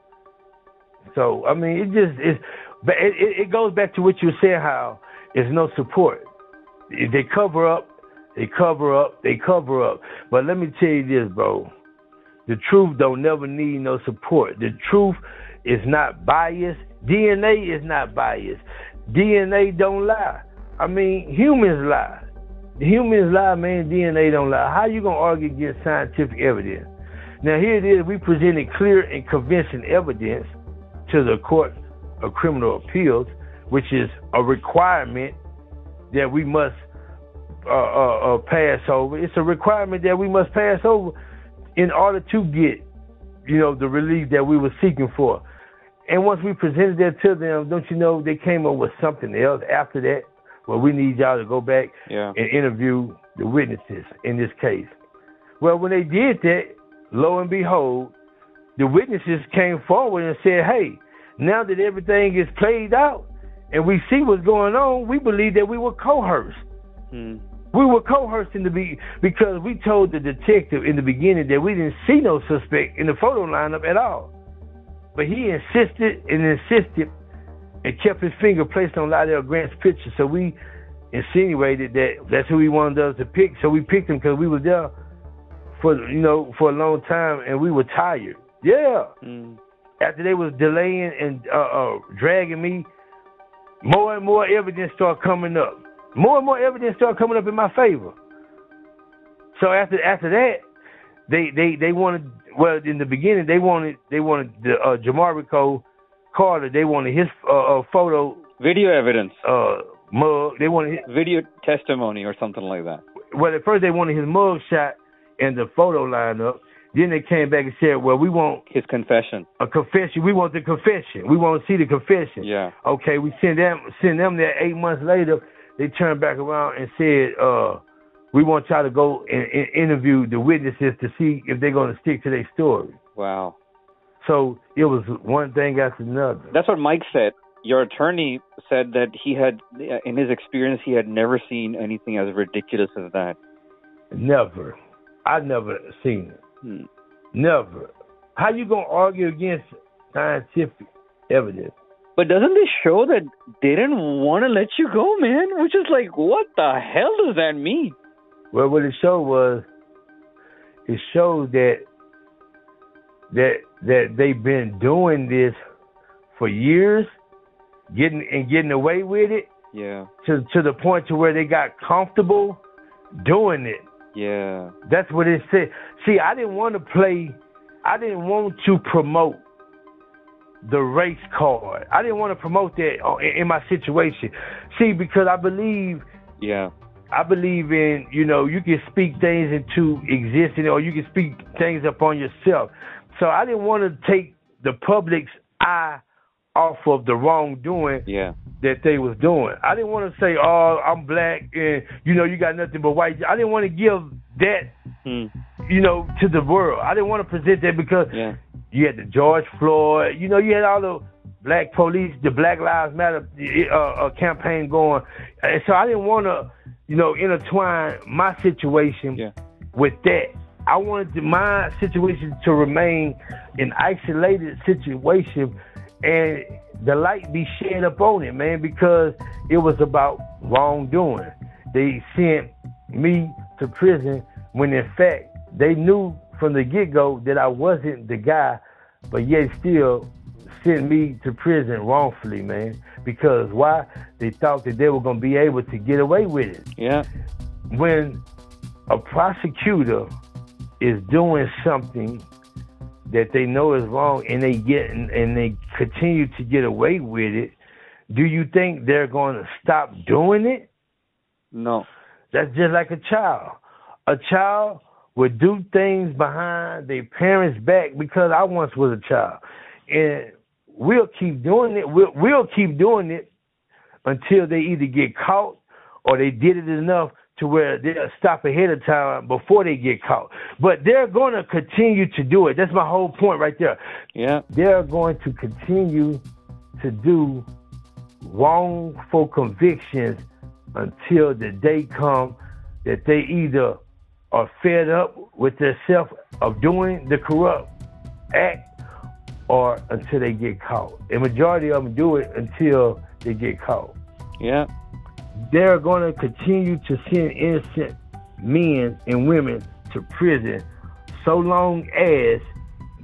So 1.15 1.45
I 1.45 1.53
mean, 1.53 1.77
it 1.77 1.85
just 1.87 2.19
it's, 2.19 2.39
but 2.83 2.95
it, 2.99 3.13
it, 3.41 3.51
goes 3.51 3.73
back 3.73 3.93
to 3.95 4.01
what 4.01 4.21
you 4.21 4.29
saying, 4.41 4.61
how 4.61 4.99
there's 5.33 5.53
no 5.53 5.69
support. 5.75 6.23
They 6.91 7.23
cover 7.33 7.67
up, 7.71 7.87
they 8.35 8.47
cover 8.47 8.99
up, 8.99 9.21
they 9.23 9.39
cover 9.43 9.83
up. 9.89 10.01
But 10.29 10.45
let 10.45 10.57
me 10.57 10.67
tell 10.79 10.89
you 10.89 11.07
this, 11.07 11.33
bro. 11.33 11.71
The 12.47 12.55
truth 12.69 12.97
don't 12.97 13.21
never 13.21 13.47
need 13.47 13.79
no 13.79 13.99
support. 14.05 14.59
The 14.59 14.69
truth 14.89 15.15
is 15.63 15.79
not 15.85 16.25
biased. 16.25 16.79
DNA 17.05 17.75
is 17.75 17.81
not 17.83 18.13
biased. 18.13 18.61
DNA 19.11 19.77
don't 19.77 20.05
lie. 20.05 20.41
I 20.79 20.87
mean, 20.87 21.33
humans 21.33 21.87
lie. 21.87 22.23
Humans 22.79 23.33
lie, 23.33 23.55
man. 23.55 23.89
DNA 23.89 24.31
don't 24.31 24.49
lie. 24.49 24.73
How 24.73 24.85
you 24.85 25.01
gonna 25.01 25.15
argue 25.15 25.53
against 25.53 25.83
scientific 25.83 26.39
evidence? 26.39 26.87
Now 27.43 27.59
here 27.59 27.77
it 27.77 27.85
is. 27.85 28.05
We 28.05 28.17
presented 28.17 28.71
clear 28.73 29.01
and 29.01 29.27
convincing 29.29 29.83
evidence 29.85 30.45
to 31.11 31.23
the 31.23 31.37
Court 31.43 31.73
of 32.23 32.33
Criminal 32.33 32.77
Appeals, 32.77 33.27
which 33.69 33.85
is 33.91 34.09
a 34.33 34.43
requirement 34.43 35.35
that 36.13 36.31
we 36.31 36.43
must 36.43 36.75
uh, 37.65 37.69
uh, 37.69 38.35
uh, 38.35 38.37
pass 38.39 38.79
over. 38.89 39.17
It's 39.23 39.33
a 39.35 39.41
requirement 39.41 40.03
that 40.03 40.17
we 40.17 40.27
must 40.27 40.51
pass 40.53 40.79
over 40.83 41.11
in 41.77 41.91
order 41.91 42.19
to 42.31 42.43
get, 42.45 42.85
you 43.47 43.57
know, 43.59 43.75
the 43.75 43.87
relief 43.87 44.29
that 44.31 44.45
we 44.45 44.57
were 44.57 44.73
seeking 44.81 45.11
for. 45.15 45.41
And 46.09 46.25
once 46.25 46.41
we 46.43 46.53
presented 46.53 46.97
that 46.97 47.21
to 47.23 47.35
them, 47.35 47.69
don't 47.69 47.85
you 47.89 47.95
know, 47.95 48.21
they 48.21 48.35
came 48.35 48.65
up 48.65 48.75
with 48.75 48.91
something 48.99 49.33
else 49.35 49.61
after 49.71 50.01
that. 50.01 50.21
Well, 50.67 50.79
we 50.79 50.91
need 50.91 51.17
y'all 51.17 51.37
to 51.37 51.45
go 51.45 51.61
back 51.61 51.89
Yeah. 52.09 52.33
and 52.35 52.49
interview 52.49 53.15
the 53.37 53.45
witnesses 53.47 54.05
in 54.23 54.37
this 54.37 54.51
case. 54.59 54.87
Well, 55.61 55.77
when 55.77 55.91
they 55.91 56.03
did 56.03 56.41
that, 56.41 56.63
lo 57.11 57.39
and 57.39 57.49
behold, 57.49 58.11
the 58.77 58.87
witnesses 58.87 59.41
came 59.53 59.81
forward 59.87 60.23
and 60.27 60.35
said, 60.43 60.65
hey, 60.65 60.97
now 61.37 61.63
that 61.63 61.79
everything 61.79 62.37
is 62.37 62.47
played 62.57 62.93
out 62.93 63.25
and 63.73 63.85
we 63.85 64.01
see 64.09 64.21
what's 64.21 64.43
going 64.43 64.75
on, 64.75 65.07
we 65.07 65.19
believe 65.19 65.53
that 65.55 65.67
we 65.67 65.77
were 65.77 65.93
coerced. 65.93 66.57
Hmm. 67.09 67.37
We 67.73 67.85
were 67.85 68.01
coerced 68.01 68.53
in 68.53 68.63
the 68.63 68.69
be 68.69 68.99
because 69.21 69.61
we 69.63 69.79
told 69.85 70.11
the 70.11 70.19
detective 70.19 70.83
in 70.85 70.97
the 70.97 71.01
beginning 71.01 71.47
that 71.47 71.61
we 71.61 71.73
didn't 71.73 71.95
see 72.05 72.19
no 72.19 72.41
suspect 72.41 72.99
in 72.99 73.07
the 73.07 73.13
photo 73.19 73.45
lineup 73.45 73.87
at 73.87 73.95
all. 73.95 74.33
But 75.15 75.25
he 75.25 75.51
insisted 75.51 76.23
and 76.27 76.59
insisted 76.59 77.09
and 77.83 77.93
kept 78.03 78.21
his 78.21 78.33
finger 78.41 78.65
placed 78.65 78.97
on 78.97 79.09
Lydell 79.09 79.47
Grant's 79.47 79.73
picture. 79.81 80.11
So 80.17 80.25
we 80.25 80.53
insinuated 81.13 81.93
that 81.93 82.27
that's 82.29 82.47
who 82.49 82.59
he 82.59 82.67
wanted 82.67 82.99
us 82.99 83.15
to 83.19 83.25
pick. 83.25 83.53
So 83.61 83.69
we 83.69 83.81
picked 83.81 84.09
him 84.09 84.17
because 84.17 84.37
we 84.37 84.47
were 84.47 84.59
there 84.59 84.89
for 85.81 85.95
you 86.09 86.19
know 86.19 86.53
for 86.59 86.71
a 86.71 86.73
long 86.73 87.01
time 87.07 87.41
and 87.47 87.59
we 87.59 87.71
were 87.71 87.85
tired. 87.95 88.35
Yeah. 88.63 89.05
Mm. 89.23 89.57
After 90.01 90.23
they 90.23 90.33
was 90.33 90.51
delaying 90.59 91.11
and 91.19 91.41
uh, 91.53 91.57
uh, 91.57 91.97
dragging 92.19 92.61
me, 92.61 92.85
more 93.83 94.15
and 94.15 94.25
more 94.25 94.45
evidence 94.45 94.91
started 94.95 95.21
coming 95.21 95.57
up. 95.57 95.81
More 96.15 96.37
and 96.37 96.45
more 96.45 96.59
evidence 96.59 96.95
started 96.97 97.17
coming 97.17 97.37
up 97.37 97.47
in 97.47 97.55
my 97.55 97.69
favor. 97.73 98.13
So 99.59 99.71
after 99.71 100.01
after 100.03 100.29
that, 100.29 100.55
they 101.29 101.49
they 101.55 101.75
they 101.79 101.91
wanted 101.91 102.29
well 102.57 102.79
in 102.83 102.97
the 102.97 103.05
beginning 103.05 103.45
they 103.47 103.57
wanted 103.57 103.95
they 104.11 104.19
wanted 104.19 104.51
the 104.63 104.73
uh, 104.73 104.97
Jermarico 104.97 105.83
Carter 106.35 106.69
they 106.69 106.83
wanted 106.83 107.17
his 107.17 107.27
uh, 107.49 107.79
uh, 107.79 107.83
photo 107.91 108.35
video 108.61 108.91
evidence 108.91 109.31
uh 109.47 109.77
mug 110.11 110.53
they 110.59 110.67
wanted 110.67 110.91
his, 110.91 111.15
video 111.15 111.41
testimony 111.63 112.25
or 112.25 112.35
something 112.39 112.63
like 112.63 112.83
that. 112.83 112.99
Well, 113.33 113.55
at 113.55 113.63
first 113.63 113.81
they 113.81 113.91
wanted 113.91 114.17
his 114.17 114.25
mug 114.27 114.59
shot 114.69 114.95
and 115.39 115.57
the 115.57 115.69
photo 115.75 116.05
lineup. 116.05 116.59
Then 116.93 117.09
they 117.09 117.21
came 117.21 117.49
back 117.49 117.65
and 117.65 117.73
said, 117.79 117.95
"Well, 117.95 118.17
we 118.17 118.29
want 118.29 118.63
his 118.67 118.83
confession, 118.89 119.47
a 119.59 119.67
confession. 119.67 120.23
We 120.23 120.33
want 120.33 120.53
the 120.53 120.61
confession. 120.61 121.27
We 121.27 121.37
want 121.37 121.61
to 121.61 121.67
see 121.67 121.77
the 121.77 121.85
confession." 121.85 122.43
Yeah. 122.43 122.71
Okay, 122.85 123.17
we 123.17 123.33
send 123.39 123.59
them 123.59 123.79
send 124.01 124.19
them 124.19 124.35
there. 124.37 124.57
Eight 124.61 124.75
months 124.75 125.03
later, 125.03 125.39
they 125.77 125.87
turned 125.87 126.19
back 126.19 126.37
around 126.37 126.81
and 126.81 126.89
said, 126.97 127.39
"Uh, 127.41 127.79
we 128.33 128.43
want 128.43 128.69
y'all 128.69 128.83
to 128.83 128.89
go 128.89 129.23
and, 129.31 129.43
and 129.53 129.67
interview 129.73 130.27
the 130.27 130.39
witnesses 130.39 130.93
to 130.99 131.07
see 131.17 131.41
if 131.47 131.61
they're 131.61 131.71
going 131.71 131.93
to 131.93 131.99
stick 132.01 132.23
to 132.23 132.29
their 132.29 132.49
story." 132.53 132.93
Wow. 133.15 133.55
So 134.27 134.59
it 134.75 134.85
was 134.85 135.03
one 135.23 135.53
thing 135.53 135.79
after 135.79 136.03
another. 136.03 136.41
That's 136.53 136.67
what 136.67 136.77
Mike 136.77 137.03
said. 137.11 137.31
Your 137.63 137.83
attorney 137.83 138.39
said 138.69 138.93
that 138.93 139.07
he 139.23 139.33
had, 139.33 139.61
in 140.05 140.17
his 140.17 140.29
experience, 140.29 140.81
he 140.83 140.93
had 140.93 141.07
never 141.07 141.39
seen 141.47 141.75
anything 141.75 142.17
as 142.17 142.33
ridiculous 142.35 142.89
as 142.97 143.11
that. 143.13 143.35
Never. 144.11 144.75
I've 145.25 145.45
never 145.45 145.77
seen 146.03 146.31
it. 146.33 146.41
Hmm. 146.61 146.83
Never. 147.33 147.91
How 148.35 148.49
you 148.49 148.65
gonna 148.65 148.87
argue 148.87 149.27
against 149.27 149.65
scientific 150.13 150.87
evidence? 151.29 151.73
But 152.15 152.27
doesn't 152.27 152.53
this 152.53 152.69
show 152.83 153.05
that 153.07 153.21
they 153.61 153.69
didn't 153.69 153.97
want 153.97 154.43
to 154.43 154.49
let 154.49 154.67
you 154.77 154.89
go, 154.93 155.17
man? 155.17 155.61
Which 155.61 155.73
is 155.73 155.85
like, 155.89 156.17
what 156.17 156.47
the 156.55 156.79
hell 156.93 157.25
does 157.25 157.35
that 157.35 157.53
mean? 157.53 157.93
Well, 158.51 158.67
what 158.67 158.83
it 158.83 158.93
showed 159.01 159.21
was, 159.21 159.63
it 160.87 160.99
showed 161.13 161.51
that 161.53 161.77
that 163.33 163.53
that 163.83 164.15
they've 164.17 164.43
been 164.43 164.77
doing 164.79 165.29
this 165.29 165.53
for 166.37 166.47
years, 166.47 167.05
getting 167.95 168.27
and 168.31 168.49
getting 168.49 168.71
away 168.71 169.03
with 169.03 169.31
it. 169.31 169.47
Yeah. 169.73 170.05
To 170.25 170.41
to 170.53 170.61
the 170.61 170.73
point 170.73 171.07
to 171.07 171.15
where 171.15 171.33
they 171.33 171.45
got 171.45 171.79
comfortable 171.79 172.59
doing 173.25 173.65
it. 173.65 173.81
Yeah. 174.15 174.71
That's 174.89 175.11
what 175.11 175.27
it 175.27 175.41
said. 175.51 175.69
See, 176.05 176.17
I 176.19 176.35
didn't 176.35 176.55
want 176.55 176.73
to 176.73 176.79
play, 176.79 177.31
I 177.85 177.97
didn't 177.97 178.27
want 178.27 178.55
to 178.65 178.77
promote 178.79 179.35
the 180.69 180.79
race 180.79 181.17
card. 181.37 181.87
I 181.91 182.01
didn't 182.01 182.17
want 182.17 182.31
to 182.31 182.35
promote 182.35 182.75
that 182.75 182.97
uh, 183.03 183.17
in 183.17 183.47
my 183.47 183.63
situation. 183.69 184.29
See, 184.77 184.93
because 184.93 185.27
I 185.29 185.35
believe. 185.35 186.01
Yeah. 186.41 186.69
I 187.13 187.23
believe 187.23 187.73
in, 187.73 188.07
you 188.09 188.23
know, 188.23 188.45
you 188.45 188.61
can 188.61 188.81
speak 188.89 189.19
things 189.19 189.51
into 189.51 190.01
existence 190.07 190.67
or 190.71 190.79
you 190.79 190.93
can 190.93 191.05
speak 191.11 191.33
things 191.59 191.83
upon 191.85 192.17
yourself. 192.17 192.71
So 193.19 193.25
I 193.25 193.43
didn't 193.43 193.63
want 193.63 193.83
to 193.83 194.11
take 194.11 194.33
the 194.63 194.71
public's 194.85 195.31
eye 195.59 195.99
off 196.55 196.77
of 196.85 197.05
the 197.05 197.15
wrongdoing 197.15 198.03
yeah. 198.05 198.33
that 198.61 198.81
they 198.83 198.97
was 198.97 199.17
doing. 199.19 199.55
I 199.63 199.75
didn't 199.75 199.91
want 199.91 200.13
to 200.13 200.19
say, 200.19 200.35
"Oh, 200.41 200.79
I'm 200.85 201.05
black 201.05 201.49
and 201.53 201.83
you 202.03 202.13
know 202.13 202.25
you 202.25 202.37
got 202.37 202.55
nothing 202.55 202.81
but 202.81 202.91
white." 202.91 203.17
I 203.27 203.35
didn't 203.35 203.51
want 203.51 203.63
to 203.63 203.69
give 203.69 204.01
that, 204.39 204.73
hmm. 205.03 205.25
you 205.69 205.81
know, 205.81 206.07
to 206.19 206.27
the 206.27 206.41
world. 206.41 206.79
I 206.83 206.93
didn't 206.93 207.09
want 207.09 207.23
to 207.27 207.29
present 207.29 207.61
that 207.61 207.77
because 207.77 208.07
yeah. 208.13 208.35
you 208.71 208.85
had 208.85 208.97
the 208.97 209.05
George 209.05 209.45
Floyd, 209.59 210.17
you 210.19 210.27
know, 210.27 210.37
you 210.37 210.53
had 210.53 210.63
all 210.63 210.81
the 210.81 210.99
black 211.43 211.73
police, 211.73 212.13
the 212.21 212.31
Black 212.31 212.59
Lives 212.59 212.95
Matter 212.95 213.27
uh, 213.71 213.75
uh, 213.75 214.09
campaign 214.11 214.67
going, 214.67 215.03
and 215.41 215.61
so 215.65 215.73
I 215.73 215.85
didn't 215.85 216.05
want 216.05 216.25
to, 216.25 216.51
you 216.87 216.97
know, 216.97 217.13
intertwine 217.15 217.97
my 218.07 218.39
situation 218.41 219.15
yeah. 219.15 219.31
with 219.73 219.93
that. 220.03 220.33
I 220.67 220.77
wanted 220.77 221.15
my 221.23 221.71
situation 221.79 222.35
to 222.43 222.53
remain 222.53 223.15
an 223.57 223.73
isolated 223.73 224.59
situation 224.65 225.59
and 226.03 226.43
the 226.83 226.95
light 226.95 227.31
be 227.31 227.47
shed 227.59 227.83
upon 227.83 228.23
it, 228.23 228.33
man, 228.33 228.61
because 228.61 229.13
it 229.49 229.57
was 229.57 229.79
about 229.79 230.19
wrongdoing. 230.41 231.31
They 231.73 232.03
sent 232.15 232.51
me 232.89 233.31
to 233.59 233.67
prison 233.67 234.23
when 234.53 234.73
in 234.73 234.89
fact 234.97 235.25
they 235.57 235.75
knew 235.75 236.15
from 236.39 236.53
the 236.53 236.63
get 236.63 236.91
go 236.91 237.21
that 237.25 237.37
I 237.37 237.47
wasn't 237.47 238.07
the 238.07 238.17
guy, 238.17 238.59
but 239.09 239.27
yet 239.27 239.49
still 239.59 240.11
sent 240.63 240.89
me 240.89 241.17
to 241.23 241.31
prison 241.31 241.81
wrongfully, 241.81 242.41
man. 242.41 242.81
Because 243.03 243.51
why? 243.51 243.85
They 244.17 244.31
thought 244.31 244.63
that 244.65 244.77
they 244.77 244.89
were 244.89 244.99
gonna 244.99 245.19
be 245.19 245.37
able 245.37 245.63
to 245.63 245.77
get 245.77 245.99
away 245.99 246.25
with 246.25 246.47
it. 246.47 246.67
Yeah. 246.77 247.03
When 247.69 248.21
a 248.89 248.97
prosecutor 248.97 250.07
is 250.81 251.01
doing 251.09 251.49
something 251.63 252.21
that 253.11 253.29
they 253.33 253.45
know 253.45 253.73
is 253.73 253.83
wrong 253.85 254.25
and 254.27 254.41
they 254.41 254.53
get 254.53 254.89
and 254.89 255.35
they 255.35 255.55
continue 255.77 256.27
to 256.37 256.43
get 256.43 256.63
away 256.63 256.99
with 256.99 257.33
it, 257.33 257.51
do 258.13 258.23
you 258.23 258.45
think 258.53 258.85
they're 258.85 259.07
going 259.07 259.35
to 259.35 259.47
stop 259.63 259.93
doing 260.05 260.45
it? 260.45 260.69
No. 261.51 261.85
That's 262.33 262.49
just 262.55 262.71
like 262.71 262.91
a 262.91 262.99
child. 263.09 263.57
A 264.07 264.15
child 264.29 264.79
would 265.15 265.39
do 265.39 265.63
things 265.73 266.15
behind 266.15 266.87
their 266.87 267.03
parents' 267.03 267.59
back 267.63 267.97
because 267.97 268.31
I 268.35 268.43
once 268.43 268.75
was 268.75 268.97
a 268.97 269.09
child. 269.09 269.39
And 269.89 270.31
we'll 270.67 271.07
keep 271.19 271.43
doing 271.43 271.75
it. 271.75 271.87
We'll, 271.87 272.11
we'll 272.15 272.47
keep 272.55 272.77
doing 272.77 273.11
it 273.11 273.31
until 274.05 274.47
they 274.47 274.59
either 274.59 274.85
get 274.85 275.15
caught 275.15 275.57
or 276.05 276.17
they 276.17 276.31
did 276.31 276.57
it 276.57 276.67
enough 276.67 277.11
to 277.37 277.47
where 277.47 277.77
they'll 277.77 278.11
stop 278.19 278.45
ahead 278.45 278.69
of 278.69 278.85
time 278.85 279.27
before 279.27 279.63
they 279.63 279.75
get 279.75 280.01
caught. 280.03 280.31
But 280.59 280.83
they're 280.83 281.07
going 281.07 281.33
to 281.33 281.43
continue 281.43 282.07
to 282.11 282.23
do 282.23 282.47
it. 282.47 282.57
That's 282.57 282.71
my 282.71 282.87
whole 282.87 283.09
point 283.09 283.39
right 283.39 283.57
there. 283.57 283.79
Yeah. 284.13 284.41
They're 284.49 284.83
going 284.83 285.17
to 285.19 285.33
continue 285.33 286.19
to 286.81 286.91
do 286.91 287.43
wrongful 288.25 289.27
convictions 289.27 290.21
until 290.75 291.33
the 291.33 291.51
day 291.51 291.83
come 291.83 292.35
that 292.85 293.05
they 293.05 293.21
either 293.21 293.77
are 294.31 294.49
fed 294.61 294.89
up 294.89 295.35
with 295.35 295.57
themselves 295.57 296.11
of 296.41 296.61
doing 296.61 297.09
the 297.09 297.17
corrupt 297.17 297.69
act 298.33 298.81
or 299.47 299.81
until 299.89 300.19
they 300.19 300.31
get 300.31 300.61
caught. 300.61 301.01
A 301.11 301.19
majority 301.19 301.71
of 301.71 301.83
them 301.83 301.93
do 301.93 302.15
it 302.17 302.31
until 302.35 303.01
they 303.21 303.33
get 303.33 303.59
caught. 303.59 303.95
Yeah 304.39 304.67
they're 305.51 305.79
going 305.79 306.13
to 306.13 306.19
continue 306.19 306.77
to 306.87 306.99
send 307.11 307.31
innocent 307.31 307.95
men 308.41 308.99
and 309.07 309.27
women 309.27 309.63
to 309.93 310.01
prison 310.03 310.63
so 311.25 311.37
long 311.37 311.87
as 311.91 312.41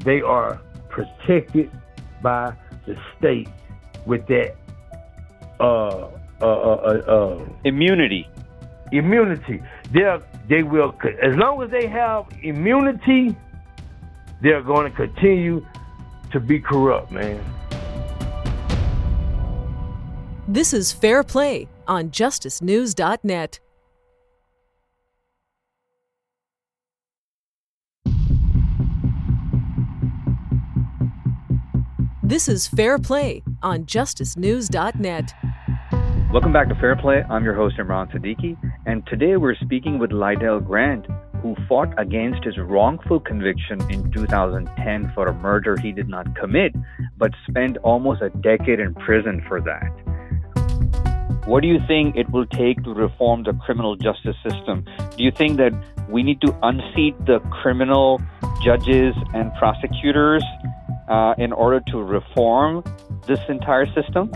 they 0.03 0.21
are 0.21 0.61
protected 0.89 1.71
by 2.21 2.53
the 2.85 2.95
state 3.17 3.47
with 4.05 4.25
that 4.27 4.55
uh, 5.59 6.09
uh, 6.41 6.45
uh, 6.45 6.45
uh 6.45 7.45
immunity. 7.63 8.27
Immunity. 8.91 9.61
They 9.91 10.17
they 10.47 10.63
will 10.63 10.95
as 11.21 11.35
long 11.35 11.61
as 11.61 11.71
they 11.71 11.87
have 11.87 12.25
immunity, 12.41 13.35
they're 14.41 14.61
going 14.61 14.89
to 14.89 14.95
continue 14.95 15.65
to 16.31 16.39
be 16.39 16.59
corrupt, 16.59 17.11
man. 17.11 17.43
This 20.47 20.73
is 20.73 20.93
Fair 20.93 21.23
Play 21.23 21.67
on 21.87 22.09
justicenews.net. 22.11 23.59
This 32.27 32.49
is 32.49 32.67
Fair 32.67 32.99
Play 32.99 33.41
on 33.63 33.85
justicenews.net. 33.85 35.33
Welcome 36.29 36.51
back 36.51 36.67
to 36.67 36.75
Fair 36.75 36.97
Play. 36.97 37.23
I'm 37.29 37.45
your 37.45 37.55
host, 37.55 37.77
Imran 37.77 38.11
Siddiqui, 38.11 38.57
and 38.85 39.07
today 39.07 39.37
we're 39.37 39.55
speaking 39.55 39.97
with 39.97 40.11
Lydell 40.11 40.59
Grant, 40.59 41.05
who 41.41 41.55
fought 41.69 41.97
against 41.97 42.43
his 42.43 42.57
wrongful 42.57 43.21
conviction 43.21 43.79
in 43.89 44.11
2010 44.11 45.11
for 45.15 45.27
a 45.27 45.33
murder 45.35 45.77
he 45.81 45.93
did 45.93 46.09
not 46.09 46.35
commit, 46.35 46.75
but 47.17 47.31
spent 47.47 47.77
almost 47.77 48.21
a 48.21 48.29
decade 48.29 48.81
in 48.81 48.93
prison 48.95 49.41
for 49.47 49.61
that. 49.61 50.06
What 51.47 51.61
do 51.61 51.69
you 51.69 51.79
think 51.87 52.17
it 52.17 52.29
will 52.29 52.45
take 52.45 52.83
to 52.83 52.93
reform 52.93 53.43
the 53.43 53.53
criminal 53.53 53.95
justice 53.95 54.35
system? 54.43 54.83
Do 55.15 55.23
you 55.23 55.31
think 55.31 55.55
that 55.57 55.71
we 56.09 56.21
need 56.21 56.41
to 56.41 56.53
unseat 56.61 57.15
the 57.25 57.39
criminal 57.61 58.21
judges 58.61 59.15
and 59.33 59.53
prosecutors 59.53 60.43
uh, 61.07 61.35
in 61.37 61.53
order 61.53 61.79
to 61.91 62.03
reform 62.03 62.83
this 63.27 63.39
entire 63.47 63.85
system? 63.93 64.29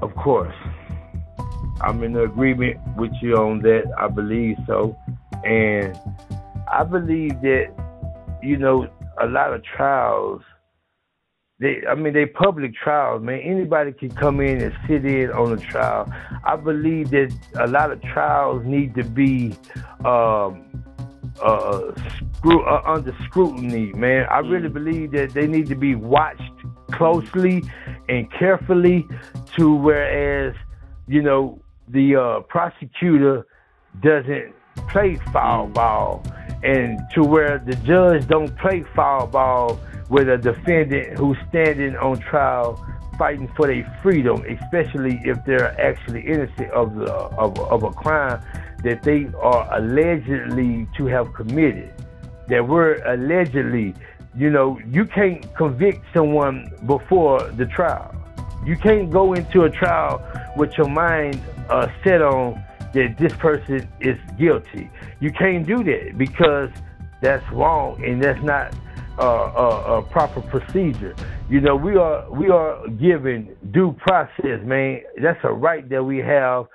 Of 0.00 0.14
course. 0.16 0.54
I'm 1.82 2.02
in 2.02 2.16
agreement 2.16 2.80
with 2.96 3.12
you 3.20 3.36
on 3.36 3.60
that. 3.60 3.84
I 3.98 4.08
believe 4.08 4.56
so. 4.66 4.96
And 5.44 5.94
I 6.72 6.84
believe 6.84 7.38
that, 7.42 7.66
you 8.42 8.56
know, 8.56 8.88
a 9.20 9.26
lot 9.26 9.52
of 9.52 9.62
trials, 9.62 10.40
they 11.58 11.82
I 11.88 11.94
mean 11.94 12.12
they 12.12 12.26
public 12.26 12.74
trials, 12.74 13.22
man. 13.22 13.40
Anybody 13.40 13.92
can 13.92 14.10
come 14.10 14.40
in 14.40 14.60
and 14.60 14.74
sit 14.86 15.04
in 15.04 15.30
on 15.30 15.52
a 15.52 15.56
trial. 15.56 16.12
I 16.44 16.56
believe 16.56 17.10
that 17.10 17.34
a 17.58 17.66
lot 17.66 17.90
of 17.90 18.02
trials 18.02 18.64
need 18.66 18.94
to 18.96 19.04
be 19.04 19.54
um, 20.04 20.84
uh, 21.42 21.92
screw, 22.36 22.62
uh, 22.62 22.82
under 22.84 23.16
scrutiny, 23.24 23.92
man. 23.94 24.26
I 24.30 24.38
really 24.38 24.68
mm. 24.68 24.74
believe 24.74 25.12
that 25.12 25.32
they 25.32 25.46
need 25.46 25.66
to 25.68 25.74
be 25.74 25.94
watched 25.94 26.42
closely 26.92 27.64
and 28.08 28.30
carefully 28.32 29.06
to 29.56 29.74
whereas, 29.74 30.54
you 31.06 31.22
know, 31.22 31.60
the 31.88 32.16
uh, 32.16 32.40
prosecutor 32.40 33.46
doesn't 34.02 34.54
play 34.88 35.16
foul 35.32 35.68
mm. 35.68 35.74
ball 35.74 36.24
and 36.62 36.98
to 37.14 37.22
where 37.22 37.58
the 37.58 37.74
judge 37.76 38.26
don't 38.28 38.56
play 38.58 38.84
foul 38.94 39.26
ball 39.26 39.78
with 40.08 40.28
a 40.28 40.38
defendant 40.38 41.18
who's 41.18 41.36
standing 41.48 41.96
on 41.96 42.18
trial 42.18 42.84
fighting 43.18 43.50
for 43.56 43.66
their 43.66 43.98
freedom, 44.02 44.44
especially 44.44 45.20
if 45.24 45.42
they're 45.44 45.78
actually 45.80 46.20
innocent 46.26 46.70
of 46.72 46.94
the 46.94 47.12
of, 47.12 47.58
of 47.58 47.82
a 47.82 47.90
crime 47.90 48.40
that 48.82 49.02
they 49.02 49.26
are 49.40 49.78
allegedly 49.78 50.86
to 50.96 51.06
have 51.06 51.32
committed. 51.34 51.92
That 52.48 52.66
were 52.68 52.94
allegedly, 53.06 53.94
you 54.36 54.50
know, 54.50 54.78
you 54.88 55.04
can't 55.06 55.42
convict 55.56 56.04
someone 56.14 56.70
before 56.86 57.40
the 57.56 57.66
trial. 57.66 58.14
You 58.64 58.76
can't 58.76 59.10
go 59.10 59.32
into 59.32 59.64
a 59.64 59.70
trial 59.70 60.22
with 60.56 60.76
your 60.76 60.88
mind 60.88 61.40
uh, 61.68 61.88
set 62.04 62.22
on 62.22 62.62
that 62.92 63.16
this 63.18 63.32
person 63.34 63.88
is 64.00 64.18
guilty. 64.38 64.90
You 65.20 65.32
can't 65.32 65.66
do 65.66 65.82
that 65.84 66.16
because 66.16 66.70
that's 67.20 67.48
wrong 67.50 68.02
and 68.04 68.22
that's 68.22 68.42
not 68.42 68.74
uh, 69.18 69.98
a, 69.98 70.02
proper 70.02 70.40
procedure. 70.42 71.14
You 71.48 71.60
know, 71.60 71.76
we 71.76 71.96
are 71.96 72.30
we 72.30 72.50
are 72.50 72.86
given 72.88 73.56
due 73.70 73.92
process, 73.98 74.60
man. 74.64 75.02
That's 75.22 75.40
a 75.44 75.52
right 75.52 75.88
that 75.88 76.04
we 76.04 76.18
have 76.18 76.66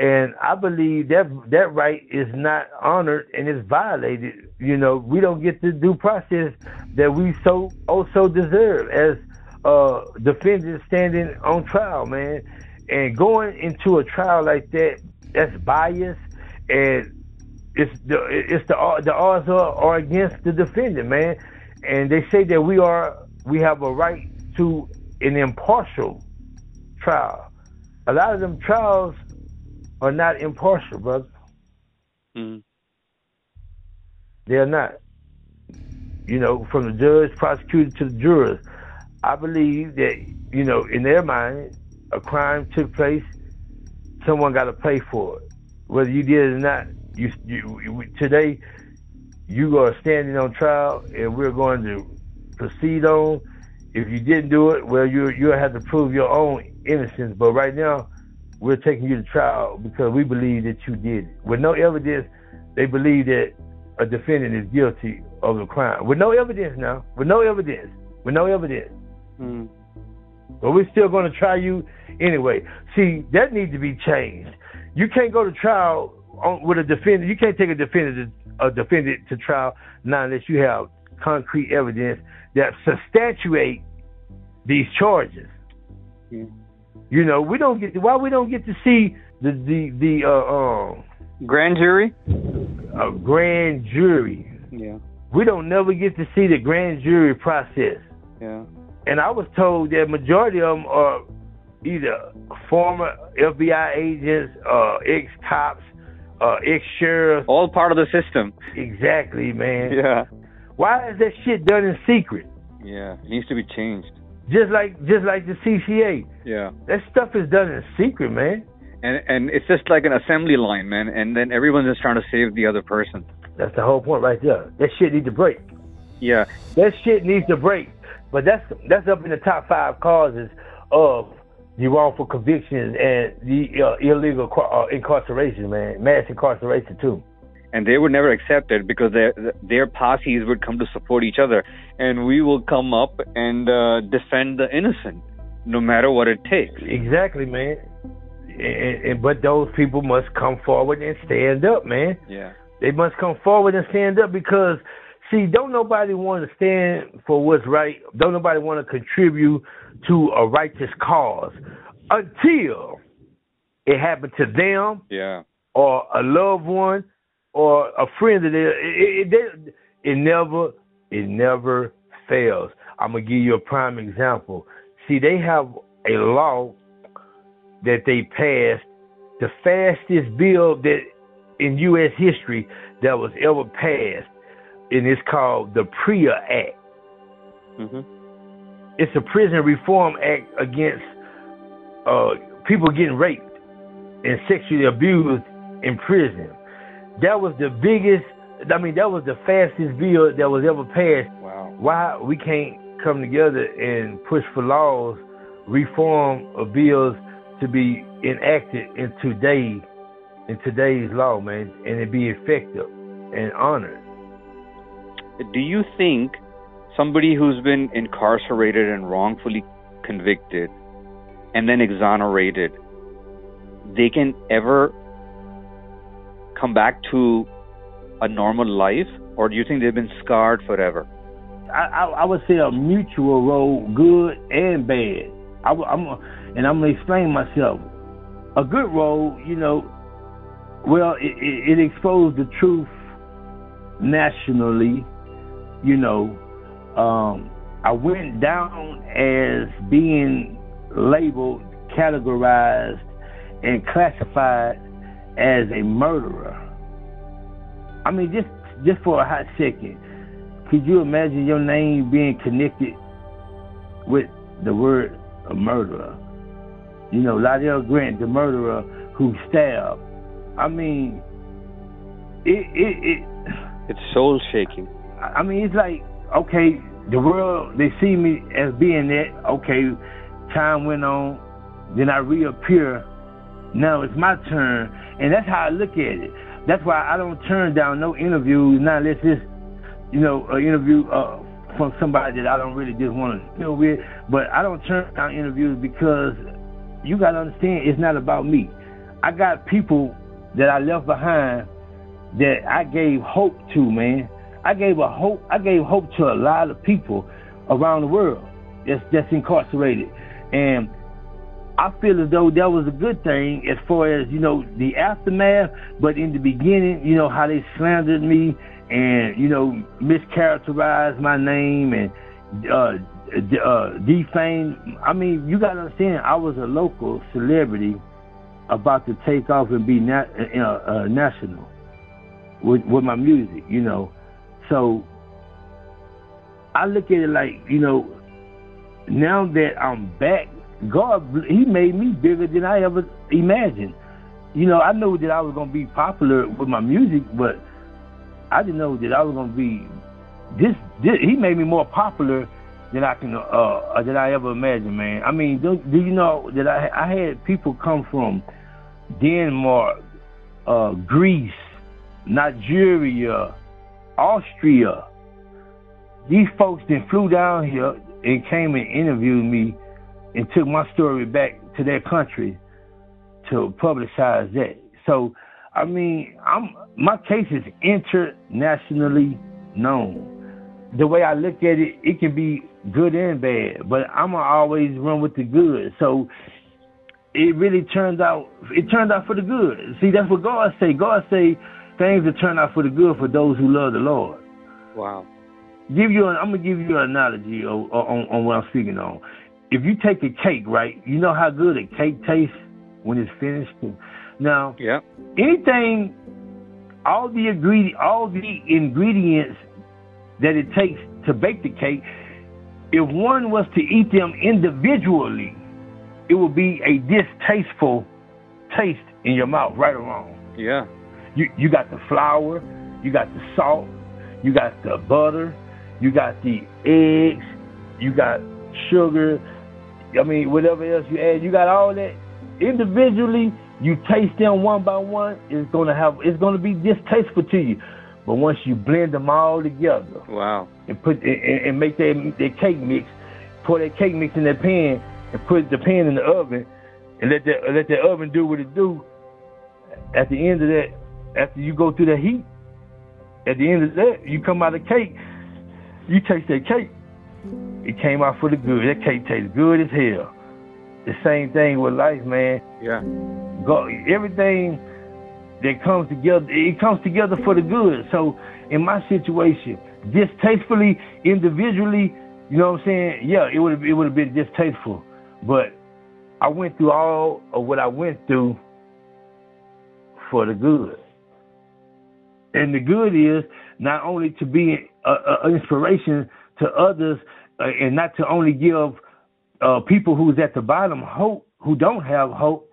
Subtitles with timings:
[0.00, 4.48] and I believe that that right is not honored and is violated.
[4.58, 6.54] You know, we don't get the due process
[6.94, 9.18] that we so also deserve as
[9.62, 12.40] uh, defendants standing on trial, man.
[12.88, 15.02] And going into a trial like that,
[15.34, 16.18] that's biased,
[16.70, 17.22] and
[17.74, 21.36] it's the it's the the odds are, are against the defendant, man.
[21.86, 24.88] And they say that we are we have a right to
[25.20, 26.22] an impartial
[27.00, 27.50] trial.
[28.06, 29.14] A lot of them trials
[30.00, 31.26] are not impartial, brother.
[32.36, 32.58] Mm-hmm.
[34.46, 34.94] They're not.
[36.26, 38.58] You know, from the judge, prosecutor to the jurors.
[39.22, 40.16] I believe that,
[40.52, 41.76] you know, in their mind,
[42.12, 43.24] a crime took place,
[44.26, 45.52] someone got to pay for it.
[45.86, 48.60] Whether you did it or not, you, you, you today,
[49.50, 52.06] you are standing on trial and we're going to
[52.56, 53.40] proceed on.
[53.92, 57.34] If you didn't do it, well, you you have to prove your own innocence.
[57.36, 58.08] But right now,
[58.60, 61.30] we're taking you to trial because we believe that you did it.
[61.44, 62.28] With no evidence,
[62.76, 63.54] they believe that
[63.98, 66.06] a defendant is guilty of the crime.
[66.06, 67.04] With no evidence now.
[67.16, 67.90] With no evidence.
[68.24, 68.92] With no evidence.
[69.40, 69.68] Mm.
[70.60, 71.84] But we're still going to try you
[72.20, 72.62] anyway.
[72.94, 74.50] See, that needs to be changed.
[74.94, 77.28] You can't go to trial on, with a defendant.
[77.28, 80.86] You can't take a defendant to, a defendant to trial now unless you have
[81.22, 82.20] concrete evidence
[82.54, 83.82] that substantiate
[84.66, 85.46] these charges.
[86.32, 86.50] Mm.
[87.10, 90.54] You know, we don't get why we don't get to see the the the uh,
[90.54, 91.04] um
[91.46, 92.14] grand jury.
[92.28, 94.46] A grand jury.
[94.70, 94.98] Yeah.
[95.32, 97.98] We don't never get to see the grand jury process.
[98.40, 98.64] Yeah.
[99.06, 101.22] And I was told that majority of them are
[101.84, 102.32] either
[102.68, 105.82] former FBI agents, uh, ex cops,
[106.40, 107.46] uh, ex sheriffs.
[107.48, 108.52] All part of the system.
[108.76, 109.92] Exactly, man.
[109.92, 110.24] Yeah.
[110.76, 112.46] Why is that shit done in secret?
[112.82, 114.10] Yeah, it needs to be changed.
[114.48, 116.26] Just like just like the CCA.
[116.44, 116.70] Yeah.
[116.86, 118.64] That stuff is done in secret, man.
[119.02, 121.08] And and it's just like an assembly line, man.
[121.08, 123.24] And then everyone's just trying to save the other person.
[123.56, 124.72] That's the whole point right there.
[124.78, 125.60] That shit needs to break.
[126.20, 126.46] Yeah.
[126.74, 127.90] That shit needs to break.
[128.32, 130.48] But that's that's up in the top five causes
[130.90, 131.28] of
[131.80, 136.02] the wrongful convictions and the uh, illegal uh, incarceration, man.
[136.02, 137.22] Mass incarceration too
[137.72, 139.32] and they would never accept it because their
[139.62, 141.64] their posses would come to support each other,
[141.98, 145.22] and we will come up and uh, defend the innocent,
[145.66, 146.80] no matter what it takes.
[146.82, 147.76] Exactly, man.
[148.48, 152.16] And, and, but those people must come forward and stand up, man.
[152.28, 154.78] Yeah, they must come forward and stand up because,
[155.30, 157.96] see, don't nobody want to stand for what's right.
[158.16, 159.62] Don't nobody want to contribute
[160.08, 161.52] to a righteous cause
[162.10, 163.00] until
[163.86, 165.02] it happened to them.
[165.10, 165.42] Yeah.
[165.74, 167.04] Or a loved one
[167.52, 168.74] or a friend of theirs.
[168.82, 169.74] It, it,
[170.04, 170.70] it, never
[171.10, 171.92] it never
[172.28, 172.70] fails.
[172.98, 174.66] I'm gonna give you a prime example.
[175.06, 175.68] See, they have
[176.08, 176.74] a law
[177.84, 178.86] that they passed,
[179.40, 180.98] the fastest bill that
[181.58, 182.10] in U.S.
[182.16, 182.66] history
[183.02, 184.28] that was ever passed,
[184.90, 186.76] and it's called the PREA Act.
[187.78, 188.00] Mm-hmm.
[188.98, 191.04] It's a prison reform act against
[192.06, 192.30] uh,
[192.66, 193.42] people getting raped
[194.24, 195.44] and sexually abused
[195.82, 196.50] in prison.
[197.22, 198.24] That was the biggest.
[198.70, 201.32] I mean, that was the fastest bill that was ever passed.
[201.40, 201.74] Wow.
[201.78, 205.16] Why we can't come together and push for laws,
[205.66, 207.16] reform of bills
[207.62, 209.80] to be enacted in today
[210.48, 212.86] in today's law, man, and it be effective
[213.32, 214.09] and honored.
[215.52, 216.32] Do you think
[216.96, 219.64] somebody who's been incarcerated and wrongfully
[220.04, 220.70] convicted
[221.54, 222.72] and then exonerated,
[223.96, 224.92] they can ever
[226.60, 227.46] come back to
[228.20, 231.08] a normal life, or do you think they've been scarred forever?
[231.72, 235.30] I, I, I would say a mutual role, good and bad.
[235.64, 236.06] I, am
[236.56, 237.80] and I'm gonna explain myself.
[238.56, 239.90] A good role, you know,
[240.86, 242.88] well, it, it, it exposed the truth
[244.00, 245.04] nationally.
[245.82, 246.36] You know,
[246.96, 247.50] um,
[247.84, 250.58] I went down as being
[250.94, 251.62] labeled,
[251.96, 253.00] categorized,
[253.62, 254.76] and classified
[255.38, 256.56] as a murderer.
[258.04, 258.48] I mean, just
[258.84, 259.98] just for a hot second,
[260.70, 262.94] could you imagine your name being connected
[264.06, 264.26] with
[264.64, 266.16] the word a murderer?
[267.12, 268.82] You know, Lydell Grant, the murderer
[269.16, 270.00] who stabbed.
[270.58, 271.22] I mean,
[272.44, 273.28] it it, it
[273.88, 274.88] it's soul shaking.
[275.20, 276.02] I mean, it's like
[276.36, 276.80] okay,
[277.10, 279.34] the world they see me as being that.
[279.48, 279.90] Okay,
[280.54, 281.38] time went on,
[281.96, 283.04] then I reappear.
[283.74, 284.90] Now it's my turn,
[285.20, 286.30] and that's how I look at it.
[286.66, 289.40] That's why I don't turn down no interviews, not unless it's,
[290.12, 291.38] you know, an interview uh,
[291.78, 293.98] from somebody that I don't really just want to deal with.
[294.28, 296.34] But I don't turn down interviews because
[297.04, 298.68] you got to understand it's not about me.
[299.22, 300.14] I got people
[300.58, 301.68] that I left behind
[302.38, 304.28] that I gave hope to, man.
[304.64, 305.42] I gave a hope.
[305.50, 307.28] I gave hope to a lot of people
[307.68, 308.44] around the world
[308.86, 310.08] that's that's incarcerated,
[310.52, 310.90] and
[311.78, 314.96] I feel as though that was a good thing as far as you know the
[314.96, 315.70] aftermath.
[316.00, 318.54] But in the beginning, you know how they slandered me
[318.90, 322.10] and you know mischaracterized my name and
[322.70, 322.92] uh,
[323.64, 324.76] uh, defamed.
[325.04, 327.94] I mean, you gotta understand, I was a local celebrity
[328.68, 330.24] about to take off and be na-
[330.54, 331.66] uh, uh, national
[332.62, 334.12] with with my music, you know.
[334.70, 335.04] So
[336.74, 338.08] I look at it like, you know,
[339.08, 340.48] now that I'm back,
[340.88, 343.94] God, He made me bigger than I ever imagined.
[344.54, 347.60] You know, I knew that I was gonna be popular with my music, but
[348.50, 349.86] I didn't know that I was gonna be
[350.58, 350.74] this.
[351.02, 352.48] this he made me more popular
[352.92, 355.22] than I can uh, uh than I ever imagined, man.
[355.24, 358.42] I mean, do, do you know that I I had people come from
[359.20, 360.02] Denmark,
[360.66, 361.52] uh, Greece,
[362.26, 363.54] Nigeria,
[364.20, 365.06] Austria.
[366.28, 369.74] These folks then flew down here and came and interviewed me
[370.34, 372.58] and took my story back to their country
[373.48, 374.76] to publicize that.
[375.06, 375.34] So,
[375.74, 379.38] I mean, I'm my case is internationally
[379.74, 380.36] known.
[380.98, 384.90] The way I look at it, it can be good and bad, but I'm always
[384.98, 385.94] run with the good.
[385.98, 386.28] So
[387.34, 389.78] it really turned out it turned out for the good.
[390.00, 390.92] See, that's what God say.
[390.92, 391.58] God say
[392.00, 394.40] things that turn out for the good for those who love the Lord.
[394.96, 395.26] Wow.
[395.88, 398.96] Give you, an, I'm gonna give you an analogy on, on, on what I'm speaking
[398.96, 399.20] on.
[399.70, 400.96] If you take a cake, right?
[401.06, 402.56] You know how good a cake tastes
[403.02, 403.72] when it's finished.
[404.40, 405.00] Now, yeah.
[405.36, 406.14] Anything,
[407.04, 409.58] all the ingredient, all the ingredients
[410.40, 412.02] that it takes to bake the cake,
[412.92, 415.54] if one was to eat them individually,
[416.28, 418.04] it would be a distasteful
[418.76, 420.34] taste in your mouth, right or wrong.
[420.56, 420.86] Yeah.
[421.40, 422.60] You you got the flour,
[423.02, 423.88] you got the salt,
[424.42, 425.56] you got the butter,
[425.98, 427.46] you got the eggs,
[427.98, 428.40] you got
[428.90, 429.40] sugar.
[430.20, 432.14] I mean, whatever else you add, you got all that.
[432.60, 435.40] Individually, you taste them one by one.
[435.48, 437.80] It's gonna have it's gonna be distasteful to you.
[438.26, 442.60] But once you blend them all together, wow, and put and, and make that that
[442.60, 443.06] cake mix,
[443.64, 445.00] pour that cake mix in that pan,
[445.32, 446.66] and put the pan in the oven,
[447.22, 449.02] and let that let that oven do what it do.
[450.14, 450.99] At the end of that,
[451.36, 452.44] after you go through the heat,
[453.46, 455.14] at the end of that, you come out of cake,
[456.08, 456.90] you taste that cake.
[457.84, 458.84] It came out for the good.
[458.84, 460.34] That cake tastes good as hell.
[461.06, 462.60] The same thing with life, man.
[462.82, 463.00] Yeah.
[463.66, 464.78] God, everything
[465.62, 468.06] that comes together, it comes together for the good.
[468.12, 468.36] So
[468.70, 469.78] in my situation,
[470.12, 472.14] distastefully, individually,
[472.50, 473.28] you know what I'm saying?
[473.28, 475.02] Yeah, it would it would have been distasteful,
[475.46, 475.72] but
[476.40, 478.58] I went through all of what I went through
[480.30, 480.98] for the good.
[482.54, 483.44] And the good is
[483.78, 486.28] not only to be an inspiration
[486.58, 487.18] to others
[487.60, 488.94] uh, and not to only give
[489.60, 492.70] uh, people who's at the bottom hope, who don't have hope.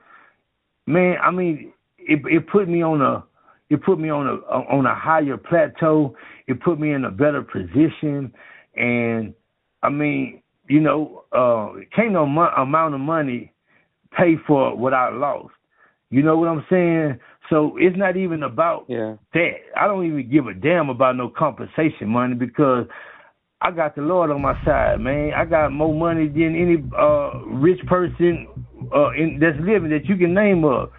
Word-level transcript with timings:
Man, 0.86 1.18
I 1.22 1.32
mean, 1.32 1.74
it, 1.98 2.22
it 2.26 2.48
put 2.48 2.68
me 2.68 2.82
on 2.82 3.02
a 3.02 3.24
it 3.70 3.84
put 3.84 4.00
me 4.00 4.10
on 4.10 4.28
a 4.28 4.32
on 4.32 4.86
a 4.86 4.96
higher 4.96 5.36
plateau. 5.36 6.16
It 6.48 6.62
put 6.62 6.80
me 6.80 6.94
in 6.94 7.04
a 7.04 7.12
better 7.12 7.42
position, 7.42 8.34
and 8.76 9.34
I 9.84 9.90
mean, 9.90 10.42
you 10.70 10.80
know, 10.80 11.26
uh, 11.34 11.74
can't 11.94 12.14
no 12.14 12.26
mo- 12.26 12.54
amount 12.58 12.94
of 12.94 13.02
money 13.02 13.52
pay 14.18 14.36
for 14.48 14.76
what 14.76 14.94
I 14.94 15.10
lost. 15.10 15.54
You 16.10 16.24
know 16.24 16.38
what 16.38 16.48
I'm 16.48 16.66
saying? 16.70 17.20
So 17.50 17.78
it's 17.78 17.98
not 17.98 18.18
even 18.18 18.44
about 18.44 18.86
yeah. 18.90 19.16
that. 19.34 19.52
I 19.80 19.88
don't 19.88 20.06
even 20.06 20.30
give 20.30 20.48
a 20.48 20.54
damn 20.54 20.90
about 20.90 21.16
no 21.16 21.30
compensation 21.30 22.10
money 22.10 22.36
because 22.36 22.88
I 23.62 23.72
got 23.72 23.96
the 23.96 24.02
Lord 24.02 24.30
on 24.32 24.42
my 24.42 24.54
side, 24.66 25.00
man. 25.00 25.32
I 25.34 25.46
got 25.46 25.72
more 25.72 25.94
money 25.94 26.28
than 26.28 26.56
any 26.56 26.84
uh, 26.98 27.40
rich 27.46 27.80
person 27.88 28.48
uh, 28.94 29.12
in, 29.12 29.40
that's 29.40 29.58
living 29.60 29.90
that 29.92 30.06
you 30.06 30.18
can 30.18 30.34
name 30.34 30.64
of. 30.64 30.92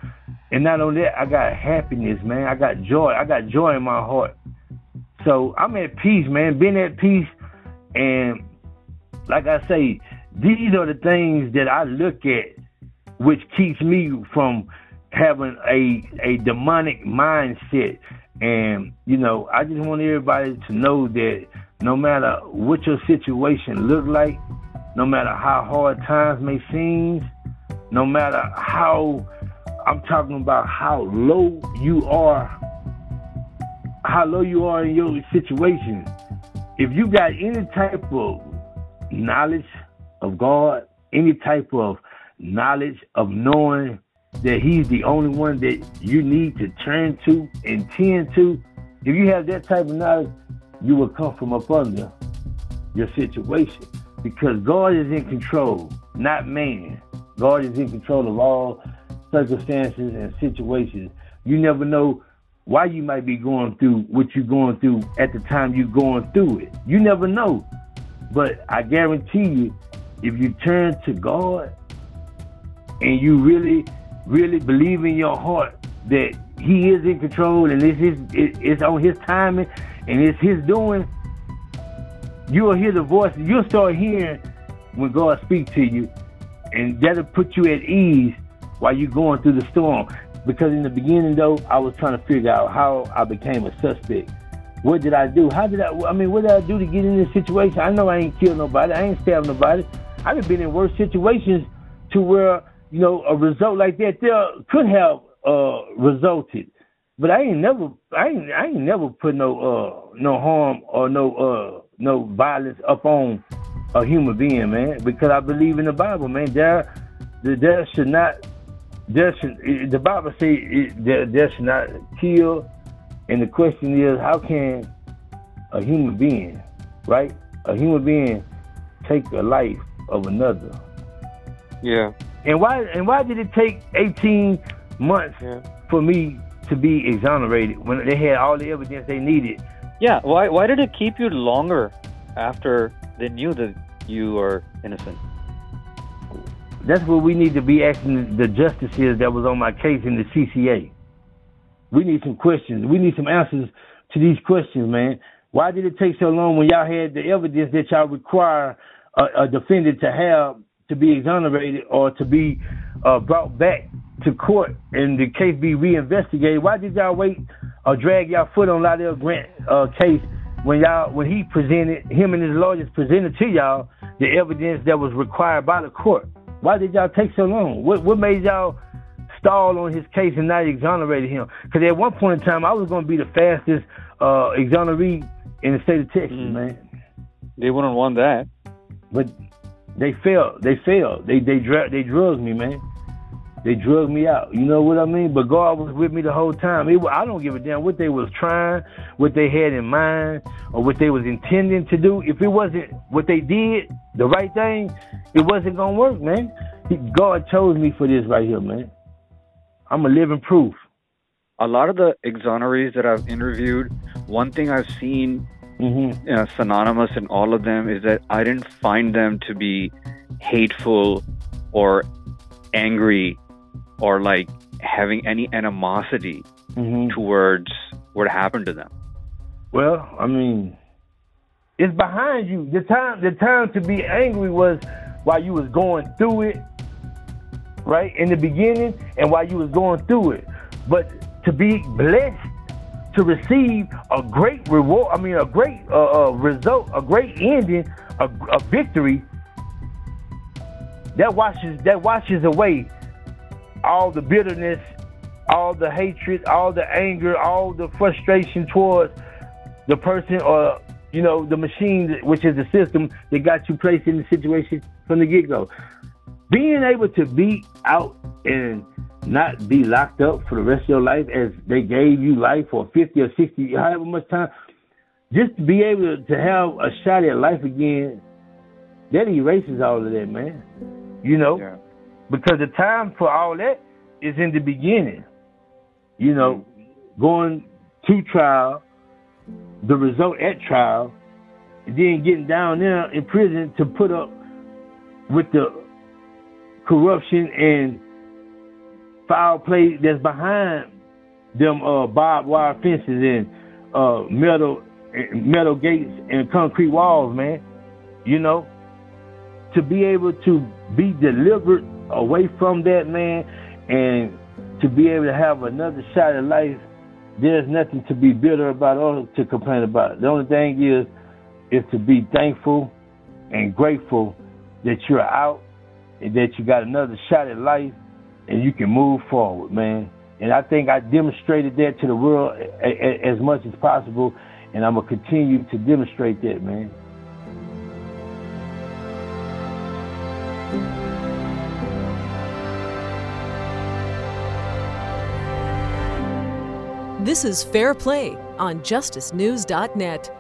And 0.51 0.65
not 0.65 0.81
only 0.81 1.03
that, 1.03 1.19
I 1.19 1.27
got 1.27 1.55
happiness, 1.55 2.19
man. 2.25 2.49
I 2.49 2.55
got 2.55 2.83
joy. 2.83 3.13
I 3.13 3.25
got 3.25 3.49
joy 3.49 3.77
in 3.77 3.83
my 3.83 4.01
heart. 4.01 4.37
So 5.25 5.55
I'm 5.59 5.77
at 5.77 5.97
peace, 5.99 6.27
man. 6.29 6.59
Being 6.59 6.79
at 6.79 6.97
peace, 6.97 7.29
and 7.95 8.43
like 9.29 9.47
I 9.47 9.67
say, 9.69 10.01
these 10.35 10.75
are 10.75 10.87
the 10.87 10.99
things 11.01 11.53
that 11.55 11.69
I 11.69 11.85
look 11.85 12.25
at, 12.25 12.57
which 13.19 13.41
keeps 13.57 13.81
me 13.81 14.11
from 14.33 14.69
having 15.11 15.57
a 15.69 16.09
a 16.23 16.37
demonic 16.39 17.05
mindset. 17.05 17.99
And 18.41 18.93
you 19.07 19.17
know, 19.17 19.49
I 19.53 19.65
just 19.65 19.81
want 19.81 20.01
everybody 20.01 20.59
to 20.67 20.73
know 20.73 21.09
that 21.09 21.47
no 21.83 21.97
matter 21.97 22.39
what 22.45 22.83
your 22.87 23.01
situation 23.07 23.89
look 23.89 24.07
like, 24.07 24.39
no 24.97 25.07
matter 25.07 25.31
how 25.35 25.67
hard 25.69 25.99
times 26.07 26.43
may 26.43 26.63
seem, 26.73 27.29
no 27.91 28.05
matter 28.05 28.43
how 28.57 29.27
I'm 29.87 30.03
talking 30.03 30.37
about 30.37 30.69
how 30.69 31.03
low 31.03 31.61
you 31.81 32.05
are, 32.07 32.47
how 34.05 34.27
low 34.27 34.41
you 34.41 34.67
are 34.67 34.85
in 34.85 34.95
your 34.95 35.21
situation. 35.33 36.05
If 36.79 36.93
you 36.93 37.07
got 37.07 37.33
any 37.33 37.67
type 37.75 38.05
of 38.13 38.41
knowledge 39.11 39.67
of 40.21 40.39
God, 40.39 40.87
any 41.13 41.35
type 41.35 41.71
of 41.73 41.97
knowledge 42.39 42.99
of 43.15 43.31
knowing 43.31 43.99
that 44.43 44.61
He's 44.63 44.89
the 44.89 45.05
only 45.05 45.37
one 45.37 45.59
that 45.61 45.83
you 46.01 46.23
need 46.23 46.57
to 46.59 46.69
turn 46.85 47.19
to 47.25 47.49
and 47.65 47.91
tend 47.93 48.35
to, 48.35 48.63
if 49.05 49.15
you 49.15 49.29
have 49.29 49.47
that 49.47 49.65
type 49.65 49.87
of 49.87 49.93
knowledge, 49.95 50.31
you 50.83 50.97
will 50.97 51.09
come 51.09 51.37
from 51.37 51.53
up 51.53 51.71
under 51.71 52.11
your 52.95 53.13
situation 53.15 53.85
because 54.23 54.61
God 54.61 54.95
is 54.95 55.11
in 55.11 55.25
control, 55.29 55.91
not 56.15 56.47
man. 56.47 57.01
God 57.39 57.65
is 57.65 57.79
in 57.79 57.91
control 57.91 58.29
of 58.29 58.39
all 58.39 58.83
circumstances 59.31 60.15
and 60.15 60.35
situations. 60.41 61.11
You 61.45 61.59
never 61.59 61.85
know 61.85 62.23
why 62.65 62.85
you 62.85 63.03
might 63.03 63.25
be 63.25 63.37
going 63.37 63.77
through 63.77 64.01
what 64.03 64.35
you're 64.35 64.45
going 64.45 64.79
through 64.81 65.03
at 65.19 65.33
the 65.33 65.41
time 65.41 65.75
you're 65.75 65.87
going 65.87 66.31
through 66.33 66.59
it. 66.59 66.75
You 66.87 66.99
never 66.99 67.27
know. 67.27 67.67
But 68.33 68.65
I 68.69 68.83
guarantee 68.83 69.49
you, 69.49 69.75
if 70.23 70.39
you 70.39 70.55
turn 70.65 71.01
to 71.05 71.13
God 71.15 71.75
and 73.01 73.21
you 73.21 73.39
really, 73.39 73.85
really 74.29 74.61
believe 74.61 75.05
in 75.05 75.17
your 75.17 75.37
heart 75.37 75.75
that 76.09 76.39
He 76.61 76.91
is 76.91 77.05
in 77.05 77.19
control 77.19 77.71
and 77.71 77.83
it's 77.83 77.99
His, 77.99 78.19
it's 78.33 78.83
on 78.83 79.03
His 79.03 79.19
timing 79.27 79.67
and 80.07 80.21
it's 80.21 80.39
His 80.41 80.63
doing, 80.65 81.09
you 82.51 82.65
will 82.65 82.75
hear 82.75 82.93
the 82.93 83.03
voice. 83.03 83.33
You'll 83.37 83.65
start 83.65 83.97
hearing 83.97 84.41
when 84.95 85.13
God 85.13 85.41
speaks 85.45 85.71
to 85.73 85.83
you, 85.83 86.11
and 86.73 87.01
that'll 87.01 87.25
put 87.25 87.57
you 87.57 87.65
at 87.65 87.83
ease 87.83 88.35
while 88.79 88.97
you're 88.97 89.11
going 89.11 89.43
through 89.43 89.61
the 89.61 89.67
storm. 89.71 90.09
Because 90.47 90.73
in 90.73 90.83
the 90.83 90.91
beginning, 90.91 91.35
though, 91.35 91.59
I 91.69 91.79
was 91.79 91.95
trying 91.97 92.19
to 92.19 92.25
figure 92.25 92.51
out 92.51 92.73
how 92.73 93.11
I 93.15 93.25
became 93.25 93.67
a 93.67 93.81
suspect. 93.81 94.31
What 94.83 95.03
did 95.03 95.13
I 95.13 95.27
do? 95.27 95.51
How 95.51 95.67
did 95.67 95.81
I? 95.81 95.89
I 96.09 96.13
mean, 96.13 96.31
what 96.31 96.43
did 96.43 96.53
I 96.53 96.61
do 96.61 96.79
to 96.79 96.87
get 96.87 97.05
in 97.05 97.23
this 97.23 97.33
situation? 97.35 97.81
I 97.81 97.91
know 97.91 98.09
I 98.09 98.19
ain't 98.19 98.39
killed 98.41 98.59
nobody. 98.59 98.93
I 98.93 99.03
ain't 99.03 99.21
stabbed 99.23 99.47
nobody. 99.47 99.85
I've 100.25 100.47
been 100.49 100.63
in 100.63 100.73
worse 100.73 100.97
situations 100.97 101.67
to 102.13 102.21
where 102.21 102.63
you 102.91 103.01
know 103.01 103.23
a 103.25 103.37
result 103.37 103.79
like 103.79 103.99
that 103.99 104.19
there 104.21 104.47
could 104.71 104.87
have 104.87 105.21
uh, 105.47 105.95
resulted. 105.97 106.71
But 107.21 107.33
I 107.33 107.43
ain't 107.43 107.59
never, 107.59 107.91
I 108.17 108.29
ain't, 108.29 108.53
I 108.53 108.67
ain't 108.67 108.77
never 108.77 109.09
put 109.09 109.35
no, 109.35 109.59
uh, 109.59 110.15
no 110.15 110.39
harm 110.39 110.83
or 110.87 111.09
no, 111.09 111.35
uh, 111.35 111.81
no 111.99 112.25
violence 112.25 112.79
up 112.87 113.05
on 113.05 113.43
a 113.95 114.07
human 114.07 114.37
being, 114.37 114.71
man. 114.71 114.99
Because 115.03 115.31
I 115.31 115.41
believe 115.41 115.81
in 115.81 115.87
the 115.87 115.93
Bible, 115.93 116.29
man. 116.29 116.53
There, 116.53 116.95
there 117.43 117.89
should 117.93 118.07
not 118.07 118.47
there 119.09 119.35
should, 119.41 119.91
the 119.91 119.99
Bible 119.99 120.33
says 120.39 120.93
there, 120.99 121.25
there 121.25 121.51
should 121.57 121.65
not 121.65 121.89
kill, 122.21 122.71
and 123.29 123.41
the 123.41 123.47
question 123.47 124.01
is, 124.01 124.21
how 124.21 124.39
can 124.39 124.87
a 125.73 125.83
human 125.83 126.17
being, 126.17 126.63
right, 127.07 127.33
a 127.65 127.75
human 127.75 128.05
being, 128.05 128.45
take 129.09 129.29
the 129.31 129.43
life 129.43 129.79
of 130.11 130.27
another? 130.27 130.79
Yeah. 131.83 132.13
And 132.45 132.61
why 132.61 132.83
and 132.95 133.07
why 133.07 133.23
did 133.23 133.39
it 133.39 133.53
take 133.53 133.81
18 133.95 134.59
months 134.99 135.37
yeah. 135.41 135.61
for 135.91 136.01
me 136.01 136.39
to 136.69 136.77
be 136.77 137.07
exonerated 137.09 137.79
when 137.79 138.07
they 138.07 138.17
had 138.17 138.37
all 138.37 138.57
the 138.57 138.71
evidence 138.71 139.07
they 139.07 139.19
needed? 139.19 139.63
Yeah. 140.01 140.21
Why 140.23 140.49
why 140.49 140.67
did 140.67 140.79
it 140.79 140.93
keep 140.99 141.19
you 141.19 141.29
longer 141.29 141.93
after 142.37 142.93
they 143.19 143.29
knew 143.29 143.53
that 143.55 143.75
you 144.07 144.39
are 144.39 144.65
innocent? 144.85 145.19
That's 146.85 147.03
what 147.05 147.23
we 147.23 147.35
need 147.35 147.55
to 147.55 147.61
be 147.61 147.85
asking 147.85 148.37
the 148.37 148.49
justices 148.49 149.19
that 149.19 149.33
was 149.33 149.45
on 149.45 149.59
my 149.59 149.73
case 149.73 150.01
in 150.05 150.17
the 150.17 150.25
CCA. 150.25 150.91
We 151.91 152.05
need 152.05 152.23
some 152.23 152.37
questions. 152.37 152.87
We 152.87 152.99
need 152.99 153.15
some 153.17 153.29
answers 153.29 153.69
to 154.13 154.19
these 154.19 154.39
questions, 154.47 154.89
man. 154.89 155.21
Why 155.51 155.71
did 155.71 155.85
it 155.85 155.99
take 155.99 156.19
so 156.19 156.27
long 156.27 156.57
when 156.57 156.69
y'all 156.69 156.87
had 156.87 157.15
the 157.15 157.31
evidence 157.31 157.73
that 157.73 157.91
y'all 157.91 158.07
require 158.07 158.77
a, 159.17 159.43
a 159.43 159.49
defendant 159.49 160.01
to 160.01 160.13
have 160.13 160.57
to 160.89 160.97
be 160.97 161.13
exonerated 161.13 161.83
or 161.91 162.11
to 162.13 162.25
be 162.25 162.61
uh, 163.05 163.19
brought 163.21 163.59
back 163.59 163.89
to 164.25 164.33
court 164.33 164.75
and 164.93 165.19
the 165.19 165.27
case 165.39 165.55
be 165.61 165.75
reinvestigated? 165.75 166.63
Why 166.63 166.79
did 166.79 166.95
y'all 166.95 167.15
wait 167.15 167.39
or 167.85 167.97
drag 167.97 168.31
y'all 168.31 168.49
foot 168.55 168.69
on 168.69 168.83
Lydell 168.83 169.19
Grant 169.19 169.49
uh, 169.71 169.87
case 170.01 170.23
when 170.65 170.81
y'all 170.81 171.13
when 171.13 171.31
he 171.31 171.45
presented 171.45 172.11
him 172.11 172.35
and 172.35 172.43
his 172.43 172.53
lawyers 172.53 172.89
presented 172.95 173.37
to 173.39 173.47
y'all 173.47 173.89
the 174.19 174.27
evidence 174.39 174.83
that 174.87 174.99
was 174.99 175.13
required 175.13 175.67
by 175.67 175.83
the 175.83 175.91
court? 175.91 176.27
Why 176.61 176.79
did 176.79 176.95
y'all 176.95 177.09
take 177.09 177.31
so 177.37 177.45
long? 177.45 177.83
What 177.85 178.03
what 178.03 178.19
made 178.19 178.43
y'all 178.43 178.79
stall 179.39 179.79
on 179.79 179.93
his 179.93 180.05
case 180.15 180.33
and 180.37 180.49
not 180.49 180.67
exonerated 180.67 181.31
him? 181.31 181.49
Because 181.65 181.83
at 181.87 181.97
one 181.97 182.13
point 182.13 182.41
in 182.41 182.47
time, 182.47 182.65
I 182.65 182.73
was 182.73 182.89
going 182.89 183.05
to 183.05 183.09
be 183.09 183.19
the 183.19 183.27
fastest 183.27 183.85
uh, 184.21 184.57
exoneree 184.57 185.29
in 185.63 185.73
the 185.75 185.83
state 185.83 186.01
of 186.01 186.13
Texas, 186.13 186.33
mm. 186.33 186.53
man. 186.53 186.79
They 187.59 187.71
wouldn't 187.71 187.95
want 187.95 188.17
that. 188.17 188.49
But 189.13 189.29
they 189.99 190.15
failed. 190.25 190.63
They 190.63 190.77
failed. 190.85 191.27
They 191.27 191.41
they 191.41 191.59
dra- 191.59 191.91
they 191.91 192.03
drugged 192.03 192.41
me, 192.41 192.53
man. 192.53 192.81
They 193.65 193.75
drugged 193.75 194.13
me 194.13 194.27
out. 194.27 194.55
You 194.55 194.61
know 194.61 194.83
what 194.83 194.99
I 194.99 195.05
mean? 195.05 195.35
But 195.35 195.49
God 195.49 195.79
was 195.79 195.93
with 195.93 196.13
me 196.13 196.23
the 196.23 196.33
whole 196.33 196.53
time. 196.53 196.89
It, 196.89 197.01
I 197.11 197.25
don't 197.25 197.43
give 197.43 197.57
a 197.57 197.59
damn 197.59 197.83
what 197.83 197.99
they 197.99 198.09
was 198.09 198.31
trying, 198.39 198.85
what 199.17 199.35
they 199.35 199.49
had 199.49 199.73
in 199.73 199.85
mind, 199.85 200.43
or 200.73 200.83
what 200.85 200.99
they 200.99 201.11
was 201.11 201.25
intending 201.25 201.87
to 201.89 201.97
do. 201.97 202.23
If 202.23 202.41
it 202.41 202.49
wasn't 202.49 202.93
what 203.11 203.27
they 203.27 203.41
did, 203.41 203.91
the 204.15 204.27
right 204.27 204.53
thing, 204.55 204.95
it 205.35 205.43
wasn't 205.45 205.77
gonna 205.77 205.99
work, 205.99 206.21
man. 206.21 206.53
God 207.17 207.47
chose 207.51 207.77
me 207.77 207.93
for 207.99 208.07
this 208.07 208.25
right 208.27 208.47
here, 208.47 208.61
man. 208.61 208.91
I'm 209.91 210.07
a 210.07 210.09
living 210.09 210.41
proof. 210.41 210.75
A 211.59 211.67
lot 211.67 211.89
of 211.89 211.97
the 211.97 212.15
exonerees 212.25 212.95
that 212.95 213.05
I've 213.05 213.29
interviewed, 213.29 213.91
one 214.27 214.53
thing 214.53 214.71
I've 214.71 214.89
seen 215.01 215.49
mm-hmm. 215.79 216.33
uh, 216.33 216.47
synonymous 216.57 217.11
in 217.17 217.27
all 217.27 217.55
of 217.55 217.63
them 217.63 217.89
is 217.89 218.03
that 218.03 218.23
I 218.31 218.45
didn't 218.45 218.69
find 218.81 219.15
them 219.15 219.41
to 219.47 219.55
be 219.55 219.93
hateful 220.41 221.25
or 221.73 222.05
angry 222.75 223.39
or 224.01 224.21
like 224.21 224.49
having 224.81 225.27
any 225.27 225.49
animosity 225.53 226.43
mm-hmm. 226.73 227.09
towards 227.11 227.71
what 228.13 228.29
happened 228.29 228.67
to 228.67 228.73
them. 228.73 228.91
Well, 229.73 230.09
I 230.19 230.27
mean, 230.27 230.77
it's 231.79 231.95
behind 231.95 232.49
you. 232.49 232.69
The 232.73 232.81
time 232.81 233.21
the 233.21 233.33
time 233.33 233.73
to 233.73 233.81
be 233.81 234.05
angry 234.05 234.51
was 234.51 234.81
while 235.25 235.43
you 235.43 235.53
was 235.53 235.69
going 235.69 236.13
through 236.17 236.43
it, 236.43 236.57
right? 237.85 238.17
In 238.17 238.31
the 238.31 238.37
beginning 238.37 238.99
and 239.17 239.31
while 239.31 239.47
you 239.47 239.59
was 239.59 239.71
going 239.71 240.05
through 240.07 240.33
it. 240.33 240.49
But 240.89 241.45
to 241.45 241.53
be 241.53 241.79
blessed 241.97 242.48
to 243.19 243.25
receive 243.25 243.89
a 244.13 244.23
great 244.23 244.69
reward, 244.69 245.09
I 245.13 245.21
mean 245.21 245.35
a 245.35 245.45
great 245.45 245.81
uh, 245.91 246.29
uh, 246.29 246.31
result, 246.31 246.89
a 246.95 247.03
great 247.03 247.37
ending, 247.41 247.93
a, 248.21 248.31
a 248.53 248.61
victory 248.71 249.25
that 251.17 251.35
washes 251.35 251.81
that 251.83 252.01
washes 252.01 252.45
away 252.45 252.89
all 253.83 254.13
the 254.13 254.23
bitterness, 254.23 254.79
all 255.49 255.75
the 255.75 255.91
hatred, 255.91 256.45
all 256.45 256.73
the 256.73 256.89
anger, 256.97 257.37
all 257.37 257.73
the 257.73 257.89
frustration 257.99 258.69
towards 258.69 259.13
the 259.89 259.97
person 259.97 260.41
or 260.43 260.81
you 261.11 261.23
know 261.23 261.45
the 261.45 261.57
machine, 261.57 262.21
which 262.23 262.45
is 262.45 262.55
the 262.55 262.69
system 262.71 263.11
that 263.31 263.41
got 263.41 263.69
you 263.69 263.77
placed 263.77 264.07
in 264.07 264.19
the 264.19 264.27
situation 264.31 264.81
from 265.09 265.19
the 265.19 265.27
get 265.27 265.49
go. 265.49 265.69
Being 266.51 266.83
able 266.83 267.09
to 267.11 267.27
be 267.27 267.65
out 267.85 268.17
and 268.45 268.85
not 269.27 269.69
be 269.69 269.85
locked 269.85 270.21
up 270.21 270.41
for 270.49 270.55
the 270.55 270.63
rest 270.63 270.85
of 270.85 270.89
your 270.89 271.01
life 271.03 271.27
as 271.35 271.53
they 271.67 271.83
gave 271.83 272.21
you 272.21 272.37
life 272.37 272.67
for 272.71 272.91
50 272.95 273.21
or 273.21 273.29
60, 273.37 273.75
however 273.75 274.05
much 274.05 274.29
time, 274.29 274.49
just 275.33 275.55
to 275.57 275.63
be 275.63 275.83
able 275.83 276.17
to 276.17 276.35
have 276.35 276.79
a 276.81 276.89
shot 277.05 277.25
at 277.25 277.37
life 277.37 277.63
again, 277.63 278.23
that 279.13 279.29
erases 279.29 279.81
all 279.83 280.05
of 280.05 280.13
that, 280.13 280.27
man. 280.27 280.63
You 281.23 281.37
know? 281.37 281.59
Yeah. 281.59 281.77
because 282.31 282.59
the 282.59 282.73
time 282.77 283.15
for 283.19 283.31
all 283.31 283.57
that 283.57 283.81
is 284.23 284.35
in 284.39 284.53
the 284.53 284.61
beginning. 284.61 285.25
You 286.19 286.35
know, 286.35 286.65
mm-hmm. 286.79 287.21
going 287.21 287.65
to 288.07 288.23
trial, 288.33 288.83
the 289.87 289.95
result 289.95 290.41
at 290.41 290.61
trial, 290.67 291.13
and 291.87 291.97
then 291.97 292.23
getting 292.25 292.47
down 292.47 292.81
there 292.81 293.13
in 293.13 293.25
prison 293.25 293.73
to 293.79 293.85
put 293.85 294.11
up 294.11 294.31
with 295.31 295.47
the 295.53 295.67
corruption 296.89 297.49
and 297.57 298.01
foul 299.29 299.59
play 299.59 299.99
that's 300.03 300.23
behind 300.23 300.91
them 301.59 301.83
uh, 301.83 302.07
barbed 302.07 302.49
wire 302.49 302.75
fences 302.83 303.07
and 303.07 303.47
uh, 303.95 304.23
metal 304.31 304.83
metal 305.35 305.75
gates 305.75 306.11
and 306.31 306.51
concrete 306.51 306.89
walls, 306.89 307.37
man. 307.37 307.63
You 308.25 308.39
know, 308.39 308.67
to 309.75 309.83
be 309.83 310.05
able 310.05 310.33
to 310.33 310.67
be 310.97 311.13
delivered 311.21 311.85
away 312.11 312.49
from 312.59 312.83
that 312.85 313.05
man 313.07 313.45
and 313.89 314.81
to 314.81 314.89
be 314.89 315.09
able 315.09 315.25
to 315.27 315.35
have 315.35 315.63
another 315.63 316.05
shot 316.15 316.37
at 316.37 316.45
life, 316.45 316.77
there's 317.41 317.69
nothing 317.69 318.05
to 318.09 318.15
be 318.15 318.33
bitter 318.33 318.71
about 318.71 318.97
or 318.97 319.29
to 319.37 319.45
complain 319.45 319.83
about. 319.83 320.21
The 320.21 320.27
only 320.27 320.47
thing 320.47 320.83
is 320.83 321.07
is 321.71 321.85
to 321.91 321.99
be 321.99 322.27
thankful 322.33 322.91
and 323.51 323.75
grateful 323.75 324.35
that 324.85 324.97
you're 325.09 325.21
out 325.21 325.61
and 326.21 326.35
that 326.35 326.49
you 326.59 326.65
got 326.65 326.83
another 326.83 327.19
shot 327.29 327.49
at 327.49 327.59
life 327.59 327.93
and 328.49 328.63
you 328.63 328.73
can 328.73 328.89
move 328.91 329.21
forward, 329.31 329.71
man. 329.71 330.11
And 330.41 330.53
I 330.53 330.63
think 330.63 330.89
I 330.89 331.01
demonstrated 331.01 331.77
that 331.77 332.01
to 332.01 332.07
the 332.07 332.15
world 332.15 332.59
as 332.83 333.41
much 333.41 333.67
as 333.67 333.75
possible, 333.81 334.33
and 334.73 334.85
I'm 334.85 334.95
gonna 334.95 335.07
continue 335.07 335.65
to 335.65 335.79
demonstrate 335.79 336.41
that, 336.43 336.63
man. 336.63 336.91
This 347.25 347.45
is 347.45 347.63
Fair 347.63 347.95
Play 347.95 348.37
on 348.59 348.81
justicenews.net. 348.81 350.38